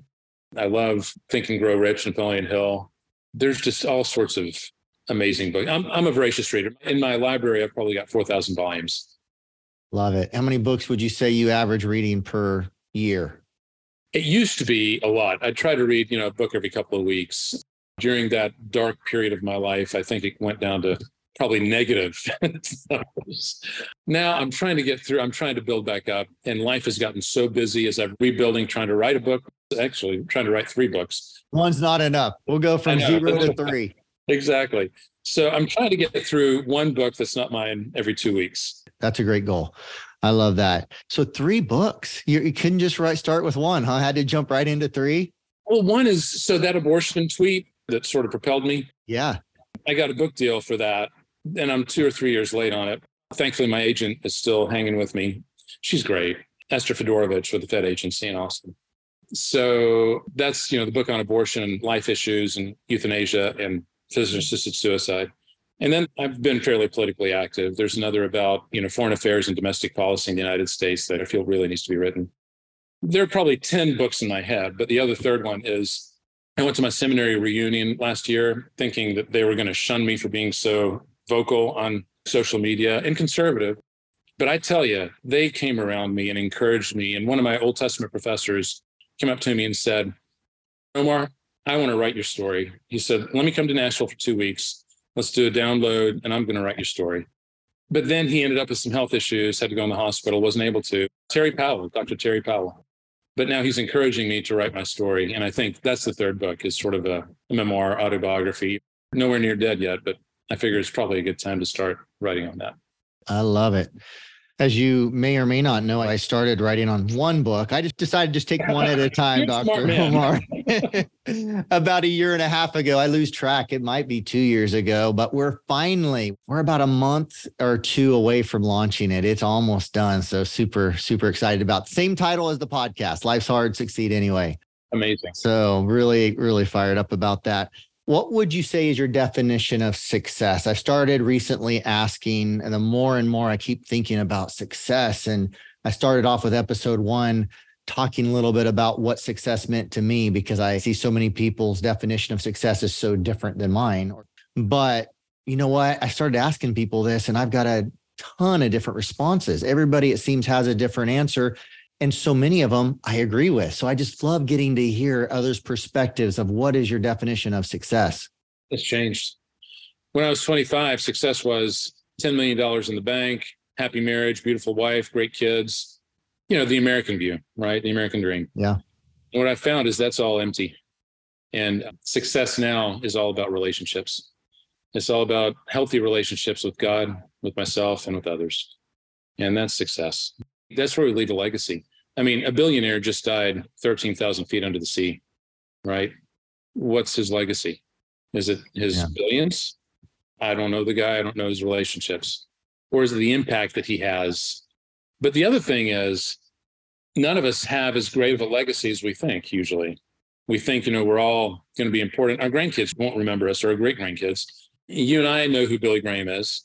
I 0.58 0.66
love 0.66 1.14
Think 1.30 1.50
and 1.50 1.60
Grow 1.60 1.76
Rich 1.76 2.06
and 2.06 2.16
Napoleon 2.16 2.46
Hill. 2.46 2.92
There's 3.34 3.60
just 3.60 3.86
all 3.86 4.04
sorts 4.04 4.38
of 4.38 4.46
amazing 5.10 5.52
books. 5.52 5.70
I'm, 5.70 5.86
I'm 5.88 6.08
a 6.08 6.12
voracious 6.12 6.54
reader. 6.54 6.72
In 6.82 7.00
my 7.00 7.16
library, 7.16 7.64
I've 7.64 7.74
probably 7.74 7.96
got 7.96 8.10
4,000 8.10 8.56
volumes. 8.56 9.18
Love 9.92 10.16
it. 10.16 10.34
How 10.34 10.42
many 10.42 10.58
books 10.58 10.90
would 10.90 11.02
you 11.02 11.10
say 11.10 11.30
you 11.30 11.50
average 11.50 11.86
reading 11.86 12.22
per 12.22 12.68
year? 12.94 13.43
It 14.14 14.24
used 14.24 14.60
to 14.60 14.66
be 14.66 15.00
a 15.04 15.08
lot. 15.08 15.44
I 15.44 15.52
try 15.52 15.76
to 15.76 15.86
read, 15.86 16.12
you 16.12 16.20
know, 16.20 16.28
a 16.28 16.34
book 16.34 16.56
every 16.56 16.70
couple 16.70 17.00
of 17.00 17.06
weeks. 17.06 17.64
During 18.00 18.30
that 18.30 18.72
dark 18.72 18.98
period 19.06 19.34
of 19.34 19.44
my 19.44 19.56
life, 19.56 19.94
I 19.94 20.02
think 20.02 20.24
it 20.24 20.34
went 20.40 20.60
down 20.60 20.82
to 20.84 20.98
probably 21.38 21.60
negative 21.60 22.16
now 24.08 24.36
I'm 24.36 24.52
trying 24.52 24.76
to 24.78 24.84
get 24.84 25.00
through, 25.00 25.20
I'm 25.20 25.32
trying 25.32 25.56
to 25.56 25.62
build 25.62 25.86
back 25.86 26.10
up. 26.10 26.28
And 26.46 26.62
life 26.62 26.86
has 26.86 26.98
gotten 26.98 27.22
so 27.22 27.48
busy 27.48 27.88
as 27.88 28.00
I'm 28.00 28.16
rebuilding, 28.20 28.68
trying 28.68 28.88
to 28.88 28.96
write 28.96 29.16
a 29.16 29.20
book, 29.20 29.42
actually 29.80 30.24
trying 30.26 30.46
to 30.46 30.52
write 30.52 30.70
three 30.70 30.88
books. 30.88 31.44
One's 31.52 31.82
not 31.82 32.02
enough. 32.02 32.36
We'll 32.48 32.60
go 32.60 32.78
from 32.78 33.00
zero 33.00 33.38
to 33.38 33.54
three. 33.54 33.96
exactly. 34.28 34.92
So 35.24 35.50
I'm 35.50 35.66
trying 35.66 35.90
to 35.90 35.96
get 35.96 36.26
through 36.26 36.64
one 36.64 36.94
book 36.94 37.16
that's 37.16 37.36
not 37.36 37.52
mine 37.52 37.92
every 37.96 38.14
two 38.14 38.34
weeks. 38.34 38.84
That's 39.00 39.20
a 39.20 39.24
great 39.24 39.46
goal. 39.46 39.76
I 40.24 40.30
love 40.30 40.56
that. 40.56 40.92
So 41.10 41.26
three 41.26 41.60
books. 41.60 42.24
You, 42.26 42.40
you 42.40 42.54
couldn't 42.54 42.80
just 42.80 42.98
write 42.98 43.18
start 43.18 43.44
with 43.44 43.58
one, 43.58 43.84
huh? 43.84 44.00
Had 44.00 44.16
to 44.16 44.24
jump 44.24 44.50
right 44.50 44.68
into 44.68 44.88
three. 44.88 45.34
Well, 45.66 45.84
one 45.84 46.08
is 46.08 46.44
so 46.44 46.58
that 46.58 46.76
abortion 46.76 47.28
tweet 47.28 47.68
that 47.90 48.06
sort 48.06 48.26
of 48.26 48.32
propelled 48.32 48.66
me. 48.66 48.90
Yeah. 49.06 49.40
I 49.88 49.94
got 49.94 50.10
a 50.10 50.14
book 50.14 50.34
deal 50.34 50.62
for 50.62 50.78
that. 50.78 51.10
And 51.58 51.70
I'm 51.70 51.86
two 51.86 52.06
or 52.06 52.12
three 52.12 52.32
years 52.32 52.54
late 52.54 52.74
on 52.74 52.88
it. 52.88 53.04
Thankfully, 53.34 53.68
my 53.68 53.82
agent 53.82 54.20
is 54.24 54.36
still 54.36 54.68
hanging 54.68 54.96
with 54.98 55.14
me. 55.14 55.44
She's 55.82 56.04
great. 56.04 56.38
Esther 56.70 56.94
Fedorkevich 56.94 57.52
with 57.52 57.62
the 57.62 57.68
Fedd 57.68 57.84
agency 57.84 58.30
in 58.30 58.38
Austin. 58.38 58.76
So 59.34 60.22
that's, 60.36 60.72
you 60.72 60.80
know, 60.80 60.86
the 60.86 60.92
book 60.92 61.10
on 61.10 61.20
abortion, 61.20 61.64
and 61.64 61.82
life 61.82 62.08
issues 62.08 62.56
and 62.58 62.76
euthanasia 62.88 63.56
and 63.60 63.84
physician 64.14 64.40
assisted 64.40 64.76
suicide. 64.76 65.32
And 65.80 65.92
then 65.92 66.08
I've 66.20 66.42
been 66.42 66.62
fairly 66.62 66.88
politically 66.88 67.34
active. 67.34 67.76
There's 67.76 67.98
another 67.98 68.24
about, 68.24 68.66
you 68.72 68.82
know, 68.82 68.90
foreign 68.90 69.14
affairs 69.14 69.48
and 69.48 69.56
domestic 69.56 69.96
policy 69.96 70.32
in 70.32 70.36
the 70.36 70.44
United 70.44 70.70
States 70.70 71.08
that 71.08 71.22
I 71.22 71.26
feel 71.26 71.44
really 71.44 71.68
needs 71.68 71.84
to 71.84 71.90
be 71.90 71.98
written. 71.98 72.30
There 73.02 73.24
are 73.24 73.28
probably 73.28 73.58
10 73.58 73.98
books 73.98 74.22
in 74.22 74.30
my 74.30 74.42
head, 74.42 74.78
but 74.78 74.88
the 74.88 75.00
other 75.00 75.16
third 75.16 75.44
one 75.44 75.62
is 75.66 76.14
I 76.58 76.64
went 76.64 76.76
to 76.78 76.82
my 76.82 76.90
seminary 76.90 77.38
reunion 77.38 77.98
last 78.00 78.30
year 78.30 78.72
thinking 78.78 79.16
that 79.16 79.32
they 79.32 79.44
were 79.44 79.56
going 79.56 79.68
to 79.68 79.74
shun 79.74 80.06
me 80.06 80.16
for 80.16 80.30
being 80.30 80.52
so 80.52 81.02
vocal 81.28 81.72
on 81.72 82.06
social 82.26 82.60
media 82.60 83.00
and 83.00 83.18
conservative. 83.18 83.78
But 84.38 84.50
I 84.50 84.60
tell 84.60 84.86
you, 84.86 85.10
they 85.24 85.50
came 85.50 85.80
around 85.80 86.16
me 86.16 86.30
and 86.30 86.40
encouraged 86.40 86.96
me. 86.96 87.16
And 87.16 87.28
one 87.28 87.40
of 87.40 87.44
my 87.44 87.60
Old 87.60 87.76
Testament 87.76 88.12
professors 88.12 88.84
came 89.20 89.30
up 89.30 89.40
to 89.42 89.54
me 89.54 89.66
and 89.66 89.76
said, 89.76 90.14
Omar, 90.96 91.30
I 91.66 91.78
want 91.78 91.90
to 91.90 91.98
write 91.98 92.16
your 92.16 92.24
story. 92.24 92.74
He 92.88 93.00
said, 93.00 93.28
Let 93.34 93.46
me 93.46 93.52
come 93.52 93.68
to 93.68 93.74
Nashville 93.74 94.08
for 94.08 94.16
two 94.16 94.36
weeks 94.36 94.83
let's 95.16 95.32
do 95.32 95.48
a 95.48 95.52
download 95.52 96.22
and 96.24 96.34
I'm 96.34 96.46
going 96.46 96.56
to 96.56 96.62
write 96.62 96.78
your 96.78 96.86
story. 96.86 97.28
But 97.90 98.08
then 98.08 98.28
he 98.28 98.44
ended 98.44 98.60
up 98.60 98.70
with 98.70 98.80
some 98.80 98.92
health 98.92 99.14
issues, 99.14 99.60
had 99.60 99.70
to 99.70 99.76
go 99.76 99.84
in 99.84 99.90
the 99.90 99.96
hospital, 99.96 100.42
wasn't 100.42 100.66
able 100.66 100.82
to. 100.84 101.08
Terry 101.30 101.52
Powell, 101.52 101.90
Dr. 101.90 102.16
Terry 102.16 102.42
Powell. 102.42 102.86
But 103.36 103.50
now 103.50 103.64
he's 103.64 103.78
encouraging 103.78 104.30
me 104.30 104.42
to 104.44 104.56
write 104.56 104.74
my 104.74 104.84
story. 104.84 105.34
And 105.34 105.44
I 105.44 105.52
think 105.52 105.82
that's 105.82 106.06
the 106.06 106.14
third 106.14 106.40
book 106.40 106.66
is 106.66 106.78
sort 106.78 106.94
of 106.94 107.06
a, 107.06 107.28
a 107.50 107.54
memoir 107.54 108.00
autobiography. 108.00 108.82
Nowhere 109.14 109.40
near 109.40 109.56
dead 109.56 109.80
yet, 109.80 110.00
but 110.04 110.18
I 110.52 110.56
figure 110.56 110.80
it's 110.80 110.90
probably 110.90 111.20
a 111.20 111.24
good 111.24 111.40
time 111.40 111.60
to 111.60 111.66
start 111.66 112.00
writing 112.20 112.48
on 112.48 112.58
that. 112.60 112.76
I 113.28 113.42
love 113.42 113.74
it. 113.74 113.92
As 114.60 114.78
you 114.78 115.10
may 115.12 115.38
or 115.38 115.48
may 115.48 115.64
not 115.64 115.84
know, 115.84 116.00
I 116.00 116.16
started 116.16 116.62
writing 116.62 116.88
on 116.88 117.08
one 117.08 117.42
book. 117.42 117.74
I 117.74 117.82
just 117.82 117.98
decided 117.98 118.34
to 118.34 118.34
just 118.34 118.48
take 118.48 118.66
one 118.68 118.86
at 118.86 119.00
a 119.00 119.10
time, 119.24 119.48
Dr. 119.48 119.90
Omar. 119.90 120.40
about 121.72 122.04
a 122.04 122.08
year 122.08 122.34
and 122.34 122.42
a 122.42 122.48
half 122.48 122.76
ago, 122.76 123.00
I 123.00 123.08
lose 123.08 123.32
track. 123.32 123.74
It 123.74 123.82
might 123.82 124.08
be 124.08 124.22
two 124.22 124.38
years 124.38 124.76
ago, 124.76 125.12
but 125.12 125.34
we're 125.34 125.58
finally, 125.68 126.38
we're 126.48 126.60
about 126.60 126.82
a 126.82 126.88
month 126.88 127.48
or 127.60 127.80
two 127.80 128.14
away 128.14 128.44
from 128.44 128.62
launching 128.62 129.12
it. 129.12 129.26
It's 129.26 129.44
almost 129.44 129.92
done. 129.92 130.22
So 130.22 130.44
super, 130.44 130.94
super 130.98 131.30
excited 131.30 131.64
about 131.64 131.88
same 131.88 132.16
title 132.16 132.50
as 132.50 132.60
the 132.60 132.68
podcast, 132.68 133.26
Life's 133.26 133.48
Hard, 133.48 133.76
Succeed 133.76 134.12
Anyway. 134.12 134.60
Amazing. 134.94 135.32
So 135.34 135.84
really, 135.84 136.36
really 136.36 136.66
fired 136.66 137.00
up 137.00 137.12
about 137.12 137.44
that. 137.46 137.72
What 138.06 138.34
would 138.34 138.54
you 138.54 138.64
say 138.64 138.90
is 138.90 138.98
your 138.98 139.08
definition 139.08 139.82
of 139.82 139.96
success? 139.96 140.68
I 140.68 140.74
started 140.74 141.22
recently 141.22 141.82
asking, 141.84 142.62
and 142.62 142.74
the 142.74 142.80
more 142.80 143.18
and 143.18 143.30
more 143.30 143.50
I 143.50 143.56
keep 143.56 143.88
thinking 143.88 144.20
about 144.20 144.52
success, 144.52 145.26
and 145.26 145.56
I 145.86 145.92
started 145.92 146.26
off 146.26 146.44
with 146.44 146.54
episode 146.54 147.00
one 147.00 147.48
talking 147.88 148.28
a 148.28 148.34
little 148.34 148.54
bit 148.54 148.68
about 148.68 149.00
what 149.00 149.20
success 149.20 149.70
meant 149.70 149.92
to 149.92 150.02
me 150.02 150.30
because 150.30 150.60
I 150.60 150.78
see 150.78 150.94
so 150.94 151.12
many 151.12 151.30
people's 151.30 151.82
definition 151.82 152.34
of 152.34 152.42
success 152.42 152.84
is 152.84 152.96
so 152.96 153.16
different 153.16 153.58
than 153.58 153.72
mine. 153.72 154.14
But 154.56 155.10
you 155.46 155.58
know 155.58 155.68
what? 155.68 156.02
I 156.02 156.08
started 156.08 156.38
asking 156.38 156.76
people 156.76 157.04
this 157.04 157.28
and 157.28 157.38
I've 157.38 157.50
got 157.50 157.68
a 157.68 157.92
ton 158.18 158.62
of 158.62 158.72
different 158.72 158.96
responses. 158.96 159.64
Everybody, 159.64 160.12
it 160.12 160.20
seems, 160.20 160.46
has 160.46 160.68
a 160.68 160.76
different 160.76 161.12
answer. 161.12 161.58
And 162.00 162.14
so 162.14 162.34
many 162.34 162.62
of 162.62 162.72
them 162.72 163.00
I 163.04 163.18
agree 163.18 163.50
with. 163.50 163.74
So 163.74 163.88
I 163.88 163.96
just 163.96 164.24
love 164.24 164.46
getting 164.46 164.76
to 164.76 164.86
hear 164.90 165.28
others' 165.32 165.60
perspectives 165.60 166.38
of 166.38 166.50
what 166.50 166.76
is 166.76 166.90
your 166.90 167.00
definition 167.00 167.54
of 167.54 167.66
success. 167.66 168.28
It's 168.70 168.84
changed. 168.84 169.36
When 170.12 170.26
I 170.26 170.30
was 170.30 170.44
25, 170.44 171.02
success 171.02 171.44
was 171.44 171.94
$10 172.22 172.36
million 172.36 172.60
in 172.60 172.96
the 172.96 173.02
bank, 173.02 173.46
happy 173.78 174.02
marriage, 174.02 174.44
beautiful 174.44 174.76
wife, 174.76 175.12
great 175.12 175.34
kids. 175.34 176.00
You 176.50 176.58
know, 176.60 176.66
the 176.66 176.78
American 176.78 177.18
view, 177.18 177.40
right? 177.56 177.82
The 177.82 177.92
American 177.92 178.22
dream. 178.22 178.50
Yeah. 178.54 178.78
And 179.34 179.42
what 179.42 179.48
I 179.48 179.56
found 179.56 179.88
is 179.88 179.98
that's 179.98 180.20
all 180.20 180.40
empty. 180.40 180.76
And 181.54 181.84
success 182.02 182.60
now 182.60 183.00
is 183.04 183.16
all 183.16 183.30
about 183.30 183.52
relationships. 183.52 184.32
It's 184.94 185.10
all 185.10 185.24
about 185.24 185.56
healthy 185.70 186.00
relationships 186.00 186.64
with 186.64 186.78
God, 186.78 187.16
with 187.42 187.56
myself, 187.56 188.06
and 188.08 188.16
with 188.16 188.28
others. 188.28 188.78
And 189.40 189.58
that's 189.58 189.74
success. 189.74 190.34
That's 190.76 190.98
where 190.98 191.06
we 191.06 191.14
leave 191.14 191.30
a 191.30 191.36
legacy. 191.36 191.86
I 192.18 192.24
mean, 192.24 192.46
a 192.46 192.52
billionaire 192.52 193.00
just 193.00 193.26
died 193.26 193.66
13,000 193.82 194.46
feet 194.46 194.64
under 194.64 194.80
the 194.80 194.86
sea, 194.86 195.22
right? 195.84 196.12
What's 196.74 197.16
his 197.16 197.32
legacy? 197.32 197.84
Is 198.34 198.50
it 198.50 198.60
his 198.74 198.98
yeah. 198.98 199.06
billions? 199.14 199.78
I 200.40 200.54
don't 200.54 200.72
know 200.72 200.84
the 200.84 200.94
guy. 200.94 201.18
I 201.18 201.24
don't 201.24 201.36
know 201.36 201.50
his 201.50 201.64
relationships. 201.64 202.48
Or 202.92 203.04
is 203.04 203.12
it 203.12 203.18
the 203.18 203.34
impact 203.34 203.76
that 203.76 203.86
he 203.86 203.98
has? 204.00 204.62
But 205.22 205.34
the 205.34 205.46
other 205.46 205.60
thing 205.60 205.88
is, 205.88 206.38
none 207.16 207.38
of 207.38 207.46
us 207.46 207.64
have 207.64 207.96
as 207.96 208.10
great 208.10 208.36
of 208.36 208.42
a 208.42 208.46
legacy 208.46 208.92
as 208.92 209.04
we 209.04 209.14
think, 209.14 209.52
usually. 209.52 209.98
We 210.48 210.60
think, 210.60 210.86
you 210.86 210.92
know, 210.92 211.04
we're 211.04 211.20
all 211.20 211.66
going 211.78 211.88
to 211.88 211.92
be 211.92 212.02
important. 212.02 212.42
Our 212.42 212.50
grandkids 212.50 212.98
won't 212.98 213.16
remember 213.16 213.48
us 213.48 213.64
or 213.64 213.70
our 213.70 213.76
great 213.76 213.98
grandkids 213.98 214.46
you 214.88 215.20
and 215.20 215.28
I 215.28 215.48
know 215.48 215.66
who 215.66 215.80
Billy 215.80 216.02
Graham 216.02 216.28
is. 216.28 216.64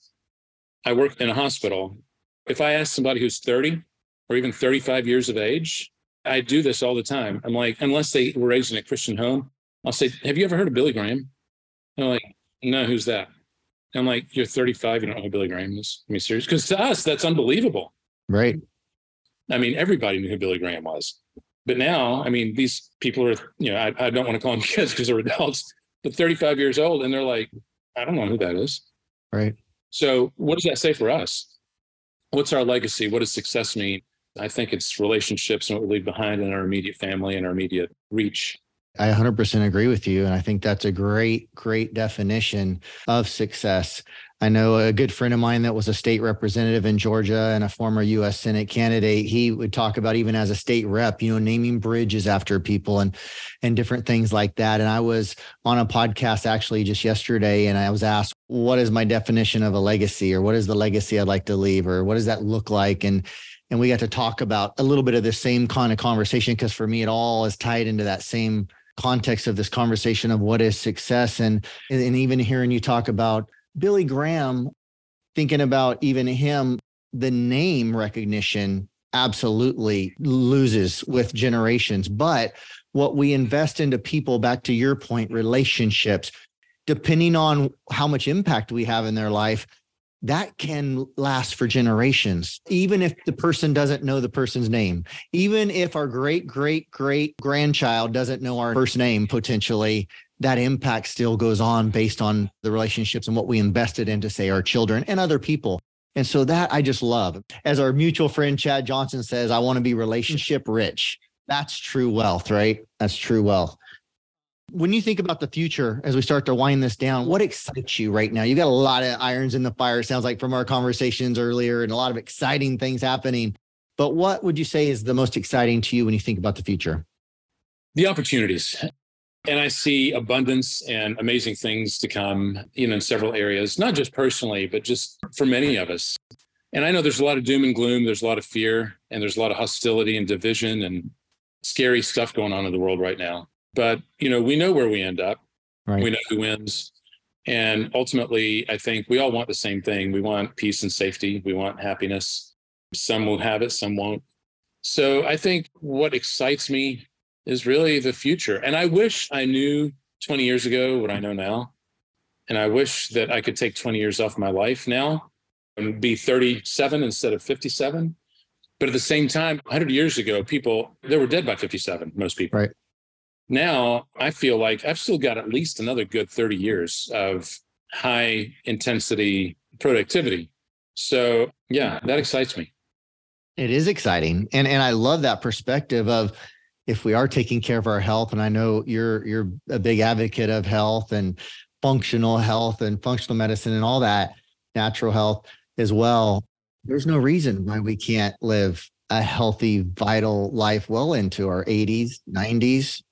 I 0.85 0.93
work 0.93 1.21
in 1.21 1.29
a 1.29 1.35
hospital. 1.35 1.99
If 2.47 2.61
I 2.61 2.73
ask 2.73 2.95
somebody 2.95 3.21
who's 3.21 3.41
30 3.41 3.83
or 4.29 4.37
even 4.37 4.53
35 4.53 5.07
years 5.07 5.29
of 5.29 5.37
age, 5.37 5.91
I 6.25 6.41
do 6.41 6.63
this 6.63 6.83
all 6.83 6.95
the 6.95 7.03
time. 7.03 7.41
I'm 7.45 7.55
like, 7.55 7.79
unless 7.81 8.13
they 8.13 8.33
were 8.37 8.49
raised 8.49 8.73
in 8.73 8.79
a 8.79 8.83
Christian 8.83 9.17
home, 9.17 9.51
I'll 9.85 9.93
say, 9.93 10.11
Have 10.25 10.37
you 10.37 10.45
ever 10.45 10.57
heard 10.57 10.69
of 10.69 10.75
Billy 10.75 10.93
Graham? 10.93 11.31
And 11.97 12.05
I'm 12.05 12.11
like, 12.11 12.37
No, 12.63 12.85
who's 12.85 13.05
that? 13.07 13.29
I'm 13.95 14.07
like, 14.07 14.37
You're 14.37 14.47
35, 14.47 15.03
you 15.03 15.07
don't 15.07 15.17
know 15.17 15.23
who 15.23 15.31
Billy 15.31 15.49
Graham 15.49 15.79
is. 15.79 16.05
I 16.09 16.13
mean, 16.13 16.21
serious? 16.21 16.45
Because 16.45 16.67
to 16.67 16.81
us, 16.81 17.03
that's 17.03 17.25
unbelievable. 17.25 17.95
Right. 18.29 18.61
I 19.51 19.59
mean, 19.59 19.75
everybody 19.77 20.19
knew 20.19 20.29
who 20.29 20.39
Billy 20.39 20.59
Graham 20.59 20.85
was. 20.85 21.19
But 21.65 21.79
now, 21.79 22.23
I 22.23 22.31
mean, 22.31 22.55
these 22.55 22.91
people 23.01 23.27
are, 23.27 23.35
you 23.59 23.73
know, 23.73 23.77
I, 23.77 23.95
I 23.99 24.11
don't 24.11 24.27
want 24.27 24.37
to 24.37 24.43
call 24.43 24.53
them 24.53 24.61
kids 24.63 24.93
because 24.93 25.09
they're 25.09 25.19
adults, 25.19 25.73
but 26.03 26.15
35 26.15 26.59
years 26.59 26.79
old, 26.79 27.03
and 27.03 27.13
they're 27.13 27.23
like, 27.23 27.51
I 27.97 28.05
don't 28.05 28.15
know 28.15 28.27
who 28.27 28.39
that 28.39 28.55
is. 28.55 28.83
Right. 29.33 29.55
So, 29.91 30.33
what 30.37 30.57
does 30.57 30.65
that 30.65 30.79
say 30.79 30.93
for 30.93 31.11
us? 31.11 31.59
What's 32.31 32.53
our 32.53 32.65
legacy? 32.65 33.09
What 33.09 33.21
does 33.21 33.33
success 33.33 33.75
mean? 33.75 34.03
I 34.39 34.49
think 34.49 34.73
it's 34.73 34.99
relationships 35.01 35.71
and 35.71 35.79
what 35.79 35.89
we 35.89 35.97
leave 35.97 36.05
behind 36.05 36.43
in 36.43 36.53
our 36.53 36.65
immediate 36.65 36.97
family 36.97 37.37
and 37.37 37.47
our 37.47 37.53
immediate 37.53 37.95
reach. 38.11 38.59
I 38.99 39.13
100% 39.13 39.65
agree 39.65 39.87
with 39.87 40.07
you. 40.07 40.25
And 40.25 40.35
I 40.35 40.41
think 40.41 40.63
that's 40.63 40.85
a 40.85 40.93
great, 40.93 41.55
great 41.55 41.95
definition 41.95 42.81
of 43.07 43.29
success. 43.29 44.03
I 44.41 44.49
know 44.49 44.79
a 44.79 44.93
good 44.93 45.13
friend 45.13 45.35
of 45.35 45.41
mine 45.41 45.63
that 45.63 45.75
was 45.75 45.89
a 45.89 45.95
state 45.95 46.23
representative 46.23 46.87
in 46.87 46.97
Georgia 46.97 47.53
and 47.55 47.65
a 47.65 47.69
former 47.69 48.03
US 48.03 48.39
Senate 48.39 48.69
candidate. 48.69 49.27
He 49.27 49.51
would 49.51 49.73
talk 49.73 49.97
about 49.97 50.15
even 50.15 50.37
as 50.37 50.51
a 50.51 50.55
state 50.55 50.87
rep, 50.87 51.21
you 51.21 51.33
know, 51.33 51.41
naming 51.41 51.81
bridges 51.81 52.29
after 52.29 52.61
people 52.61 53.01
and 53.01 53.17
and 53.63 53.75
different 53.75 54.07
things 54.07 54.33
like 54.33 54.55
that. 54.57 54.81
And 54.81 54.89
I 54.89 55.01
was 55.01 55.35
on 55.65 55.79
a 55.79 55.87
podcast 55.87 56.47
actually 56.47 56.85
just 56.85 57.03
yesterday 57.03 57.67
and 57.67 57.77
I 57.77 57.91
was 57.91 58.05
asked, 58.05 58.33
what 58.47 58.79
is 58.79 58.93
my 58.93 59.05
definition 59.05 59.65
of 59.65 59.75
a 59.75 59.81
legacy 59.81 60.33
or 60.33 60.41
what 60.41 60.55
is 60.55 60.69
the 60.69 60.75
legacy 60.75 61.19
I'd 61.19 61.27
like 61.27 61.47
to 61.47 61.57
leave 61.57 61.89
or 61.89 62.05
what 62.05 62.15
does 62.15 62.27
that 62.27 62.45
look 62.45 62.71
like? 62.71 63.03
And 63.03 63.27
and 63.71 63.79
we 63.79 63.89
got 63.89 63.99
to 64.01 64.09
talk 64.09 64.41
about 64.41 64.75
a 64.79 64.83
little 64.83 65.05
bit 65.05 65.15
of 65.15 65.23
the 65.23 65.33
same 65.33 65.69
kind 65.69 65.93
of 65.93 65.99
conversation 65.99 66.55
because 66.55 66.73
for 66.73 66.87
me 66.87 67.03
it 67.03 67.09
all 67.09 67.45
is 67.45 67.57
tied 67.57 67.87
into 67.87 68.05
that 68.05 68.23
same 68.23 68.69
context 68.97 69.47
of 69.47 69.57
this 69.57 69.69
conversation 69.69 70.31
of 70.31 70.41
what 70.41 70.61
is 70.61 70.79
success 70.79 71.41
and 71.41 71.67
and 71.91 72.17
even 72.17 72.39
hearing 72.39 72.71
you 72.71 72.81
talk 72.81 73.09
about 73.09 73.49
Billy 73.79 74.05
Graham, 74.05 74.71
thinking 75.35 75.61
about 75.61 75.99
even 76.03 76.27
him, 76.27 76.79
the 77.13 77.31
name 77.31 77.97
recognition 77.97 78.89
absolutely 79.13 80.15
loses 80.19 81.05
with 81.05 81.33
generations. 81.33 82.09
But 82.09 82.53
what 82.93 83.17
we 83.17 83.33
invest 83.33 83.81
into 83.81 83.99
people, 83.99 84.39
back 84.39 84.65
to 84.65 84.73
your 84.73 84.97
point, 84.97 85.31
relationships, 85.31 86.31
depending 86.87 87.37
on 87.37 87.73
how 87.93 88.09
much 88.09 88.29
impact 88.29 88.73
we 88.73 88.85
have 88.85 89.07
in 89.07 89.15
their 89.15 89.31
life, 89.31 89.67
that 90.23 90.57
can 90.59 91.07
last 91.17 91.55
for 91.55 91.67
generations, 91.67 92.61
even 92.69 93.03
if 93.03 93.15
the 93.25 93.33
person 93.33 93.73
doesn't 93.73 94.03
know 94.03 94.21
the 94.21 94.29
person's 94.29 94.69
name, 94.69 95.05
even 95.33 95.71
if 95.71 95.95
our 95.95 96.07
great, 96.07 96.47
great, 96.47 96.91
great 96.91 97.37
grandchild 97.41 98.13
doesn't 98.13 98.43
know 98.43 98.59
our 98.59 98.75
first 98.75 98.97
name 98.97 99.27
potentially, 99.27 100.09
that 100.41 100.59
impact 100.59 101.07
still 101.07 101.37
goes 101.37 101.61
on 101.61 101.91
based 101.91 102.21
on 102.21 102.51
the 102.63 102.71
relationships 102.71 103.27
and 103.27 103.37
what 103.37 103.47
we 103.47 103.59
invested 103.59 104.09
into, 104.09 104.31
say, 104.31 104.51
our 104.51 104.63
children 104.63 105.05
and 105.09 105.21
other 105.21 105.39
people. 105.39 105.81
And 106.17 106.27
so 106.27 106.45
that 106.45 106.73
I 106.73 106.83
just 106.83 107.03
love. 107.03 107.41
As 107.65 107.79
our 107.79 107.93
mutual 107.93 108.29
friend 108.29 108.59
Chad 108.59 108.87
Johnson 108.87 109.23
says, 109.23 109.51
I 109.51 109.59
want 109.61 109.77
to 109.77 109.81
be 109.81 109.95
relationship 109.95 110.63
rich. 110.67 111.19
That's 111.47 111.79
true 111.79 112.11
wealth, 112.11 112.51
right? 112.51 112.81
That's 112.99 113.17
true 113.17 113.43
wealth. 113.43 113.77
When 114.71 114.93
you 114.93 115.01
think 115.01 115.19
about 115.19 115.41
the 115.41 115.47
future 115.47 116.01
as 116.05 116.15
we 116.15 116.23
start 116.23 116.45
to 116.47 116.55
wind 116.55 116.83
this 116.83 116.95
down, 116.97 117.27
what 117.27 117.41
excites 117.41 117.99
you 117.99 118.13
right 118.13 118.33
now? 118.33 118.43
You've 118.43 118.59
got 118.59 118.67
a 118.67 118.69
lot 118.69 119.03
of 119.03 119.17
irons 119.21 119.55
in 119.55 119.63
the 119.63 119.71
fire, 119.73 120.03
sounds 120.03 120.25
like 120.25 120.39
from 120.39 120.53
our 120.53 120.65
conversations 120.65 121.39
earlier, 121.39 121.83
and 121.83 121.91
a 121.91 121.97
lot 121.97 122.11
of 122.11 122.17
exciting 122.17 122.79
things 122.79 123.01
happening. 123.01 123.57
But 123.97 124.15
what 124.15 124.45
would 124.45 124.59
you 124.59 124.65
say 124.65 124.89
is 124.89 125.03
the 125.03 125.15
most 125.15 125.37
exciting 125.37 125.81
to 125.83 125.97
you 125.97 126.05
when 126.05 126.15
you 126.15 126.21
think 126.21 126.39
about 126.39 126.57
the 126.57 126.63
future? 126.63 127.07
The 127.95 128.07
opportunities 128.07 128.77
and 129.49 129.59
I 129.59 129.69
see 129.69 130.13
abundance 130.13 130.83
and 130.83 131.19
amazing 131.19 131.55
things 131.55 131.99
to 131.99 132.09
come, 132.09 132.65
you 132.75 132.87
know, 132.87 132.95
in 132.95 133.01
several 133.01 133.35
areas, 133.35 133.79
not 133.79 133.95
just 133.95 134.13
personally, 134.13 134.67
but 134.67 134.85
just 134.85 135.19
for 135.35 135.47
many 135.47 135.77
of 135.77 135.91
us. 135.91 136.17
And 136.73 136.85
I 136.85 136.91
know 136.91 137.01
there's 137.01 137.21
a 137.21 137.25
lot 137.25 137.39
of 137.39 137.45
doom 137.45 137.65
and 137.65 137.75
gloom, 137.75 138.05
there's 138.05 138.23
a 138.23 138.27
lot 138.27 138.39
of 138.39 138.45
fear, 138.45 138.95
and 139.11 139.23
there's 139.23 139.37
a 139.37 139.41
lot 139.41 139.51
of 139.51 139.57
hostility 139.57 140.19
and 140.19 140.29
division 140.29 140.83
and 140.83 141.11
scary 141.63 142.03
stuff 142.03 142.35
going 142.35 142.53
on 142.53 142.67
in 142.67 142.73
the 142.73 142.79
world 142.79 143.01
right 143.01 143.19
now. 143.19 143.49
But, 143.75 144.01
you 144.19 144.31
know, 144.31 144.41
we 144.41 144.57
know 144.57 144.73
where 144.73 144.89
we 144.89 145.03
end 145.03 145.21
up. 145.21 145.39
Right. 145.87 146.03
We 146.03 146.11
know 146.11 146.19
who 146.29 146.41
wins. 146.41 146.93
And 147.47 147.91
ultimately, 147.95 148.69
I 148.69 148.77
think 148.77 149.07
we 149.09 149.19
all 149.19 149.33
want 149.33 149.49
the 149.49 149.55
same 149.55 149.81
thing. 149.81 150.13
We 150.13 150.21
want 150.21 150.57
peace 150.57 150.83
and 150.83 150.93
safety. 150.93 151.43
We 151.45 151.55
want 151.55 151.81
happiness. 151.81 152.55
Some 152.93 153.27
will 153.27 153.39
have 153.39 153.63
it, 153.63 153.73
some 153.73 153.97
won't. 153.97 154.23
So 154.83 155.27
I 155.27 155.37
think 155.37 155.71
what 155.81 156.15
excites 156.15 156.71
me 156.71 157.07
is 157.47 157.67
really 157.67 157.99
the 158.01 158.13
future. 158.13 158.57
And 158.57 158.77
I 158.77 158.87
wish 158.87 159.29
I 159.33 159.45
knew 159.45 159.93
20 160.27 160.45
years 160.45 160.67
ago 160.67 160.99
what 160.99 161.11
I 161.11 161.21
know 161.21 161.33
now. 161.33 161.73
And 162.49 162.57
I 162.57 162.67
wish 162.69 163.09
that 163.11 163.31
I 163.31 163.41
could 163.41 163.57
take 163.57 163.75
20 163.75 163.99
years 163.99 164.21
off 164.21 164.39
my 164.39 164.51
life 164.51 164.89
now 164.89 165.31
and 165.77 166.01
be 166.01 166.17
37 166.17 167.03
instead 167.03 167.33
of 167.33 167.43
57. 167.43 168.15
But 168.81 168.89
at 168.89 168.93
the 168.93 168.99
same 169.01 169.29
time, 169.29 169.61
100 169.65 169.91
years 169.91 170.19
ago, 170.19 170.43
people, 170.45 170.97
they 171.03 171.17
were 171.17 171.27
dead 171.27 171.45
by 171.45 171.57
57, 171.57 172.13
most 172.15 172.39
people. 172.39 172.61
Right. 172.61 172.71
Now 173.49 174.07
I 174.19 174.31
feel 174.31 174.59
like 174.59 174.85
I've 174.85 174.99
still 174.99 175.19
got 175.19 175.39
at 175.39 175.49
least 175.49 175.81
another 175.81 176.05
good 176.05 176.29
30 176.29 176.57
years 176.57 177.11
of 177.15 177.51
high 177.93 178.55
intensity 178.65 179.57
productivity. 179.81 180.51
So 180.95 181.51
yeah, 181.71 182.01
that 182.05 182.19
excites 182.19 182.57
me. 182.57 182.73
It 183.57 183.71
is 183.71 183.89
exciting. 183.89 184.49
And 184.53 184.69
and 184.69 184.83
I 184.83 184.91
love 184.91 185.23
that 185.23 185.41
perspective 185.41 186.09
of 186.09 186.33
if 186.87 187.05
we 187.05 187.13
are 187.15 187.29
taking 187.29 187.61
care 187.61 187.79
of 187.79 187.87
our 187.87 188.01
health, 188.01 188.33
and 188.33 188.41
I 188.41 188.49
know 188.49 188.83
you're 188.87 189.27
you're 189.27 189.53
a 189.69 189.79
big 189.79 190.01
advocate 190.01 190.51
of 190.51 190.65
health 190.65 191.13
and 191.13 191.39
functional 191.83 192.39
health 192.39 192.83
and 192.83 193.03
functional 193.03 193.37
medicine 193.37 193.73
and 193.73 193.85
all 193.85 194.01
that, 194.01 194.33
natural 194.75 195.13
health 195.13 195.47
as 195.77 195.93
well. 195.93 196.45
There's 196.85 197.07
no 197.07 197.19
reason 197.19 197.67
why 197.67 197.81
we 197.81 197.97
can't 197.97 198.35
live 198.41 198.89
a 199.11 199.23
healthy, 199.23 199.83
vital 199.83 200.51
life 200.53 200.89
well 200.89 201.15
into 201.15 201.49
our 201.49 201.65
80s, 201.65 202.21
90s, 202.31 203.03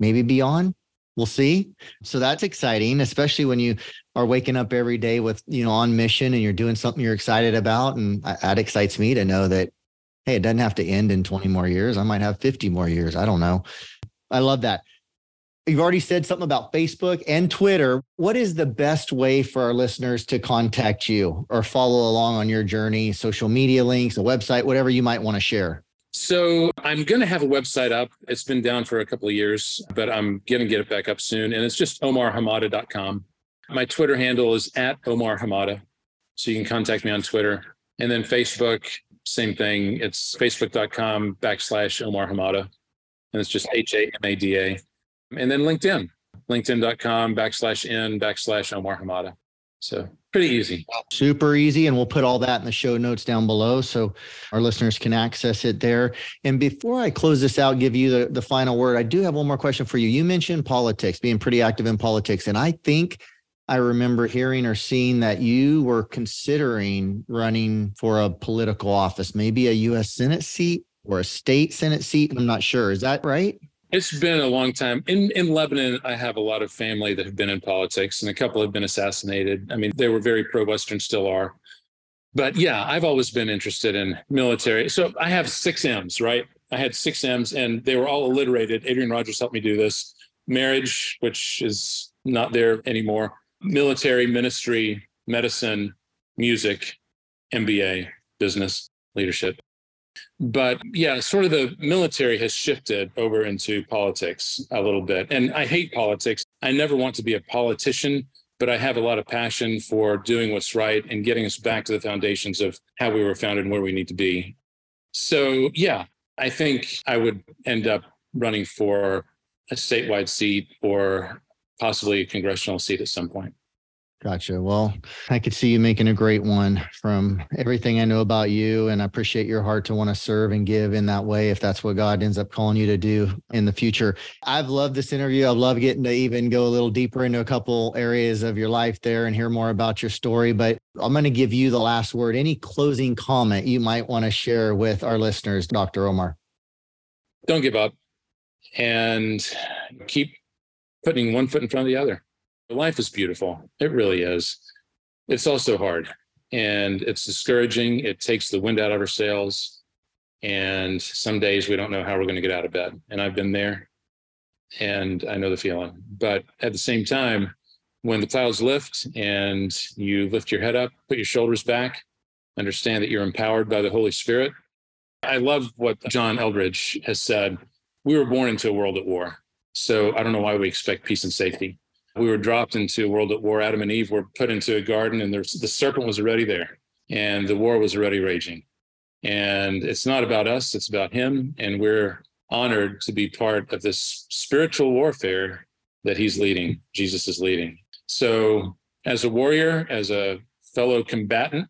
maybe 0.00 0.22
beyond. 0.22 0.74
We'll 1.16 1.26
see. 1.26 1.70
So 2.02 2.18
that's 2.18 2.42
exciting, 2.42 3.00
especially 3.00 3.44
when 3.44 3.60
you 3.60 3.76
are 4.16 4.26
waking 4.26 4.56
up 4.56 4.72
every 4.72 4.98
day 4.98 5.20
with, 5.20 5.42
you 5.46 5.64
know, 5.64 5.70
on 5.70 5.94
mission 5.94 6.32
and 6.34 6.42
you're 6.42 6.52
doing 6.52 6.74
something 6.74 7.02
you're 7.02 7.14
excited 7.14 7.54
about. 7.54 7.96
And 7.96 8.22
that 8.22 8.58
excites 8.58 8.98
me 8.98 9.14
to 9.14 9.24
know 9.24 9.46
that 9.48 9.70
hey, 10.26 10.36
it 10.36 10.42
doesn't 10.42 10.58
have 10.58 10.74
to 10.76 10.86
end 10.86 11.10
in 11.10 11.24
20 11.24 11.48
more 11.48 11.66
years. 11.66 11.96
I 11.96 12.02
might 12.02 12.20
have 12.20 12.38
50 12.40 12.68
more 12.68 12.88
years. 12.88 13.16
I 13.16 13.26
don't 13.26 13.40
know. 13.40 13.64
I 14.30 14.38
love 14.40 14.60
that. 14.62 14.82
You've 15.66 15.80
already 15.80 16.00
said 16.00 16.24
something 16.24 16.44
about 16.44 16.72
Facebook 16.72 17.22
and 17.28 17.50
Twitter. 17.50 18.02
What 18.16 18.36
is 18.36 18.54
the 18.54 18.66
best 18.66 19.12
way 19.12 19.42
for 19.42 19.62
our 19.62 19.74
listeners 19.74 20.24
to 20.26 20.38
contact 20.38 21.08
you 21.08 21.46
or 21.48 21.62
follow 21.62 22.08
along 22.10 22.36
on 22.36 22.48
your 22.48 22.64
journey? 22.64 23.12
Social 23.12 23.48
media 23.48 23.84
links, 23.84 24.16
a 24.16 24.20
website, 24.20 24.64
whatever 24.64 24.90
you 24.90 25.02
might 25.02 25.22
want 25.22 25.36
to 25.36 25.40
share. 25.40 25.84
So 26.12 26.72
I'm 26.78 27.04
going 27.04 27.20
to 27.20 27.26
have 27.26 27.42
a 27.42 27.46
website 27.46 27.92
up. 27.92 28.10
It's 28.26 28.42
been 28.42 28.62
down 28.62 28.84
for 28.84 29.00
a 29.00 29.06
couple 29.06 29.28
of 29.28 29.34
years, 29.34 29.80
but 29.94 30.10
I'm 30.10 30.42
going 30.48 30.60
to 30.60 30.66
get 30.66 30.80
it 30.80 30.88
back 30.88 31.08
up 31.08 31.20
soon. 31.20 31.52
And 31.52 31.64
it's 31.64 31.76
just 31.76 32.02
omarhamada.com. 32.02 33.24
My 33.68 33.84
Twitter 33.84 34.16
handle 34.16 34.54
is 34.54 34.70
at 34.74 34.98
Omar 35.06 35.38
Hamada. 35.38 35.80
So 36.34 36.50
you 36.50 36.56
can 36.56 36.66
contact 36.66 37.04
me 37.04 37.10
on 37.10 37.22
Twitter. 37.22 37.76
And 38.00 38.10
then 38.10 38.22
Facebook, 38.22 38.88
same 39.24 39.54
thing. 39.54 39.98
It's 40.00 40.34
facebook.com 40.34 41.36
backslash 41.40 42.04
Omar 42.04 42.26
Hamada. 42.28 42.68
And 43.32 43.40
it's 43.40 43.50
just 43.50 43.68
H 43.72 43.94
A 43.94 44.06
M 44.06 44.20
A 44.24 44.34
D 44.34 44.58
A. 44.58 44.78
And 45.36 45.48
then 45.48 45.60
LinkedIn, 45.60 46.08
linkedin.com 46.50 47.36
backslash 47.36 47.88
N 47.88 48.18
backslash 48.18 48.72
Omar 48.72 49.00
Hamada. 49.00 49.34
So 49.80 50.08
pretty 50.32 50.48
easy. 50.48 50.86
Super 51.10 51.56
easy. 51.56 51.86
And 51.86 51.96
we'll 51.96 52.06
put 52.06 52.22
all 52.22 52.38
that 52.40 52.60
in 52.60 52.66
the 52.66 52.72
show 52.72 52.96
notes 52.96 53.24
down 53.24 53.46
below 53.46 53.80
so 53.80 54.14
our 54.52 54.60
listeners 54.60 54.98
can 54.98 55.12
access 55.12 55.64
it 55.64 55.80
there. 55.80 56.14
And 56.44 56.60
before 56.60 57.00
I 57.00 57.10
close 57.10 57.40
this 57.40 57.58
out, 57.58 57.78
give 57.78 57.96
you 57.96 58.10
the, 58.10 58.26
the 58.30 58.42
final 58.42 58.78
word, 58.78 58.96
I 58.96 59.02
do 59.02 59.22
have 59.22 59.34
one 59.34 59.46
more 59.46 59.58
question 59.58 59.86
for 59.86 59.98
you. 59.98 60.08
You 60.08 60.22
mentioned 60.22 60.64
politics, 60.66 61.18
being 61.18 61.38
pretty 61.38 61.62
active 61.62 61.86
in 61.86 61.98
politics. 61.98 62.46
And 62.46 62.56
I 62.56 62.72
think 62.84 63.20
I 63.68 63.76
remember 63.76 64.26
hearing 64.26 64.66
or 64.66 64.74
seeing 64.74 65.20
that 65.20 65.40
you 65.40 65.82
were 65.84 66.02
considering 66.02 67.24
running 67.28 67.92
for 67.96 68.20
a 68.20 68.30
political 68.30 68.90
office, 68.90 69.34
maybe 69.34 69.68
a 69.68 69.72
US 69.72 70.12
Senate 70.12 70.44
seat 70.44 70.84
or 71.04 71.20
a 71.20 71.24
state 71.24 71.72
Senate 71.72 72.04
seat. 72.04 72.32
I'm 72.36 72.46
not 72.46 72.62
sure. 72.62 72.90
Is 72.90 73.00
that 73.00 73.24
right? 73.24 73.58
It's 73.92 74.16
been 74.16 74.40
a 74.40 74.46
long 74.46 74.72
time. 74.72 75.02
In 75.08 75.30
in 75.32 75.52
Lebanon, 75.52 75.98
I 76.04 76.14
have 76.14 76.36
a 76.36 76.40
lot 76.40 76.62
of 76.62 76.70
family 76.70 77.14
that 77.14 77.26
have 77.26 77.34
been 77.34 77.50
in 77.50 77.60
politics, 77.60 78.22
and 78.22 78.30
a 78.30 78.34
couple 78.34 78.62
have 78.62 78.72
been 78.72 78.84
assassinated. 78.84 79.70
I 79.72 79.76
mean, 79.76 79.92
they 79.96 80.08
were 80.08 80.20
very 80.20 80.44
pro-Western, 80.44 81.00
still 81.00 81.26
are. 81.26 81.54
But 82.34 82.54
yeah, 82.54 82.84
I've 82.84 83.02
always 83.04 83.30
been 83.30 83.48
interested 83.48 83.96
in 83.96 84.16
military. 84.28 84.88
So 84.88 85.12
I 85.18 85.28
have 85.30 85.50
six 85.50 85.84
M's, 85.84 86.20
right? 86.20 86.46
I 86.70 86.76
had 86.76 86.94
six 86.94 87.24
M's, 87.24 87.52
and 87.52 87.84
they 87.84 87.96
were 87.96 88.06
all 88.06 88.30
alliterated. 88.30 88.86
Adrian 88.86 89.10
Rogers 89.10 89.40
helped 89.40 89.54
me 89.54 89.60
do 89.60 89.76
this. 89.76 90.14
Marriage, 90.46 91.16
which 91.20 91.60
is 91.62 92.12
not 92.24 92.52
there 92.52 92.82
anymore. 92.86 93.34
Military, 93.60 94.26
ministry, 94.26 95.08
medicine, 95.26 95.94
music, 96.36 96.94
MBA, 97.52 98.08
business, 98.38 98.88
leadership 99.16 99.60
but 100.38 100.80
yeah, 100.92 101.20
sort 101.20 101.44
of 101.44 101.50
the 101.50 101.76
military 101.78 102.38
has 102.38 102.52
shifted 102.52 103.10
over 103.16 103.42
into 103.42 103.84
politics 103.86 104.60
a 104.70 104.80
little 104.80 105.02
bit. 105.02 105.28
And 105.30 105.52
I 105.52 105.66
hate 105.66 105.92
politics. 105.92 106.44
I 106.62 106.72
never 106.72 106.96
want 106.96 107.14
to 107.16 107.22
be 107.22 107.34
a 107.34 107.40
politician, 107.40 108.26
but 108.58 108.68
I 108.68 108.76
have 108.76 108.96
a 108.96 109.00
lot 109.00 109.18
of 109.18 109.26
passion 109.26 109.80
for 109.80 110.16
doing 110.16 110.52
what's 110.52 110.74
right 110.74 111.04
and 111.10 111.24
getting 111.24 111.44
us 111.44 111.58
back 111.58 111.84
to 111.86 111.92
the 111.92 112.00
foundations 112.00 112.60
of 112.60 112.78
how 112.98 113.10
we 113.10 113.22
were 113.22 113.34
founded 113.34 113.64
and 113.64 113.72
where 113.72 113.82
we 113.82 113.92
need 113.92 114.08
to 114.08 114.14
be. 114.14 114.56
So, 115.12 115.70
yeah, 115.74 116.04
I 116.38 116.50
think 116.50 116.98
I 117.06 117.16
would 117.16 117.42
end 117.66 117.86
up 117.86 118.02
running 118.34 118.64
for 118.64 119.26
a 119.70 119.74
statewide 119.74 120.28
seat 120.28 120.68
or 120.82 121.42
possibly 121.78 122.20
a 122.20 122.26
congressional 122.26 122.78
seat 122.78 123.00
at 123.00 123.08
some 123.08 123.28
point. 123.28 123.54
Gotcha. 124.22 124.60
Well, 124.60 124.92
I 125.30 125.38
could 125.38 125.54
see 125.54 125.70
you 125.70 125.80
making 125.80 126.08
a 126.08 126.12
great 126.12 126.42
one 126.42 126.86
from 127.00 127.42
everything 127.56 128.00
I 128.00 128.04
know 128.04 128.20
about 128.20 128.50
you. 128.50 128.88
And 128.88 129.00
I 129.00 129.06
appreciate 129.06 129.46
your 129.46 129.62
heart 129.62 129.86
to 129.86 129.94
want 129.94 130.10
to 130.10 130.14
serve 130.14 130.52
and 130.52 130.66
give 130.66 130.92
in 130.92 131.06
that 131.06 131.24
way 131.24 131.48
if 131.48 131.58
that's 131.58 131.82
what 131.82 131.96
God 131.96 132.22
ends 132.22 132.36
up 132.36 132.50
calling 132.50 132.76
you 132.76 132.84
to 132.84 132.98
do 132.98 133.30
in 133.54 133.64
the 133.64 133.72
future. 133.72 134.16
I've 134.42 134.68
loved 134.68 134.94
this 134.94 135.14
interview. 135.14 135.48
I've 135.48 135.56
loved 135.56 135.80
getting 135.80 136.04
to 136.04 136.12
even 136.12 136.50
go 136.50 136.66
a 136.66 136.68
little 136.68 136.90
deeper 136.90 137.24
into 137.24 137.40
a 137.40 137.44
couple 137.44 137.94
areas 137.96 138.42
of 138.42 138.58
your 138.58 138.68
life 138.68 139.00
there 139.00 139.24
and 139.24 139.34
hear 139.34 139.48
more 139.48 139.70
about 139.70 140.02
your 140.02 140.10
story. 140.10 140.52
But 140.52 140.76
I'm 141.00 141.12
going 141.12 141.24
to 141.24 141.30
give 141.30 141.54
you 141.54 141.70
the 141.70 141.80
last 141.80 142.12
word. 142.12 142.36
Any 142.36 142.56
closing 142.56 143.16
comment 143.16 143.66
you 143.66 143.80
might 143.80 144.06
want 144.06 144.26
to 144.26 144.30
share 144.30 144.74
with 144.74 145.02
our 145.02 145.16
listeners, 145.16 145.66
Dr. 145.66 146.06
Omar? 146.06 146.36
Don't 147.46 147.62
give 147.62 147.74
up 147.74 147.94
and 148.76 149.42
keep 150.08 150.34
putting 151.06 151.32
one 151.32 151.46
foot 151.46 151.62
in 151.62 151.70
front 151.70 151.86
of 151.86 151.86
the 151.86 151.96
other 151.96 152.22
life 152.70 152.98
is 152.98 153.10
beautiful. 153.10 153.68
It 153.80 153.90
really 153.90 154.22
is. 154.22 154.58
It's 155.28 155.46
also 155.46 155.76
hard 155.76 156.08
and 156.52 157.02
it's 157.02 157.24
discouraging. 157.24 158.00
It 158.00 158.20
takes 158.20 158.48
the 158.48 158.60
wind 158.60 158.80
out 158.80 158.92
of 158.92 159.00
our 159.00 159.06
sails. 159.06 159.82
And 160.42 161.00
some 161.00 161.38
days 161.38 161.68
we 161.68 161.76
don't 161.76 161.90
know 161.90 162.02
how 162.02 162.16
we're 162.16 162.24
going 162.24 162.36
to 162.36 162.40
get 162.40 162.50
out 162.50 162.64
of 162.64 162.72
bed. 162.72 163.00
And 163.10 163.20
I've 163.20 163.34
been 163.34 163.52
there 163.52 163.90
and 164.78 165.24
I 165.28 165.36
know 165.36 165.50
the 165.50 165.56
feeling. 165.56 166.02
But 166.18 166.44
at 166.60 166.72
the 166.72 166.78
same 166.78 167.04
time, 167.04 167.54
when 168.02 168.20
the 168.20 168.26
clouds 168.26 168.62
lift 168.62 169.06
and 169.14 169.70
you 169.96 170.30
lift 170.30 170.50
your 170.50 170.62
head 170.62 170.76
up, 170.76 170.90
put 171.08 171.18
your 171.18 171.24
shoulders 171.26 171.62
back, 171.62 172.02
understand 172.58 173.02
that 173.02 173.10
you're 173.10 173.22
empowered 173.22 173.68
by 173.68 173.82
the 173.82 173.90
Holy 173.90 174.10
Spirit. 174.10 174.52
I 175.22 175.36
love 175.36 175.70
what 175.76 176.00
John 176.08 176.38
Eldredge 176.38 177.04
has 177.04 177.20
said. 177.20 177.58
We 178.04 178.16
were 178.16 178.24
born 178.24 178.48
into 178.48 178.70
a 178.70 178.72
world 178.72 178.96
at 178.96 179.04
war. 179.04 179.36
So 179.74 180.16
I 180.16 180.22
don't 180.22 180.32
know 180.32 180.40
why 180.40 180.56
we 180.56 180.66
expect 180.66 181.04
peace 181.04 181.24
and 181.24 181.32
safety 181.32 181.78
we 182.16 182.26
were 182.26 182.36
dropped 182.36 182.76
into 182.76 183.06
a 183.06 183.08
world 183.08 183.32
at 183.32 183.42
war. 183.42 183.60
Adam 183.60 183.82
and 183.82 183.92
Eve 183.92 184.10
were 184.10 184.26
put 184.36 184.50
into 184.50 184.76
a 184.76 184.82
garden, 184.82 185.20
and 185.20 185.32
there's, 185.32 185.52
the 185.52 185.68
serpent 185.68 186.06
was 186.06 186.18
already 186.18 186.44
there, 186.44 186.78
and 187.08 187.46
the 187.46 187.56
war 187.56 187.78
was 187.78 187.96
already 187.96 188.18
raging. 188.18 188.64
And 189.22 189.84
it's 189.84 190.06
not 190.06 190.24
about 190.24 190.48
us; 190.48 190.74
it's 190.74 190.88
about 190.88 191.12
Him. 191.12 191.54
And 191.58 191.80
we're 191.80 192.22
honored 192.50 193.00
to 193.02 193.12
be 193.12 193.28
part 193.28 193.72
of 193.72 193.82
this 193.82 194.26
spiritual 194.30 194.92
warfare 194.92 195.66
that 196.04 196.16
He's 196.16 196.38
leading. 196.38 196.80
Jesus 196.94 197.28
is 197.28 197.38
leading. 197.38 197.78
So, 198.06 198.76
as 199.04 199.24
a 199.24 199.28
warrior, 199.28 199.86
as 199.88 200.10
a 200.10 200.40
fellow 200.74 201.02
combatant, 201.02 201.68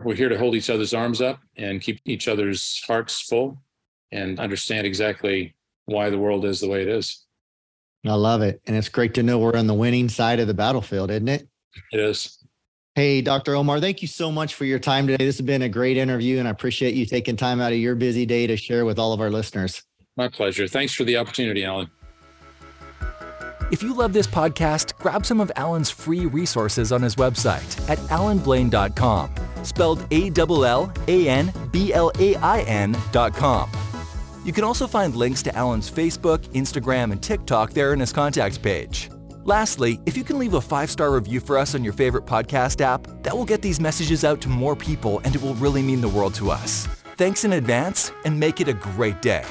we're 0.00 0.14
here 0.14 0.28
to 0.28 0.38
hold 0.38 0.54
each 0.54 0.70
other's 0.70 0.94
arms 0.94 1.20
up 1.20 1.40
and 1.56 1.80
keep 1.80 2.00
each 2.04 2.28
other's 2.28 2.82
hearts 2.86 3.20
full, 3.22 3.62
and 4.12 4.38
understand 4.38 4.86
exactly 4.86 5.54
why 5.86 6.10
the 6.10 6.18
world 6.18 6.44
is 6.44 6.60
the 6.60 6.68
way 6.68 6.82
it 6.82 6.88
is. 6.88 7.24
I 8.04 8.14
love 8.14 8.42
it. 8.42 8.60
And 8.66 8.76
it's 8.76 8.88
great 8.88 9.14
to 9.14 9.22
know 9.22 9.38
we're 9.38 9.56
on 9.56 9.66
the 9.66 9.74
winning 9.74 10.08
side 10.08 10.40
of 10.40 10.46
the 10.46 10.54
battlefield, 10.54 11.10
isn't 11.10 11.28
it? 11.28 11.48
It 11.92 12.00
is. 12.00 12.38
Hey, 12.94 13.22
Dr. 13.22 13.54
Omar, 13.54 13.80
thank 13.80 14.02
you 14.02 14.08
so 14.08 14.30
much 14.30 14.54
for 14.54 14.66
your 14.66 14.78
time 14.78 15.06
today. 15.06 15.24
This 15.24 15.38
has 15.38 15.46
been 15.46 15.62
a 15.62 15.68
great 15.68 15.96
interview, 15.96 16.38
and 16.38 16.46
I 16.46 16.50
appreciate 16.50 16.94
you 16.94 17.06
taking 17.06 17.36
time 17.36 17.60
out 17.60 17.72
of 17.72 17.78
your 17.78 17.94
busy 17.94 18.26
day 18.26 18.46
to 18.46 18.56
share 18.56 18.84
with 18.84 18.98
all 18.98 19.14
of 19.14 19.20
our 19.20 19.30
listeners. 19.30 19.82
My 20.16 20.28
pleasure. 20.28 20.68
Thanks 20.68 20.92
for 20.92 21.04
the 21.04 21.16
opportunity, 21.16 21.64
Allan. 21.64 21.90
If 23.70 23.82
you 23.82 23.94
love 23.94 24.12
this 24.12 24.26
podcast, 24.26 24.98
grab 24.98 25.24
some 25.24 25.40
of 25.40 25.50
Allan's 25.56 25.90
free 25.90 26.26
resources 26.26 26.92
on 26.92 27.00
his 27.00 27.16
website 27.16 27.88
at 27.88 27.96
allanblain.com, 28.10 29.30
spelled 29.62 30.06
A 30.10 30.30
L 30.36 30.64
L 30.64 30.92
A 31.08 31.28
N 31.30 31.50
B 31.70 31.94
L 31.94 32.12
A 32.18 32.36
I 32.36 32.60
N.com. 32.62 33.70
You 34.44 34.52
can 34.52 34.64
also 34.64 34.86
find 34.86 35.14
links 35.14 35.42
to 35.44 35.54
Allan's 35.54 35.90
Facebook, 35.90 36.40
Instagram, 36.52 37.12
and 37.12 37.22
TikTok 37.22 37.72
there 37.72 37.92
in 37.92 38.00
his 38.00 38.12
contacts 38.12 38.58
page. 38.58 39.08
Lastly, 39.44 40.00
if 40.06 40.16
you 40.16 40.24
can 40.24 40.38
leave 40.38 40.54
a 40.54 40.60
five 40.60 40.90
star 40.90 41.12
review 41.12 41.40
for 41.40 41.58
us 41.58 41.74
on 41.74 41.82
your 41.84 41.92
favorite 41.92 42.26
podcast 42.26 42.80
app, 42.80 43.06
that 43.22 43.36
will 43.36 43.44
get 43.44 43.62
these 43.62 43.80
messages 43.80 44.24
out 44.24 44.40
to 44.40 44.48
more 44.48 44.76
people 44.76 45.20
and 45.24 45.34
it 45.34 45.42
will 45.42 45.54
really 45.54 45.82
mean 45.82 46.00
the 46.00 46.08
world 46.08 46.34
to 46.34 46.50
us. 46.50 46.86
Thanks 47.16 47.44
in 47.44 47.52
advance 47.54 48.12
and 48.24 48.38
make 48.38 48.60
it 48.60 48.68
a 48.68 48.72
great 48.72 49.20
day. 49.22 49.44